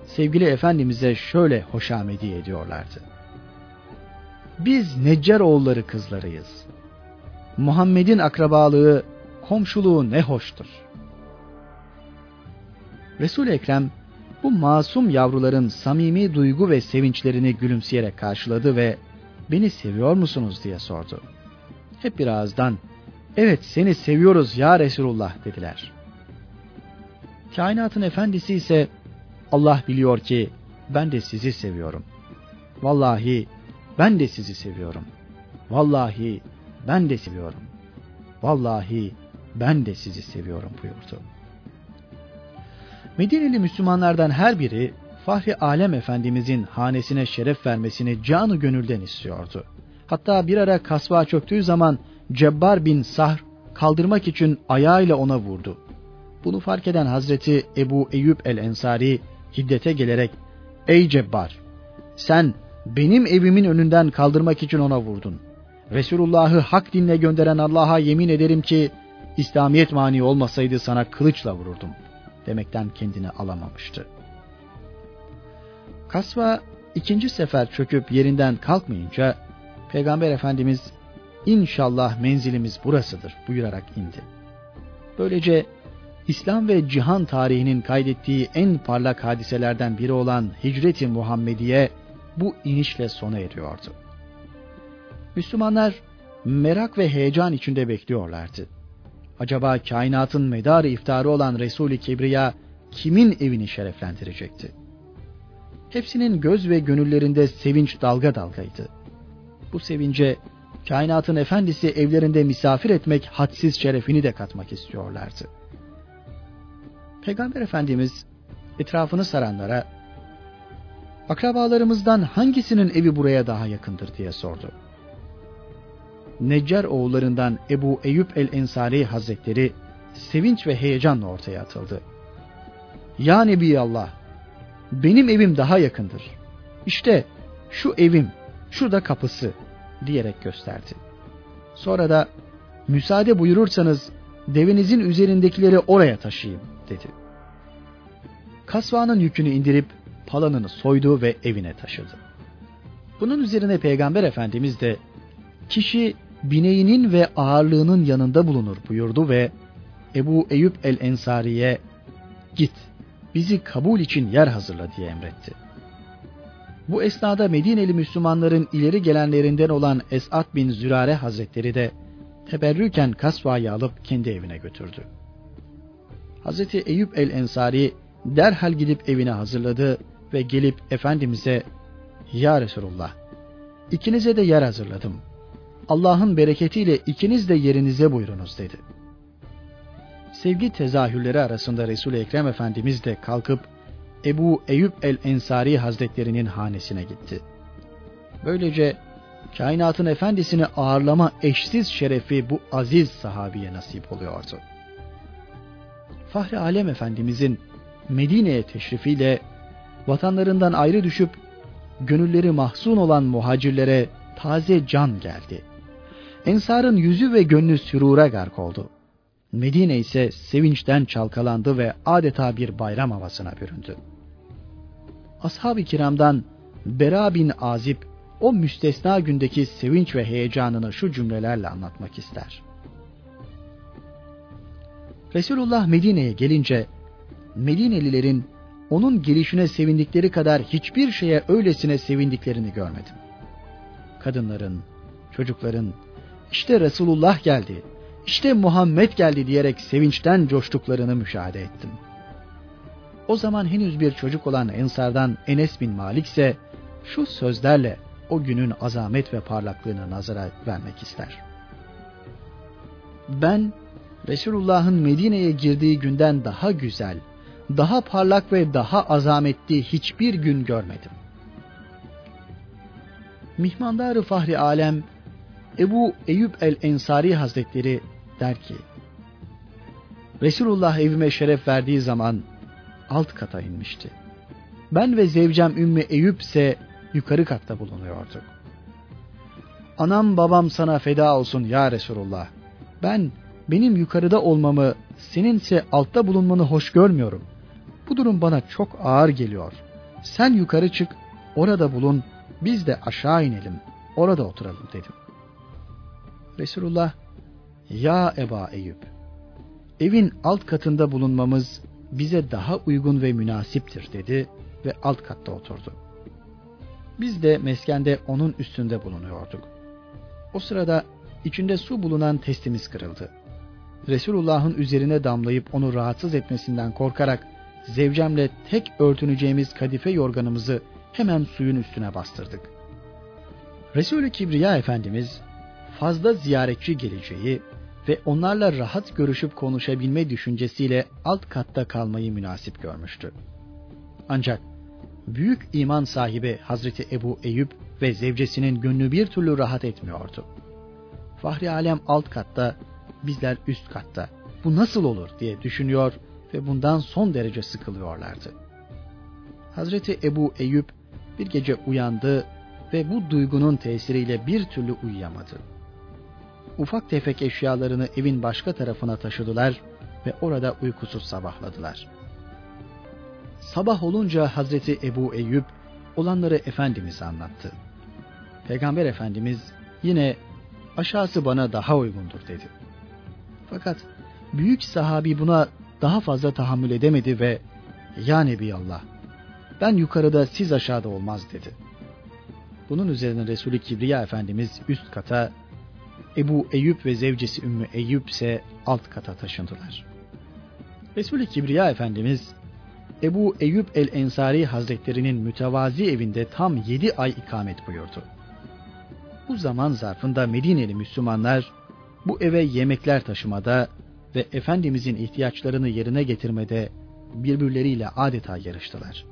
sevgili 0.06 0.46
Efendimiz'e 0.46 1.16
şöyle 1.16 1.62
hoşamedi 1.62 2.34
ediyorlardı. 2.34 3.00
Biz 4.60 4.98
Neccar 4.98 5.40
oğulları 5.40 5.88
kızlarıyız. 5.88 6.66
Muhammed'in 7.58 8.18
akrabalığı, 8.18 9.04
komşuluğu 9.50 10.12
ne 10.12 10.22
hoştur. 10.22 10.66
Resul 13.20 13.48
Ekrem 13.48 13.92
bu 14.44 14.52
masum 14.52 15.10
yavruların 15.10 15.68
samimi 15.68 16.34
duygu 16.34 16.70
ve 16.70 16.82
sevinçlerini 16.82 17.56
gülümseyerek 17.56 18.18
karşıladı 18.18 18.76
ve 18.76 18.98
beni 19.52 19.70
seviyor 19.70 20.14
musunuz 20.14 20.64
diye 20.64 20.80
sordu. 20.80 21.22
Hep 22.02 22.20
bir 22.20 22.28
ağızdan 22.28 22.78
evet 23.38 23.66
seni 23.66 23.96
seviyoruz 23.96 24.58
ya 24.58 24.80
Resulullah 24.80 25.46
dediler. 25.46 25.92
Kainatın 27.56 28.02
efendisi 28.02 28.54
ise 28.54 28.88
Allah 29.52 29.84
biliyor 29.88 30.20
ki 30.20 30.50
ben 30.90 31.12
de 31.12 31.22
sizi 31.22 31.54
seviyorum. 31.54 32.04
Vallahi 32.82 33.48
ben 34.00 34.20
de 34.20 34.28
sizi 34.28 34.56
seviyorum. 34.56 35.04
Vallahi 35.70 36.42
ben 36.88 37.10
de 37.10 37.18
seviyorum. 37.18 37.60
Vallahi 38.44 39.12
ben 39.56 39.86
de 39.86 39.96
sizi 39.96 40.22
seviyorum 40.22 40.72
buyurdu. 40.84 41.22
Medineli 43.18 43.60
Müslümanlardan 43.60 44.30
her 44.30 44.60
biri 44.60 44.94
Fahri 45.26 45.56
Alem 45.56 45.94
Efendimizin 45.94 46.64
hanesine 46.64 47.26
şeref 47.26 47.66
vermesini 47.66 48.24
canı 48.24 48.56
gönülden 48.56 49.02
istiyordu. 49.02 49.64
Hatta 50.08 50.48
bir 50.48 50.58
ara 50.58 50.84
kasva 50.84 51.26
çöktüğü 51.26 51.64
zaman 51.64 52.00
Cebbar 52.32 52.86
bin 52.86 53.02
Sahr 53.02 53.44
kaldırmak 53.74 54.28
için 54.28 54.60
ayağıyla 54.70 55.16
ona 55.16 55.38
vurdu. 55.38 55.78
Bunu 56.44 56.60
fark 56.60 56.88
eden 56.88 57.06
Hazreti 57.06 57.64
Ebu 57.78 58.10
Eyyub 58.12 58.40
el-Ensari 58.46 59.20
hiddete 59.58 59.92
gelerek 59.92 60.32
Ey 60.88 61.10
Cebbar 61.10 61.60
sen 62.16 62.54
benim 62.86 63.26
evimin 63.26 63.66
önünden 63.66 64.10
kaldırmak 64.10 64.64
için 64.64 64.80
ona 64.80 65.02
vurdun. 65.02 65.40
Resulullah'ı 65.92 66.60
hak 66.60 66.94
dinle 66.94 67.18
gönderen 67.18 67.58
Allah'a 67.58 68.00
yemin 68.00 68.30
ederim 68.30 68.62
ki 68.62 68.92
İslamiyet 69.38 69.92
mani 69.92 70.24
olmasaydı 70.24 70.80
sana 70.80 71.04
kılıçla 71.04 71.56
vururdum 71.56 71.90
demekten 72.48 72.90
kendini 72.90 73.30
alamamıştı. 73.30 74.08
Kasva 76.08 76.60
ikinci 76.96 77.30
sefer 77.30 77.72
çöküp 77.72 78.12
yerinden 78.12 78.56
kalkmayınca 78.56 79.36
Peygamber 79.92 80.32
Efendimiz 80.32 80.92
inşallah 81.46 82.22
menzilimiz 82.22 82.80
burasıdır 82.84 83.34
buyurarak 83.48 83.84
indi. 83.96 84.22
Böylece 85.20 85.66
İslam 86.28 86.68
ve 86.68 86.90
cihan 86.90 87.26
tarihinin 87.26 87.82
kaydettiği 87.82 88.50
en 88.56 88.78
parlak 88.78 89.24
hadiselerden 89.24 89.98
biri 89.98 90.12
olan 90.12 90.52
Hicret-i 90.64 91.08
Muhammediye 91.08 91.90
bu 92.38 92.56
inişle 92.64 93.10
sona 93.10 93.40
eriyordu. 93.40 93.94
Müslümanlar 95.36 95.96
merak 96.46 96.98
ve 96.98 97.10
heyecan 97.10 97.54
içinde 97.54 97.88
bekliyorlardı. 97.88 98.77
Acaba 99.40 99.80
kainatın 99.80 100.42
medarı 100.42 100.88
iftarı 100.88 101.30
olan 101.30 101.60
Resul-i 101.60 101.98
Kibriya 101.98 102.54
kimin 102.92 103.38
evini 103.40 103.68
şereflendirecekti? 103.68 104.72
Hepsinin 105.90 106.42
göz 106.42 106.70
ve 106.70 106.80
gönüllerinde 106.80 107.48
sevinç 107.48 108.02
dalga 108.02 108.36
dalgaydı. 108.36 108.90
Bu 109.74 109.80
sevince 109.80 110.38
kainatın 110.88 111.36
efendisi 111.36 111.90
evlerinde 111.90 112.44
misafir 112.44 112.90
etmek 112.90 113.26
hadsiz 113.26 113.76
şerefini 113.80 114.24
de 114.24 114.32
katmak 114.32 114.72
istiyorlardı. 114.72 115.48
Peygamber 117.26 117.62
Efendimiz 117.62 118.26
etrafını 118.80 119.26
saranlara 119.26 119.88
akrabalarımızdan 121.30 122.22
hangisinin 122.22 122.90
evi 122.90 123.16
buraya 123.16 123.48
daha 123.48 123.68
yakındır 123.68 124.18
diye 124.18 124.32
sordu. 124.32 124.72
Neccar 126.42 126.84
oğullarından 126.84 127.60
Ebu 127.70 128.00
Eyüp 128.04 128.38
el-Ensari 128.38 129.06
Hazretleri 129.06 129.72
sevinç 130.14 130.68
ve 130.68 130.76
heyecanla 130.76 131.28
ortaya 131.28 131.62
atıldı. 131.62 132.02
Ya 133.20 133.42
Nebi 133.42 133.80
Allah, 133.80 134.10
benim 134.92 135.30
evim 135.30 135.58
daha 135.58 135.78
yakındır. 135.78 136.22
İşte 136.86 137.26
şu 137.70 137.94
evim, 137.98 138.28
şurada 138.72 139.04
kapısı 139.04 139.52
diyerek 140.06 140.42
gösterdi. 140.44 140.96
Sonra 141.76 142.10
da 142.10 142.28
müsaade 142.88 143.40
buyurursanız 143.40 144.10
devinizin 144.48 145.00
üzerindekileri 145.00 145.80
oraya 145.80 146.18
taşıyayım 146.18 146.62
dedi. 146.90 147.08
Kasvanın 148.66 149.20
yükünü 149.20 149.50
indirip 149.50 149.86
palanını 150.28 150.70
soydu 150.70 151.22
ve 151.22 151.36
evine 151.44 151.74
taşıdı. 151.74 152.18
Bunun 153.20 153.44
üzerine 153.44 153.78
Peygamber 153.78 154.24
Efendimiz 154.24 154.82
de 154.82 154.98
kişi 155.70 156.16
bineğinin 156.44 157.12
ve 157.12 157.28
ağırlığının 157.36 158.06
yanında 158.06 158.48
bulunur 158.48 158.78
buyurdu 158.90 159.30
ve 159.30 159.52
Ebu 160.16 160.48
Eyüp 160.50 160.74
el-Ensari'ye 160.84 161.78
git 162.56 162.74
bizi 163.36 163.64
kabul 163.64 164.00
için 164.00 164.28
yer 164.28 164.48
hazırla 164.48 164.88
diye 164.98 165.08
emretti. 165.08 165.52
Bu 166.88 167.04
esnada 167.04 167.48
Medineli 167.48 167.94
Müslümanların 167.94 168.68
ileri 168.74 169.02
gelenlerinden 169.02 169.70
olan 169.70 170.02
Esat 170.12 170.56
bin 170.56 170.70
Zürare 170.70 171.14
Hazretleri 171.14 171.74
de 171.74 171.92
teberrüken 172.50 173.12
kasvayı 173.12 173.74
alıp 173.74 174.06
kendi 174.06 174.30
evine 174.30 174.58
götürdü. 174.58 175.04
Hazreti 176.44 176.80
Eyüp 176.80 177.18
el-Ensari 177.18 177.94
derhal 178.26 178.74
gidip 178.74 179.10
evine 179.10 179.32
hazırladı 179.32 179.98
ve 180.34 180.42
gelip 180.42 180.76
Efendimiz'e 180.92 181.64
Ya 182.34 182.62
Resulullah 182.62 183.12
ikinize 183.92 184.36
de 184.36 184.42
yer 184.42 184.62
hazırladım. 184.62 185.14
Allah'ın 185.90 186.38
bereketiyle 186.38 186.98
ikiniz 186.98 187.50
de 187.50 187.56
yerinize 187.56 188.12
buyurunuz 188.12 188.58
dedi. 188.58 188.76
Sevgi 190.32 190.70
tezahürleri 190.70 191.40
arasında 191.40 191.88
Resul-i 191.88 192.18
Ekrem 192.18 192.48
Efendimiz 192.48 193.04
de 193.04 193.18
kalkıp 193.22 193.60
Ebu 194.26 194.64
Eyüp 194.68 194.94
el-Ensari 195.06 195.78
Hazretlerinin 195.78 196.46
hanesine 196.46 197.04
gitti. 197.04 197.40
Böylece 198.46 198.98
kainatın 199.58 200.06
efendisini 200.06 200.66
ağırlama 200.66 201.32
eşsiz 201.42 201.88
şerefi 201.88 202.50
bu 202.50 202.60
aziz 202.72 203.10
sahabiye 203.10 203.74
nasip 203.74 204.12
oluyordu. 204.12 204.58
Fahri 206.30 206.60
Alem 206.60 206.90
Efendimizin 206.90 207.60
Medine'ye 208.10 208.64
teşrifiyle 208.64 209.40
vatanlarından 210.08 210.74
ayrı 210.74 211.04
düşüp 211.04 211.30
gönülleri 212.02 212.52
mahzun 212.52 212.98
olan 212.98 213.24
muhacirlere 213.24 214.10
taze 214.36 214.88
can 214.88 215.20
geldi. 215.20 215.62
Ensarın 216.48 216.98
yüzü 216.98 217.34
ve 217.34 217.44
gönlü 217.44 217.78
sürura 217.78 218.28
gark 218.28 218.60
oldu. 218.60 218.90
Medine 219.52 219.98
ise 219.98 220.32
sevinçten 220.32 221.06
çalkalandı 221.06 221.78
ve 221.78 221.94
adeta 222.06 222.58
bir 222.58 222.80
bayram 222.80 223.12
havasına 223.12 223.54
büründü. 223.62 223.96
Ashab-ı 225.44 225.84
kiramdan 225.84 226.44
Bera 226.86 227.34
bin 227.34 227.52
Azib 227.62 227.98
o 228.42 228.54
müstesna 228.54 229.20
gündeki 229.20 229.66
sevinç 229.66 230.16
ve 230.16 230.26
heyecanını 230.26 230.94
şu 230.94 231.12
cümlelerle 231.12 231.70
anlatmak 231.70 232.18
ister. 232.18 232.62
Resulullah 235.36 235.88
Medine'ye 235.88 236.32
gelince 236.32 236.86
Medinelilerin 237.56 238.46
onun 238.90 239.22
gelişine 239.22 239.68
sevindikleri 239.68 240.32
kadar 240.32 240.62
hiçbir 240.62 241.12
şeye 241.12 241.44
öylesine 241.48 241.98
sevindiklerini 241.98 242.74
görmedim. 242.74 243.16
Kadınların, 244.20 244.82
çocukların, 245.32 245.94
işte 246.52 246.80
Resulullah 246.80 247.44
geldi, 247.44 247.84
işte 248.28 248.54
Muhammed 248.54 249.14
geldi 249.14 249.48
diyerek 249.48 249.82
sevinçten 249.82 250.48
coştuklarını 250.48 251.16
müşahede 251.16 251.62
ettim. 251.62 251.90
O 253.28 253.36
zaman 253.36 253.66
henüz 253.66 254.00
bir 254.00 254.12
çocuk 254.12 254.48
olan 254.48 254.70
Ensardan 254.70 255.38
Enes 255.48 255.82
bin 255.82 255.92
Malik 255.92 256.26
ise 256.26 256.58
şu 257.04 257.26
sözlerle 257.26 257.98
o 258.30 258.44
günün 258.44 258.74
azamet 258.82 259.34
ve 259.34 259.40
parlaklığını 259.40 260.12
nazara 260.12 260.50
vermek 260.68 261.04
ister. 261.04 261.38
Ben 263.30 263.74
Resulullah'ın 264.28 264.94
Medine'ye 264.94 265.52
girdiği 265.52 266.00
günden 266.00 266.46
daha 266.46 266.72
güzel, 266.72 267.18
daha 267.78 268.02
parlak 268.02 268.54
ve 268.54 268.74
daha 268.74 269.04
azametli 269.04 269.84
hiçbir 269.84 270.34
gün 270.34 270.66
görmedim. 270.66 271.12
Mihmandar-ı 273.58 274.22
Fahri 274.22 274.60
Alem 274.60 275.04
Ebu 275.80 276.14
Eyüp 276.28 276.64
el-Ensari 276.64 277.36
Hazretleri 277.36 278.00
der 278.40 278.56
ki, 278.56 278.76
Resulullah 280.42 281.00
evime 281.00 281.32
şeref 281.32 281.68
verdiği 281.68 282.02
zaman 282.02 282.42
alt 283.10 283.34
kata 283.34 283.62
inmişti. 283.62 284.10
Ben 284.92 285.18
ve 285.18 285.28
zevcem 285.28 285.78
Ümmü 285.78 286.00
Eyüp 286.00 286.42
ise 286.42 286.76
yukarı 287.14 287.46
katta 287.46 287.80
bulunuyorduk. 287.80 288.42
Anam 289.98 290.38
babam 290.38 290.70
sana 290.70 291.00
feda 291.00 291.38
olsun 291.38 291.64
ya 291.64 291.92
Resulullah. 291.92 292.48
Ben 293.04 293.32
benim 293.70 293.96
yukarıda 293.96 294.42
olmamı, 294.42 294.94
seninse 295.18 295.86
altta 295.92 296.28
bulunmanı 296.28 296.62
hoş 296.62 296.92
görmüyorum. 296.92 297.44
Bu 298.10 298.18
durum 298.18 298.42
bana 298.42 298.62
çok 298.62 299.00
ağır 299.04 299.30
geliyor. 299.30 299.74
Sen 300.24 300.54
yukarı 300.54 300.90
çık, 300.90 301.08
orada 301.56 301.94
bulun, 301.94 302.24
biz 302.62 302.88
de 302.88 303.00
aşağı 303.06 303.46
inelim, 303.46 303.74
orada 304.16 304.44
oturalım 304.44 304.88
dedim. 304.94 305.12
Resulullah, 306.60 307.14
ya 307.90 308.34
Eba 308.38 308.70
Eyüp, 308.72 308.98
evin 310.00 310.34
alt 310.44 310.66
katında 310.66 311.12
bulunmamız 311.12 311.82
bize 312.12 312.52
daha 312.52 312.78
uygun 312.78 313.22
ve 313.22 313.34
münasiptir 313.34 314.14
dedi 314.14 314.48
ve 314.86 314.94
alt 315.04 315.24
katta 315.24 315.52
oturdu. 315.52 315.94
Biz 317.20 317.44
de 317.44 317.58
meskende 317.58 318.20
onun 318.28 318.56
üstünde 318.60 319.04
bulunuyorduk. 319.04 319.68
O 320.54 320.60
sırada 320.60 321.04
içinde 321.46 321.78
su 321.78 322.04
bulunan 322.04 322.38
testimiz 322.38 322.88
kırıldı. 322.88 323.32
Resulullah'ın 324.08 324.74
üzerine 324.74 325.24
damlayıp 325.24 325.76
onu 325.76 325.94
rahatsız 325.94 326.36
etmesinden 326.36 326.92
korkarak 326.92 327.48
zevcemle 327.86 328.50
tek 328.70 328.92
örtüneceğimiz 329.00 329.74
kadife 329.74 330.10
yorganımızı 330.10 330.82
hemen 331.14 331.44
suyun 331.44 331.76
üstüne 331.76 332.14
bastırdık. 332.14 332.62
Resulü 333.96 334.30
Kibriya 334.30 334.78
Efendimiz 334.78 335.42
fazla 336.00 336.34
ziyaretçi 336.34 336.98
geleceği 336.98 337.62
ve 338.08 338.20
onlarla 338.26 338.78
rahat 338.78 339.16
görüşüp 339.16 339.56
konuşabilme 339.56 340.30
düşüncesiyle 340.30 341.06
alt 341.26 341.50
katta 341.50 341.86
kalmayı 341.86 342.32
münasip 342.32 342.82
görmüştü. 342.82 343.32
Ancak 344.30 344.62
büyük 345.28 345.70
iman 345.74 346.04
sahibi 346.04 346.60
Hazreti 346.64 347.08
Ebu 347.12 347.40
Eyüp 347.44 347.70
ve 348.02 348.14
zevcesinin 348.14 348.82
gönlü 348.82 349.12
bir 349.12 349.28
türlü 349.28 349.58
rahat 349.58 349.84
etmiyordu. 349.84 350.46
Fahri 351.42 351.72
Alem 351.72 352.00
alt 352.08 352.30
katta, 352.30 352.76
bizler 353.24 353.58
üst 353.68 353.90
katta. 353.90 354.30
Bu 354.64 354.76
nasıl 354.76 355.04
olur 355.04 355.30
diye 355.40 355.62
düşünüyor 355.62 356.14
ve 356.54 356.68
bundan 356.68 357.00
son 357.00 357.34
derece 357.34 357.62
sıkılıyorlardı. 357.62 358.54
Hazreti 359.76 360.20
Ebu 360.24 360.54
Eyüp 360.60 360.86
bir 361.40 361.48
gece 361.48 361.76
uyandı 361.76 362.46
ve 362.94 363.10
bu 363.10 363.30
duygunun 363.30 363.76
tesiriyle 363.76 364.48
bir 364.48 364.66
türlü 364.66 364.96
uyuyamadı. 365.04 365.77
Ufak 366.78 367.10
tefek 367.10 367.42
eşyalarını 367.42 368.08
evin 368.18 368.44
başka 368.44 368.74
tarafına 368.74 369.16
taşıdılar 369.16 369.82
ve 370.26 370.34
orada 370.42 370.76
uykusuz 370.82 371.24
sabahladılar. 371.24 372.08
Sabah 373.60 374.04
olunca 374.04 374.48
Hazreti 374.48 375.00
Ebu 375.04 375.36
Eyüp 375.36 375.66
olanları 376.16 376.56
Efendimiz'e 376.56 377.26
anlattı. 377.26 377.72
Peygamber 378.68 379.06
Efendimiz 379.06 379.74
yine 380.04 380.36
aşağısı 380.98 381.46
bana 381.46 381.74
daha 381.74 381.98
uygundur 381.98 382.48
dedi. 382.48 382.68
Fakat 383.70 383.98
büyük 384.54 384.84
sahabi 384.84 385.40
buna 385.40 385.68
daha 386.02 386.20
fazla 386.20 386.52
tahammül 386.52 386.92
edemedi 386.92 387.40
ve 387.40 387.60
Ya 388.26 388.42
Nebiyallah 388.42 389.02
ben 389.82 389.98
yukarıda 389.98 390.46
siz 390.46 390.74
aşağıda 390.74 391.10
olmaz 391.10 391.42
dedi. 391.54 391.70
Bunun 392.90 393.08
üzerine 393.08 393.48
Resulü 393.48 393.80
Kibriya 393.80 394.22
Efendimiz 394.22 394.82
üst 394.88 395.12
kata, 395.12 395.52
Ebu 396.38 396.68
Eyüp 396.72 397.06
ve 397.06 397.16
zevcesi 397.16 397.66
Ümmü 397.66 397.88
Eyüp 397.94 398.30
ise 398.30 398.62
alt 398.86 399.10
kata 399.10 399.34
taşındılar. 399.34 400.06
Resulü 401.18 401.46
Kibriya 401.46 401.90
Efendimiz 401.90 402.52
Ebu 403.24 403.56
Eyüp 403.60 403.98
el-Ensari 403.98 404.66
Hazretlerinin 404.66 405.36
mütevazi 405.36 406.06
evinde 406.06 406.46
tam 406.46 406.78
yedi 406.88 407.12
ay 407.12 407.30
ikamet 407.30 407.88
buyurdu. 407.88 408.24
Bu 409.50 409.58
zaman 409.58 409.92
zarfında 409.92 410.48
Medineli 410.48 410.96
Müslümanlar 410.96 411.72
bu 412.26 412.42
eve 412.42 412.64
yemekler 412.64 413.24
taşımada 413.24 413.88
ve 414.36 414.46
Efendimizin 414.54 415.16
ihtiyaçlarını 415.16 415.88
yerine 415.88 416.24
getirmede 416.24 416.90
birbirleriyle 417.34 418.08
adeta 418.08 418.58
yarıştılar. 418.58 419.26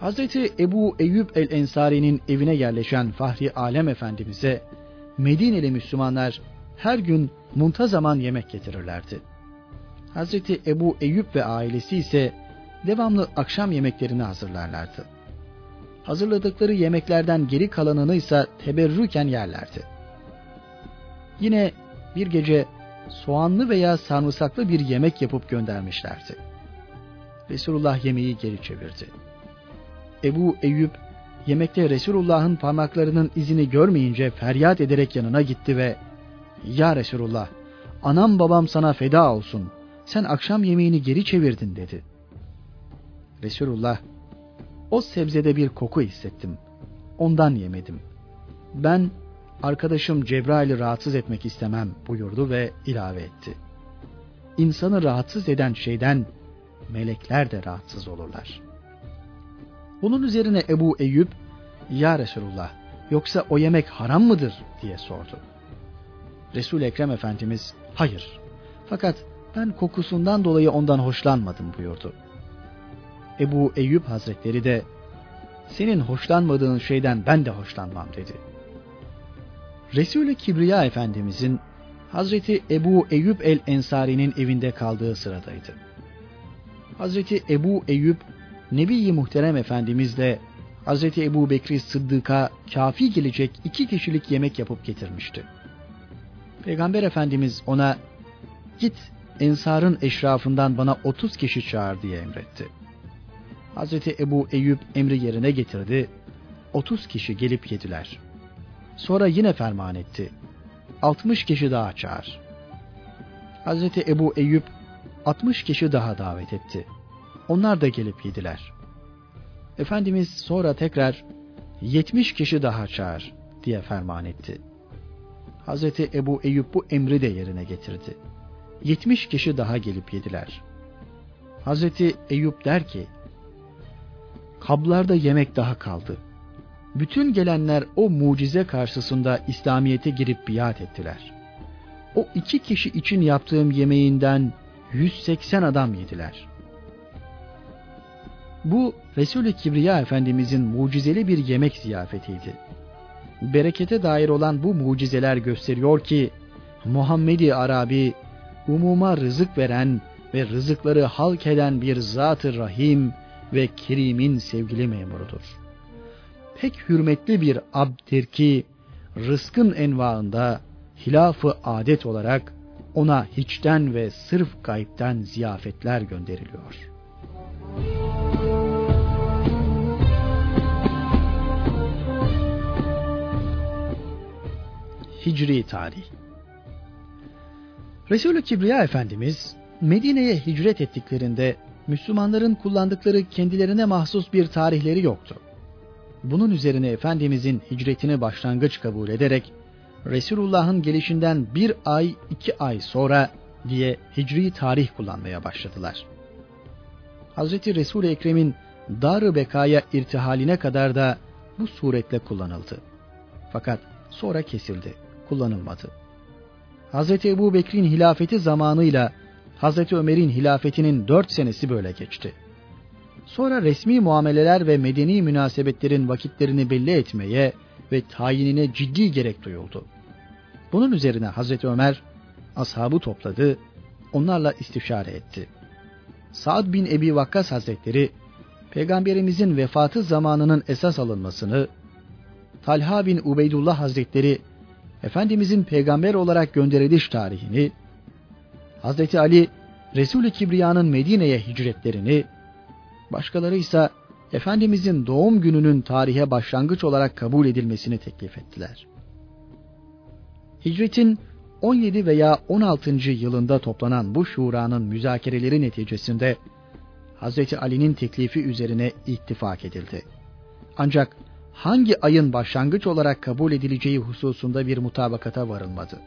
Hazreti 0.00 0.52
Ebu 0.58 0.96
Eyyub 0.98 1.28
el-Ensari'nin 1.34 2.20
evine 2.28 2.54
yerleşen 2.54 3.10
Fahri 3.10 3.52
Alem 3.52 3.88
Efendimiz'e 3.88 4.62
Medineli 5.20 5.70
Müslümanlar 5.70 6.40
her 6.76 6.98
gün 6.98 7.30
muntazaman 7.54 8.16
yemek 8.16 8.50
getirirlerdi. 8.50 9.20
Hazreti 10.14 10.60
Ebu 10.66 10.96
Eyyub 11.00 11.34
ve 11.34 11.44
ailesi 11.44 11.96
ise 11.96 12.32
devamlı 12.86 13.28
akşam 13.36 13.72
yemeklerini 13.72 14.22
hazırlarlardı. 14.22 15.04
Hazırladıkları 16.04 16.72
yemeklerden 16.72 17.48
geri 17.48 17.70
kalanını 17.70 18.14
ise 18.14 18.46
teberrüken 18.64 19.28
yerlerdi. 19.28 19.82
Yine 21.40 21.72
bir 22.16 22.26
gece 22.26 22.66
soğanlı 23.08 23.68
veya 23.68 23.96
sarımsaklı 23.96 24.68
bir 24.68 24.80
yemek 24.80 25.22
yapıp 25.22 25.48
göndermişlerdi. 25.48 26.36
Resulullah 27.50 28.04
yemeği 28.04 28.36
geri 28.36 28.62
çevirdi. 28.62 29.06
Ebu 30.24 30.56
Eyyub 30.62 30.90
yemekte 31.46 31.90
Resulullah'ın 31.90 32.56
parmaklarının 32.56 33.30
izini 33.36 33.70
görmeyince 33.70 34.30
feryat 34.30 34.80
ederek 34.80 35.16
yanına 35.16 35.42
gitti 35.42 35.76
ve 35.76 35.96
''Ya 36.64 36.96
Resulullah, 36.96 37.48
anam 38.02 38.38
babam 38.38 38.68
sana 38.68 38.92
feda 38.92 39.32
olsun, 39.32 39.70
sen 40.04 40.24
akşam 40.24 40.64
yemeğini 40.64 41.02
geri 41.02 41.24
çevirdin.'' 41.24 41.76
dedi. 41.76 42.02
Resulullah, 43.42 43.98
''O 44.90 45.00
sebzede 45.00 45.56
bir 45.56 45.68
koku 45.68 46.00
hissettim, 46.00 46.58
ondan 47.18 47.54
yemedim. 47.54 48.00
Ben 48.74 49.10
arkadaşım 49.62 50.24
Cebrail'i 50.24 50.78
rahatsız 50.78 51.14
etmek 51.14 51.46
istemem 51.46 51.90
buyurdu 52.08 52.50
ve 52.50 52.70
ilave 52.86 53.20
etti. 53.22 53.54
insanı 54.58 55.02
rahatsız 55.02 55.48
eden 55.48 55.72
şeyden 55.72 56.26
melekler 56.88 57.50
de 57.50 57.64
rahatsız 57.64 58.08
olurlar. 58.08 58.69
Bunun 60.02 60.22
üzerine 60.22 60.62
Ebu 60.68 60.96
Eyyub, 60.98 61.28
Ya 61.90 62.18
Resulullah, 62.18 62.70
yoksa 63.10 63.44
o 63.50 63.58
yemek 63.58 63.88
haram 63.88 64.22
mıdır 64.22 64.52
diye 64.82 64.98
sordu. 64.98 65.38
Resul 66.54 66.82
Ekrem 66.82 67.10
Efendimiz, 67.10 67.74
hayır, 67.94 68.38
fakat 68.88 69.16
ben 69.56 69.70
kokusundan 69.70 70.44
dolayı 70.44 70.70
ondan 70.70 70.98
hoşlanmadım 70.98 71.72
buyurdu. 71.78 72.12
Ebu 73.40 73.72
Eyyub 73.76 74.04
Hazretleri 74.04 74.64
de, 74.64 74.82
senin 75.68 76.00
hoşlanmadığın 76.00 76.78
şeyden 76.78 77.22
ben 77.26 77.44
de 77.44 77.50
hoşlanmam 77.50 78.06
dedi. 78.16 78.32
Resul-i 79.94 80.34
Kibriya 80.34 80.84
Efendimizin 80.84 81.60
Hazreti 82.12 82.62
Ebu 82.70 83.06
Eyyub 83.10 83.40
el-Ensari'nin 83.40 84.34
evinde 84.36 84.70
kaldığı 84.70 85.16
sıradaydı. 85.16 85.74
Hazreti 86.98 87.42
Ebu 87.50 87.84
Eyyub, 87.88 88.16
Nebi-i 88.72 89.12
Muhterem 89.12 89.56
Efendimizle 89.56 90.38
Hazreti 90.84 91.24
Ebu 91.24 91.50
Bekri 91.50 91.80
Sıddık'a 91.80 92.50
kafi 92.74 93.12
gelecek 93.12 93.50
iki 93.64 93.86
kişilik 93.86 94.30
yemek 94.30 94.58
yapıp 94.58 94.84
getirmişti. 94.84 95.44
Peygamber 96.64 97.02
Efendimiz 97.02 97.62
ona, 97.66 97.96
git 98.78 98.94
Ensar'ın 99.40 99.98
eşrafından 100.02 100.78
bana 100.78 100.96
30 101.04 101.36
kişi 101.36 101.68
çağır 101.68 102.02
diye 102.02 102.18
emretti. 102.18 102.68
Hazreti 103.74 104.16
Ebu 104.18 104.48
Eyyub 104.52 104.78
emri 104.94 105.24
yerine 105.24 105.50
getirdi, 105.50 106.08
30 106.72 107.06
kişi 107.06 107.36
gelip 107.36 107.72
yediler. 107.72 108.18
Sonra 108.96 109.26
yine 109.26 109.52
ferman 109.52 109.94
etti, 109.94 110.30
60 111.02 111.44
kişi 111.44 111.70
daha 111.70 111.92
çağır. 111.92 112.40
Hazreti 113.64 114.04
Ebu 114.08 114.34
Eyyub 114.36 114.62
60 115.26 115.62
kişi 115.62 115.92
daha 115.92 116.18
davet 116.18 116.52
etti. 116.52 116.86
Onlar 117.50 117.80
da 117.80 117.88
gelip 117.88 118.24
yediler. 118.24 118.72
Efendimiz 119.78 120.28
sonra 120.28 120.74
tekrar 120.74 121.24
70 121.80 122.32
kişi 122.32 122.62
daha 122.62 122.86
çağır 122.86 123.32
diye 123.64 123.80
ferman 123.80 124.24
etti. 124.24 124.60
Hazreti 125.66 126.10
Ebu 126.14 126.40
Eyyub 126.42 126.64
bu 126.74 126.84
emri 126.90 127.20
de 127.20 127.26
yerine 127.26 127.64
getirdi. 127.64 128.16
70 128.84 129.26
kişi 129.26 129.56
daha 129.56 129.78
gelip 129.78 130.14
yediler. 130.14 130.62
Hazreti 131.64 132.14
Eyüp 132.30 132.64
der 132.64 132.86
ki, 132.86 133.06
kablarda 134.60 135.14
yemek 135.14 135.56
daha 135.56 135.78
kaldı. 135.78 136.16
Bütün 136.94 137.32
gelenler 137.32 137.84
o 137.96 138.10
mucize 138.10 138.64
karşısında 138.64 139.40
İslamiyet'e 139.48 140.10
girip 140.10 140.48
biat 140.48 140.80
ettiler. 140.80 141.32
O 142.14 142.26
iki 142.34 142.58
kişi 142.58 142.88
için 142.88 143.20
yaptığım 143.20 143.70
yemeğinden 143.70 144.52
180 144.92 145.62
adam 145.62 145.94
yediler. 145.94 146.49
Bu 148.64 148.94
Resul-i 149.16 149.52
Kibriya 149.52 150.00
Efendimizin 150.00 150.60
mucizeli 150.60 151.28
bir 151.28 151.38
yemek 151.38 151.76
ziyafetiydi. 151.76 152.54
Berekete 153.42 154.02
dair 154.02 154.28
olan 154.28 154.62
bu 154.62 154.74
mucizeler 154.74 155.36
gösteriyor 155.36 156.00
ki 156.00 156.30
Muhammedi 156.84 157.54
Arabi 157.54 158.14
umuma 158.68 159.16
rızık 159.16 159.58
veren 159.58 160.00
ve 160.34 160.46
rızıkları 160.46 161.02
halk 161.02 161.46
eden 161.46 161.80
bir 161.80 161.96
Zat-ı 161.96 162.56
Rahim 162.56 163.12
ve 163.52 163.68
Kerim'in 163.76 164.38
sevgili 164.38 164.88
memurudur. 164.88 165.58
Pek 166.60 166.88
hürmetli 166.88 167.40
bir 167.40 167.58
abdir 167.72 168.26
ki 168.26 168.64
rızkın 169.16 169.72
envaında 169.72 170.60
hilafı 171.06 171.54
adet 171.64 172.06
olarak 172.06 172.54
ona 172.94 173.26
hiçten 173.36 173.94
ve 173.94 174.10
sırf 174.10 174.64
gayipten 174.64 175.22
ziyafetler 175.22 176.00
gönderiliyor. 176.00 176.90
Hicri 185.26 185.62
Tarih 185.62 186.04
Resulü 188.10 188.42
Kibriya 188.42 188.84
Efendimiz 188.84 189.56
Medine'ye 189.80 190.36
hicret 190.36 190.80
ettiklerinde 190.80 191.56
Müslümanların 191.86 192.54
kullandıkları 192.54 193.24
kendilerine 193.24 193.84
mahsus 193.84 194.32
bir 194.32 194.46
tarihleri 194.46 195.04
yoktu. 195.04 195.36
Bunun 196.24 196.50
üzerine 196.50 196.88
Efendimizin 196.88 197.62
hicretini 197.70 198.20
başlangıç 198.20 198.80
kabul 198.80 199.08
ederek 199.08 199.52
Resulullah'ın 200.06 200.82
gelişinden 200.82 201.46
bir 201.54 201.72
ay 201.84 202.14
iki 202.30 202.58
ay 202.58 202.80
sonra 202.80 203.30
diye 203.68 203.96
hicri 204.16 204.50
tarih 204.50 204.88
kullanmaya 204.96 205.44
başladılar. 205.44 206.04
Hazreti 207.34 207.74
Resul-i 207.74 208.08
Ekrem'in 208.08 208.54
Dar-ı 209.02 209.34
Beka'ya 209.34 209.82
irtihaline 209.92 210.56
kadar 210.56 210.94
da 210.94 211.18
bu 211.58 211.66
suretle 211.66 212.18
kullanıldı. 212.18 212.80
Fakat 213.52 213.80
sonra 214.10 214.42
kesildi, 214.42 214.94
kullanılmadı. 215.30 215.90
Hazreti 216.92 217.28
Ebu 217.28 217.54
Bekir'in 217.54 217.84
hilafeti 217.84 218.38
zamanıyla 218.38 219.12
Hazreti 219.58 219.96
Ömer'in 219.96 220.30
hilafetinin 220.30 221.08
dört 221.08 221.32
senesi 221.32 221.70
böyle 221.70 221.92
geçti. 221.92 222.32
Sonra 223.26 223.62
resmi 223.62 224.00
muameleler 224.00 224.66
ve 224.66 224.76
medeni 224.76 225.22
münasebetlerin 225.22 226.08
vakitlerini 226.08 226.70
belli 226.70 226.90
etmeye 226.90 227.52
ve 227.92 228.02
tayinine 228.08 228.72
ciddi 228.74 229.12
gerek 229.12 229.42
duyuldu. 229.42 229.84
Bunun 230.72 230.92
üzerine 230.92 231.26
Hazreti 231.26 231.68
Ömer 231.68 232.02
ashabı 232.56 232.98
topladı, 232.98 233.58
onlarla 234.12 234.52
istişare 234.52 235.10
etti. 235.10 235.46
Saad 236.32 236.72
bin 236.72 236.86
Ebi 236.86 237.14
Vakkas 237.14 237.50
Hazretleri, 237.50 238.10
Peygamberimizin 238.70 239.56
vefatı 239.56 240.02
zamanının 240.02 240.62
esas 240.68 240.98
alınmasını, 240.98 241.68
Talha 242.64 243.06
bin 243.06 243.20
Ubeydullah 243.24 243.80
Hazretleri, 243.80 244.38
Efendimizin 245.02 245.64
peygamber 245.64 246.14
olarak 246.14 246.52
gönderiliş 246.52 247.08
tarihini, 247.08 247.72
Hazreti 248.82 249.20
Ali, 249.20 249.48
Resul-i 249.96 250.30
Kibriya'nın 250.30 250.86
Medine'ye 250.86 251.38
hicretlerini, 251.38 252.24
başkaları 253.12 253.56
ise 253.56 253.88
Efendimizin 254.32 255.06
doğum 255.06 255.40
gününün 255.40 255.80
tarihe 255.80 256.30
başlangıç 256.30 256.84
olarak 256.84 257.16
kabul 257.16 257.46
edilmesini 257.46 257.98
teklif 257.98 258.38
ettiler. 258.38 258.86
Hicretin 260.64 261.18
17 261.62 262.06
veya 262.06 262.38
16. 262.48 262.90
yılında 263.10 263.58
toplanan 263.58 264.14
bu 264.14 264.26
şuranın 264.26 264.82
müzakereleri 264.82 265.60
neticesinde 265.60 266.36
Hazreti 267.16 267.58
Ali'nin 267.58 267.94
teklifi 267.94 268.42
üzerine 268.42 268.92
ittifak 269.06 269.64
edildi. 269.64 270.02
Ancak 270.78 271.16
hangi 271.62 272.00
ayın 272.00 272.32
başlangıç 272.32 272.86
olarak 272.86 273.22
kabul 273.22 273.52
edileceği 273.52 273.98
hususunda 273.98 274.66
bir 274.66 274.78
mutabakata 274.78 275.48
varılmadı. 275.48 275.98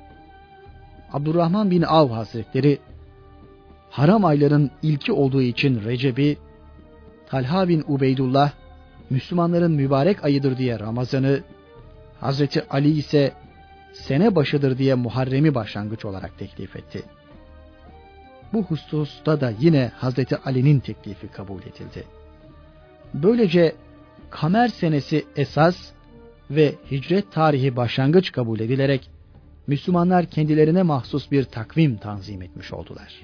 Abdurrahman 1.12 1.72
bin 1.72 1.82
Av 1.82 2.10
Hazretleri 2.10 2.80
haram 3.89 4.26
ayların 4.26 4.72
ilki 4.82 5.12
olduğu 5.12 5.41
için 5.41 5.84
Recep'i, 5.84 6.38
Talha 7.30 7.68
bin 7.68 7.84
Ubeydullah 7.88 8.51
Müslümanların 9.10 9.72
mübarek 9.72 10.24
ayıdır 10.24 10.58
diye 10.58 10.80
Ramazan'ı, 10.80 11.43
Hazreti 12.20 12.70
Ali 12.70 12.89
ise 12.89 13.34
sene 13.93 14.36
başıdır 14.36 14.78
diye 14.78 14.95
Muharrem'i 14.95 15.56
başlangıç 15.56 16.06
olarak 16.06 16.39
teklif 16.39 16.76
etti. 16.76 17.04
Bu 18.54 18.64
hususta 18.64 19.41
da 19.41 19.54
yine 19.60 19.91
Hazreti 19.95 20.38
Ali'nin 20.38 20.80
teklifi 20.80 21.28
kabul 21.28 21.62
edildi. 21.62 22.04
Böylece 23.14 23.76
kamer 24.34 24.68
senesi 24.68 25.26
esas 25.36 25.76
ve 26.52 26.76
hicret 26.92 27.32
tarihi 27.32 27.76
başlangıç 27.76 28.32
kabul 28.32 28.60
edilerek 28.60 29.10
Müslümanlar 29.68 30.26
kendilerine 30.26 30.84
mahsus 30.84 31.32
bir 31.32 31.44
takvim 31.44 31.98
tanzim 31.98 32.42
etmiş 32.42 32.74
oldular. 32.74 33.22